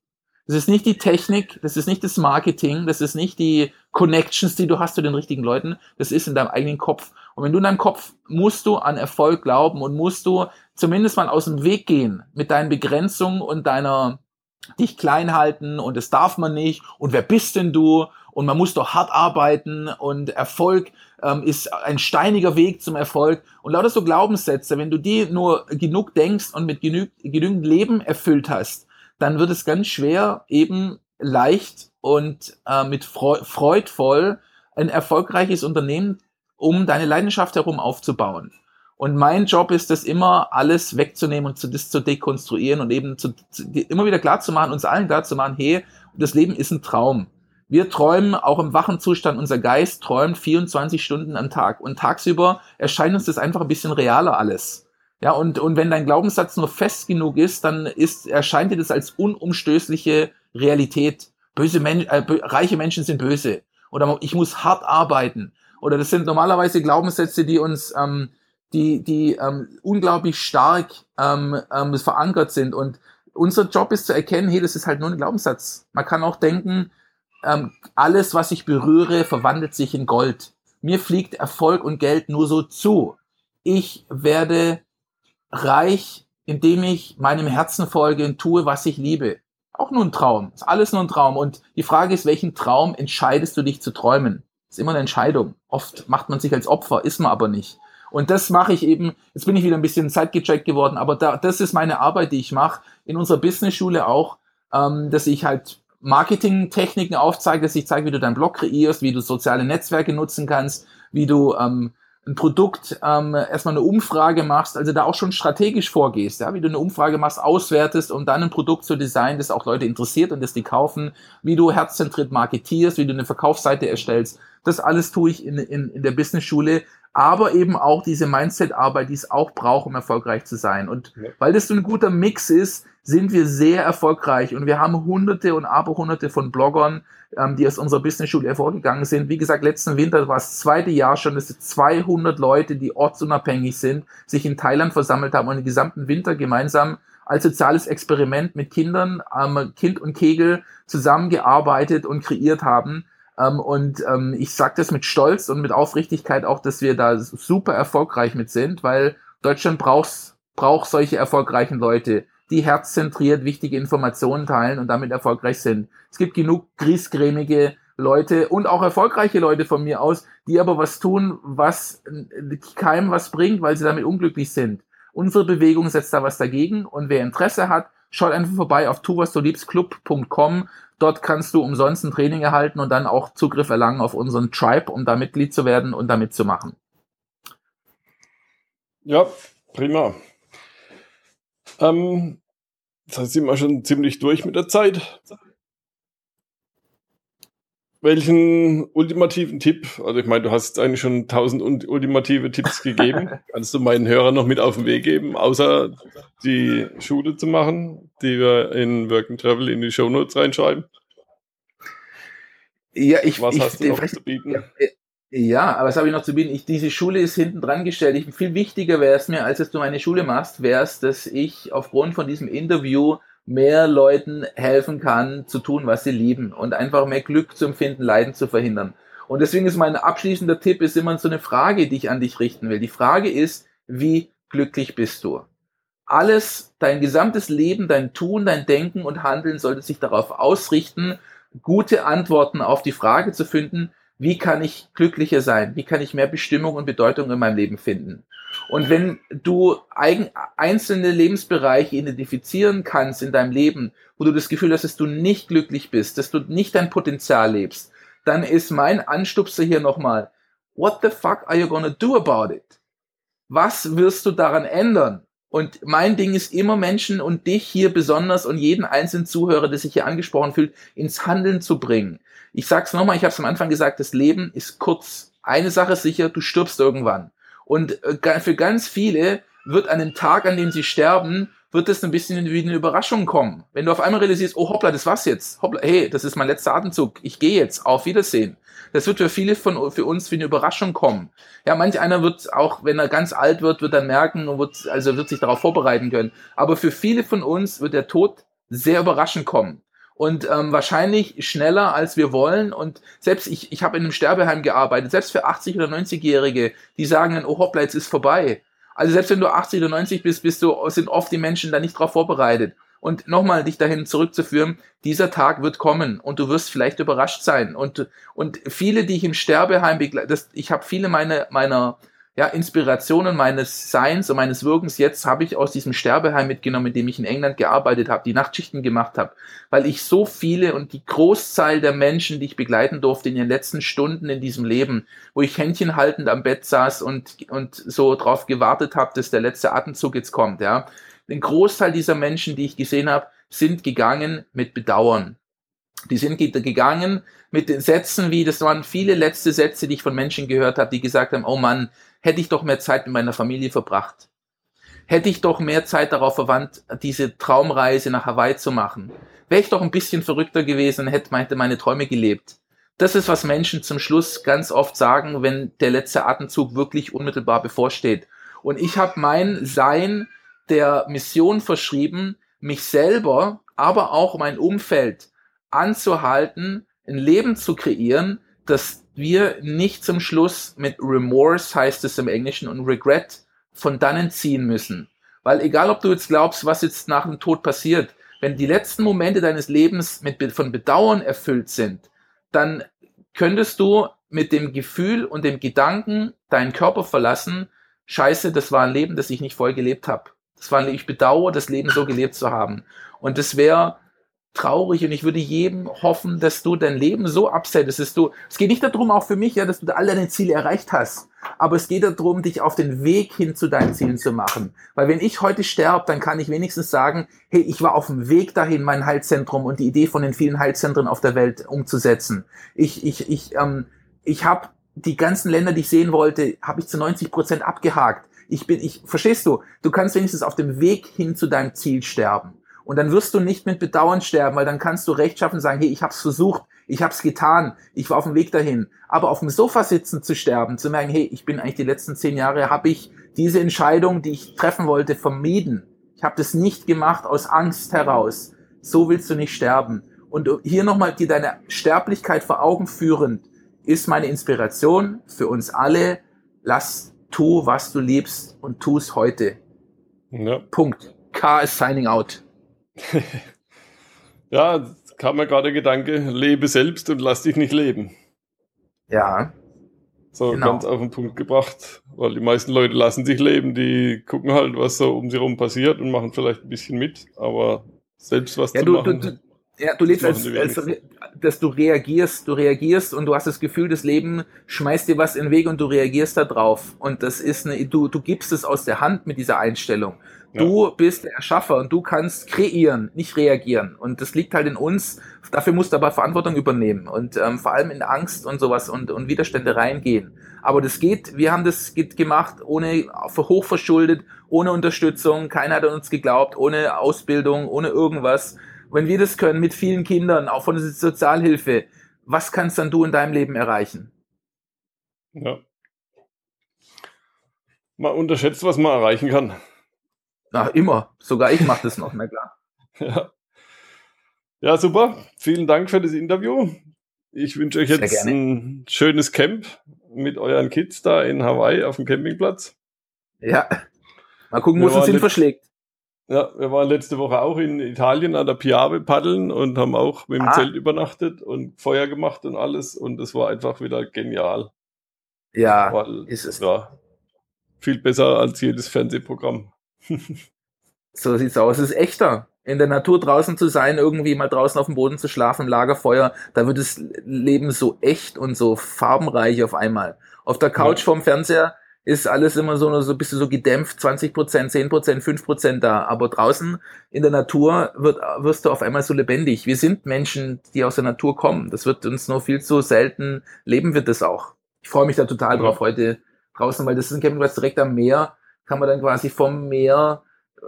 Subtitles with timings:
[0.47, 4.55] Das ist nicht die Technik, das ist nicht das Marketing, das ist nicht die Connections,
[4.55, 7.11] die du hast zu den richtigen Leuten, das ist in deinem eigenen Kopf.
[7.35, 11.17] Und wenn du in deinem Kopf musst du an Erfolg glauben und musst du zumindest
[11.17, 14.21] mal aus dem Weg gehen mit deinen Begrenzungen und deiner
[14.79, 18.07] dich klein halten und das darf man nicht und wer bist denn du?
[18.33, 20.93] Und man muss doch hart arbeiten und Erfolg
[21.23, 23.43] ähm, ist ein steiniger Weg zum Erfolg.
[23.63, 28.03] Und lauter so Glaubenssätze, wenn du die nur genug denkst und mit genü genügend Leben
[28.03, 28.86] erfüllt hast,
[29.19, 34.39] dann wird es ganz schwer eben leicht und äh, mit Freu freudvoll
[34.75, 36.19] ein erfolgreiches Unternehmen
[36.57, 38.53] um deine Leidenschaft herum aufzubauen.
[38.97, 43.19] Und mein Job ist es immer, alles wegzunehmen und zu, das zu dekonstruieren und eben
[43.19, 45.85] zu, zu, immer wieder klar zu machen, uns allen klar zu machen, hey,
[46.17, 47.27] das Leben ist ein Traum.
[47.69, 52.63] Wir träumen auch im wachen Zustand, unser Geist träumt 24 Stunden am Tag und tagsüber
[52.79, 54.86] erscheint uns das einfach ein bisschen realer alles.
[55.21, 58.91] Ja, und, und wenn dein Glaubenssatz nur fest genug ist, dann ist, erscheint dir das
[58.91, 61.29] als unumstößliche Realität.
[61.55, 63.63] Böse Menschen, äh, reiche Menschen sind böse.
[63.91, 65.53] Oder ich muss hart arbeiten.
[65.81, 68.31] Oder das sind normalerweise Glaubenssätze, die uns, ähm,
[68.73, 72.75] die, die ähm, unglaublich stark ähm, ähm, verankert sind.
[72.75, 73.01] Und
[73.33, 75.87] unser Job ist zu erkennen, hey, das ist halt nur ein Glaubenssatz.
[75.93, 76.91] Man kann auch denken,
[77.43, 80.53] ähm, alles, was ich berühre, verwandelt sich in Gold.
[80.83, 83.17] Mir fliegt Erfolg und Geld nur so zu.
[83.63, 84.81] Ich werde
[85.65, 89.39] reich, indem ich meinem Herzen folge und tue, was ich liebe.
[89.73, 90.53] Auch nur ein Traum.
[90.55, 91.37] Ist alles nur ein Traum.
[91.37, 94.43] Und die Frage ist, welchen Traum entscheidest du dich zu träumen?
[94.71, 95.55] Ist immer eine Entscheidung.
[95.69, 97.79] Oft macht man sich als Opfer, ist man aber nicht.
[98.11, 101.37] Und das mache ich eben, jetzt bin ich wieder ein bisschen zeitgecheckt geworden, aber da,
[101.37, 104.39] das ist meine Arbeit, die ich mache, in unserer Business-Schule auch,
[104.73, 109.13] ähm, dass ich halt Marketing-Techniken aufzeige, dass ich zeige, wie du deinen Blog kreierst, wie
[109.13, 111.93] du soziale Netzwerke nutzen kannst, wie du ähm,
[112.27, 116.61] ein Produkt ähm, erstmal eine Umfrage machst, also da auch schon strategisch vorgehst, ja, wie
[116.61, 120.33] du eine Umfrage machst, auswertest, um dann ein Produkt zu designen, das auch Leute interessiert
[120.33, 121.13] und das die kaufen,
[121.43, 124.41] wie du herzzentriert marketierst, wie du eine Verkaufsseite erstellst.
[124.67, 129.15] Das alles tue ich in, in, in der Business-Schule, aber eben auch diese Mindset-Arbeit, die
[129.15, 130.89] es auch braucht, um erfolgreich zu sein.
[130.89, 131.31] Und ja.
[131.39, 135.55] weil das so ein guter Mix ist, sind wir sehr erfolgreich und wir haben hunderte
[135.55, 137.05] und aberhunderte von Bloggern,
[137.37, 139.29] ähm, die aus unserer Business-Schule hervorgegangen sind.
[139.29, 144.05] Wie gesagt, letzten Winter war das zweite Jahr schon, dass 200 Leute, die ortsunabhängig sind,
[144.27, 149.23] sich in Thailand versammelt haben und den gesamten Winter gemeinsam als soziales Experiment mit Kindern,
[149.35, 153.05] ähm, Kind und Kegel zusammengearbeitet und kreiert haben
[153.39, 157.19] ähm, und ähm, ich sage das mit Stolz und mit Aufrichtigkeit auch, dass wir da
[157.19, 164.47] super erfolgreich mit sind, weil Deutschland braucht, braucht solche erfolgreichen Leute, die herzzentriert wichtige Informationen
[164.47, 165.89] teilen und damit erfolgreich sind.
[166.11, 171.01] Es gibt genug griesgrämige Leute und auch erfolgreiche Leute von mir aus, die aber was
[171.01, 172.03] tun, was
[172.75, 174.83] keinem was bringt, weil sie damit unglücklich sind.
[175.13, 180.69] Unsere Bewegung setzt da was dagegen und wer Interesse hat, schaut einfach vorbei auf tuwasduliebsclub.com.
[180.99, 184.91] Dort kannst du umsonst ein Training erhalten und dann auch Zugriff erlangen auf unseren Tribe,
[184.91, 186.75] um da Mitglied zu werden und da mitzumachen.
[189.05, 189.27] Ja,
[189.75, 190.15] prima.
[191.79, 192.41] Ähm,
[193.07, 195.21] das sind wir schon ziemlich durch mit der Zeit.
[198.07, 203.75] Welchen ultimativen Tipp, also ich meine, du hast eigentlich schon tausend ultimative Tipps gegeben, kannst
[203.75, 205.91] du meinen Hörern noch mit auf den Weg geben, außer
[206.45, 210.85] die Schule zu machen, die wir in Work and Travel in die Show Notes reinschreiben?
[212.95, 214.53] Ja, ich, Was ich, hast du noch zu bieten?
[214.53, 214.63] Ja,
[215.31, 216.55] ja, aber was habe ich noch zu bieten?
[216.55, 218.15] Ich, diese Schule ist hinten dran gestellt.
[218.15, 221.27] Ich, viel wichtiger wäre es mir, als dass du meine Schule machst, wäre es, dass
[221.27, 223.17] ich aufgrund von diesem Interview
[223.47, 228.03] mehr Leuten helfen kann, zu tun, was sie lieben und einfach mehr Glück zu empfinden,
[228.03, 228.95] Leiden zu verhindern.
[229.29, 232.41] Und deswegen ist mein abschließender Tipp ist immer so eine Frage, die ich an dich
[232.41, 232.81] richten will.
[232.81, 235.43] Die Frage ist, wie glücklich bist du?
[236.05, 241.19] Alles, dein gesamtes Leben, dein Tun, dein Denken und Handeln sollte sich darauf ausrichten,
[241.63, 245.77] gute Antworten auf die Frage zu finden, wie kann ich glücklicher sein?
[245.77, 248.25] Wie kann ich mehr Bestimmung und Bedeutung in meinem Leben finden?
[248.69, 254.73] Und wenn du eigen, einzelne Lebensbereiche identifizieren kannst in deinem Leben, wo du das Gefühl
[254.73, 257.93] hast, dass du nicht glücklich bist, dass du nicht dein Potenzial lebst,
[258.25, 260.31] dann ist mein Anstupser hier nochmal,
[260.75, 262.81] what the fuck are you gonna do about it?
[263.49, 265.23] Was wirst du daran ändern?
[265.49, 269.79] Und mein Ding ist immer Menschen und dich hier besonders und jeden einzelnen Zuhörer, der
[269.79, 272.19] sich hier angesprochen fühlt, ins Handeln zu bringen.
[272.53, 275.33] Ich sag's nochmal, ich habe es am Anfang gesagt, das Leben ist kurz.
[275.43, 277.31] Eine Sache ist sicher, du stirbst irgendwann.
[277.67, 282.03] Und äh, für ganz viele wird an dem Tag, an dem sie sterben, wird es
[282.03, 283.65] ein bisschen wie eine Überraschung kommen.
[283.73, 285.61] Wenn du auf einmal realisierst, oh hoppla, das war's jetzt.
[285.61, 287.19] Hoppla, hey, das ist mein letzter Atemzug.
[287.23, 287.85] Ich gehe jetzt.
[287.85, 288.57] Auf Wiedersehen.
[288.93, 291.31] Das wird für viele von für uns wie eine Überraschung kommen.
[291.67, 294.87] Ja, manch einer wird auch, wenn er ganz alt wird, wird dann merken und wird,
[294.89, 296.31] also wird sich darauf vorbereiten können.
[296.55, 299.83] Aber für viele von uns wird der Tod sehr überraschend kommen
[300.17, 302.73] und ähm, wahrscheinlich schneller als wir wollen.
[302.73, 307.07] Und selbst ich, ich habe in einem Sterbeheim gearbeitet, selbst für 80 oder 90-Jährige, die
[307.07, 308.63] sagen dann, oh hoppla, jetzt ist vorbei.
[308.95, 311.81] Also selbst wenn du 80 oder 90 bist, bist du, sind oft die Menschen da
[311.81, 312.75] nicht drauf vorbereitet.
[312.99, 317.77] Und nochmal dich dahin zurückzuführen, dieser Tag wird kommen und du wirst vielleicht überrascht sein.
[317.77, 321.99] Und, und viele, die ich im Sterbeheim begleite, ich habe viele meiner, meiner
[322.39, 326.95] ja, Inspirationen meines Seins und meines Wirkens jetzt habe ich aus diesem Sterbeheim mitgenommen, mit
[326.95, 329.33] dem ich in England gearbeitet habe, die Nachtschichten gemacht habe,
[329.71, 333.49] weil ich so viele und die Großzahl der Menschen, die ich begleiten durfte in den
[333.49, 338.15] letzten Stunden in diesem Leben, wo ich Händchen haltend am Bett saß und, und so
[338.15, 340.87] drauf gewartet habe, dass der letzte Atemzug jetzt kommt, ja.
[341.29, 345.37] Den Großteil dieser Menschen, die ich gesehen habe, sind gegangen mit Bedauern.
[346.11, 350.15] Die sind gegangen mit den Sätzen wie, das waren viele letzte Sätze, die ich von
[350.15, 351.91] Menschen gehört habe, die gesagt haben, oh Mann,
[352.27, 354.29] hätte ich doch mehr Zeit mit meiner Familie verbracht.
[355.07, 359.13] Hätte ich doch mehr Zeit darauf verwandt, diese Traumreise nach Hawaii zu machen.
[359.49, 362.57] Wäre ich doch ein bisschen verrückter gewesen, hätte meine Träume gelebt.
[362.99, 367.63] Das ist, was Menschen zum Schluss ganz oft sagen, wenn der letzte Atemzug wirklich unmittelbar
[367.63, 368.27] bevorsteht.
[368.63, 370.29] Und ich habe mein Sein
[370.69, 375.29] der Mission verschrieben, mich selber, aber auch mein Umfeld
[375.71, 382.29] anzuhalten, ein Leben zu kreieren, das wir nicht zum Schluss mit Remorse, heißt es im
[382.29, 383.41] Englischen, und Regret
[383.73, 385.09] von dannen ziehen müssen.
[385.43, 389.03] Weil egal, ob du jetzt glaubst, was jetzt nach dem Tod passiert, wenn die letzten
[389.03, 392.11] Momente deines Lebens mit, von Bedauern erfüllt sind,
[392.53, 392.85] dann
[393.35, 397.69] könntest du mit dem Gefühl und dem Gedanken deinen Körper verlassen,
[398.07, 400.31] scheiße, das war ein Leben, das ich nicht voll gelebt habe.
[400.57, 402.85] Das war, ich bedauere, das Leben so gelebt zu haben.
[403.21, 403.99] Und das wäre
[404.57, 408.59] traurig und ich würde jedem hoffen, dass du dein Leben so absettest, dass du, es
[408.59, 411.29] geht nicht darum, auch für mich, ja, dass du all deine Ziele erreicht hast,
[411.59, 414.75] aber es geht darum, dich auf den Weg hin zu deinen Zielen zu machen.
[414.95, 418.29] Weil wenn ich heute sterbe, dann kann ich wenigstens sagen, hey, ich war auf dem
[418.29, 422.45] Weg dahin, mein Heilzentrum und die Idee von den vielen Heilzentren auf der Welt umzusetzen.
[422.75, 423.87] Ich, ich, ich, ähm,
[424.25, 428.29] ich habe die ganzen Länder, die ich sehen wollte, habe ich zu 90 Prozent abgehakt.
[428.49, 429.63] Ich bin, ich, verstehst du?
[429.83, 432.55] Du kannst wenigstens auf dem Weg hin zu deinem Ziel sterben.
[432.87, 435.91] Und dann wirst du nicht mit Bedauern sterben, weil dann kannst du rechtschaffen sagen, hey,
[435.91, 438.87] ich habe es versucht, ich habe es getan, ich war auf dem Weg dahin.
[439.09, 442.15] Aber auf dem Sofa sitzen zu sterben, zu merken, hey, ich bin eigentlich die letzten
[442.15, 445.83] zehn Jahre, habe ich diese Entscheidung, die ich treffen wollte, vermieden.
[446.15, 448.53] Ich habe das nicht gemacht aus Angst heraus.
[448.83, 450.05] So willst du nicht sterben.
[450.31, 453.45] Und hier nochmal dir deine Sterblichkeit vor Augen führend,
[453.85, 456.21] ist meine Inspiration für uns alle.
[456.63, 459.57] Lass, tu, was du liebst und tu es heute.
[460.31, 460.61] Ja.
[460.71, 461.17] Punkt.
[461.33, 462.46] K is signing out.
[464.51, 468.15] ja, kam mir gerade der Gedanke, lebe selbst und lass dich nicht leben.
[469.09, 469.53] Ja.
[470.33, 470.73] So genau.
[470.73, 474.77] ganz auf den Punkt gebracht, weil die meisten Leute lassen sich leben, die gucken halt,
[474.77, 477.85] was so um sie herum passiert und machen vielleicht ein bisschen mit, aber
[478.19, 479.21] selbst was ja, zu du, machen.
[479.21, 479.39] Du, du,
[479.79, 480.81] ja, du lebst als, als,
[481.41, 485.37] dass du reagierst, du reagierst und du hast das Gefühl, das Leben schmeißt dir was
[485.37, 486.97] in den Weg und du reagierst da drauf.
[486.99, 490.15] Und das ist eine, du, du gibst es aus der Hand mit dieser Einstellung.
[490.59, 493.97] Du bist der Erschaffer und du kannst kreieren, nicht reagieren.
[493.97, 495.21] Und das liegt halt in uns.
[495.51, 499.11] Dafür musst du aber Verantwortung übernehmen und ähm, vor allem in Angst und sowas und,
[499.11, 500.33] und Widerstände reingehen.
[500.63, 506.11] Aber das geht, wir haben das gemacht, ohne hochverschuldet, ohne Unterstützung, keiner hat an uns
[506.11, 508.57] geglaubt, ohne Ausbildung, ohne irgendwas.
[508.91, 511.85] Wenn wir das können mit vielen Kindern, auch von der Sozialhilfe,
[512.25, 514.11] was kannst dann du in deinem Leben erreichen?
[515.33, 515.59] Ja.
[517.97, 519.55] Man unterschätzt, was man erreichen kann.
[520.57, 521.15] Na, immer.
[521.19, 522.57] Sogar ich mache das noch, na klar.
[522.99, 523.31] Ja.
[524.61, 525.17] ja, super.
[525.37, 526.71] Vielen Dank für das Interview.
[527.31, 529.67] Ich wünsche euch jetzt ein schönes Camp
[530.15, 532.75] mit euren Kids da in Hawaii auf dem Campingplatz.
[533.39, 533.69] Ja.
[534.51, 535.67] Mal gucken, wo es uns hin verschlägt.
[536.29, 540.27] Ja, wir waren letzte Woche auch in Italien an der Piave paddeln und haben auch
[540.27, 540.53] mit dem ah.
[540.53, 544.71] Zelt übernachtet und Feuer gemacht und alles und es war einfach wieder genial.
[545.53, 546.61] Ja, Weil, ist es.
[546.61, 546.99] Ja,
[547.79, 549.71] viel besser als jedes Fernsehprogramm.
[551.13, 551.79] so sieht's aus.
[551.79, 552.49] Es ist echter.
[552.65, 556.33] In der Natur draußen zu sein, irgendwie mal draußen auf dem Boden zu schlafen, Lagerfeuer,
[556.53, 560.19] da wird das Leben so echt und so farbenreich auf einmal.
[560.45, 561.05] Auf der Couch ja.
[561.05, 561.77] vorm Fernseher
[562.07, 565.85] ist alles immer so, so ein bisschen so gedämpft, 20 Prozent, 10 Prozent, 5 Prozent
[565.85, 566.05] da.
[566.05, 566.79] Aber draußen
[567.11, 569.67] in der Natur wird, wirst du auf einmal so lebendig.
[569.67, 571.69] Wir sind Menschen, die aus der Natur kommen.
[571.69, 574.55] Das wird uns nur viel zu selten leben wird das auch.
[574.83, 576.19] Ich freue mich da total drauf heute
[576.57, 578.37] draußen, weil das ist ein Campingplatz direkt am Meer.
[578.67, 580.23] Kann man dann quasi vom Meer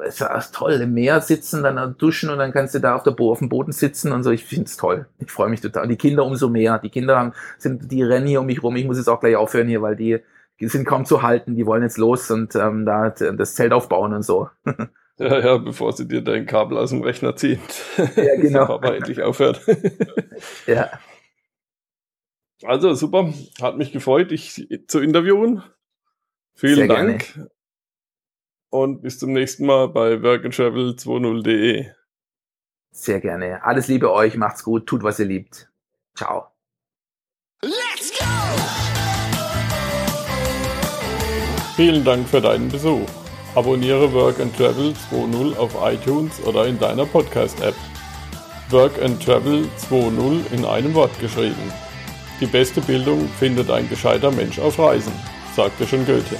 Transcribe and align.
es 0.04 0.20
ist 0.20 0.54
toll, 0.54 0.74
im 0.74 0.94
Meer 0.94 1.20
sitzen, 1.20 1.62
dann 1.62 1.96
duschen 1.96 2.30
und 2.30 2.38
dann 2.38 2.52
kannst 2.52 2.74
du 2.74 2.78
da 2.78 2.94
auf, 2.94 3.02
der 3.02 3.10
Bo 3.10 3.32
auf 3.32 3.38
dem 3.38 3.48
Boden 3.48 3.72
sitzen 3.72 4.12
und 4.12 4.22
so. 4.22 4.30
Ich 4.30 4.44
finde 4.44 4.66
es 4.66 4.76
toll. 4.76 5.06
Ich 5.18 5.32
freue 5.32 5.48
mich 5.48 5.60
total. 5.60 5.84
Und 5.84 5.88
die 5.88 5.96
Kinder 5.96 6.24
umso 6.24 6.48
mehr. 6.48 6.78
Die 6.78 6.90
Kinder 6.90 7.18
haben, 7.18 7.32
sind, 7.56 7.90
die 7.90 8.02
rennen 8.02 8.26
hier 8.26 8.40
um 8.40 8.46
mich 8.46 8.62
rum. 8.62 8.76
Ich 8.76 8.84
muss 8.84 8.98
jetzt 8.98 9.08
auch 9.08 9.18
gleich 9.18 9.34
aufhören 9.34 9.66
hier, 9.66 9.82
weil 9.82 9.96
die 9.96 10.20
die 10.60 10.68
sind 10.68 10.84
kaum 10.84 11.04
zu 11.04 11.22
halten, 11.22 11.54
die 11.54 11.66
wollen 11.66 11.82
jetzt 11.82 11.98
los 11.98 12.30
und 12.30 12.54
ähm, 12.56 12.84
da 12.84 13.10
das 13.10 13.54
Zelt 13.54 13.72
aufbauen 13.72 14.12
und 14.12 14.22
so. 14.22 14.50
Ja, 15.20 15.40
ja, 15.40 15.56
bevor 15.56 15.92
sie 15.92 16.06
dir 16.06 16.22
dein 16.22 16.46
Kabel 16.46 16.78
aus 16.78 16.90
dem 16.90 17.02
Rechner 17.02 17.34
ziehen. 17.34 17.58
Ja, 17.96 18.36
genau. 18.40 18.66
Papa 18.66 18.94
endlich 18.94 19.20
aufhört. 19.20 19.60
Ja. 20.68 20.92
Also 22.62 22.94
super, 22.94 23.34
hat 23.60 23.76
mich 23.76 23.90
gefreut, 23.90 24.30
dich 24.30 24.68
zu 24.86 25.00
interviewen. 25.00 25.64
Vielen 26.54 26.76
Sehr 26.76 26.86
Dank. 26.86 27.34
Gerne. 27.34 27.50
Und 28.70 29.00
bis 29.02 29.18
zum 29.18 29.32
nächsten 29.32 29.64
Mal 29.66 29.88
bei 29.88 30.14
workandtravel20.de. 30.14 31.86
Sehr 32.90 33.20
gerne. 33.20 33.64
Alles 33.64 33.88
Liebe 33.88 34.12
euch, 34.12 34.36
macht's 34.36 34.64
gut, 34.64 34.86
tut 34.86 35.02
was 35.02 35.18
ihr 35.18 35.26
liebt. 35.26 35.70
Ciao. 36.14 36.48
Let's 37.62 38.12
go! 38.18 38.24
Vielen 41.76 42.04
Dank 42.04 42.28
für 42.28 42.40
deinen 42.40 42.68
Besuch. 42.68 43.08
Abonniere 43.54 44.12
Work 44.12 44.40
and 44.40 44.54
Travel 44.56 44.92
2.0 45.10 45.56
auf 45.56 45.76
iTunes 45.80 46.40
oder 46.44 46.66
in 46.66 46.78
deiner 46.78 47.06
Podcast-App. 47.06 47.74
Work 48.70 49.00
and 49.02 49.22
Travel 49.24 49.64
2.0 49.78 50.52
in 50.52 50.64
einem 50.64 50.94
Wort 50.94 51.18
geschrieben. 51.20 51.72
Die 52.40 52.46
beste 52.46 52.80
Bildung 52.80 53.28
findet 53.28 53.70
ein 53.70 53.88
gescheiter 53.88 54.30
Mensch 54.30 54.58
auf 54.58 54.78
Reisen, 54.78 55.12
sagte 55.56 55.86
schon 55.86 56.04
Goethe. 56.04 56.36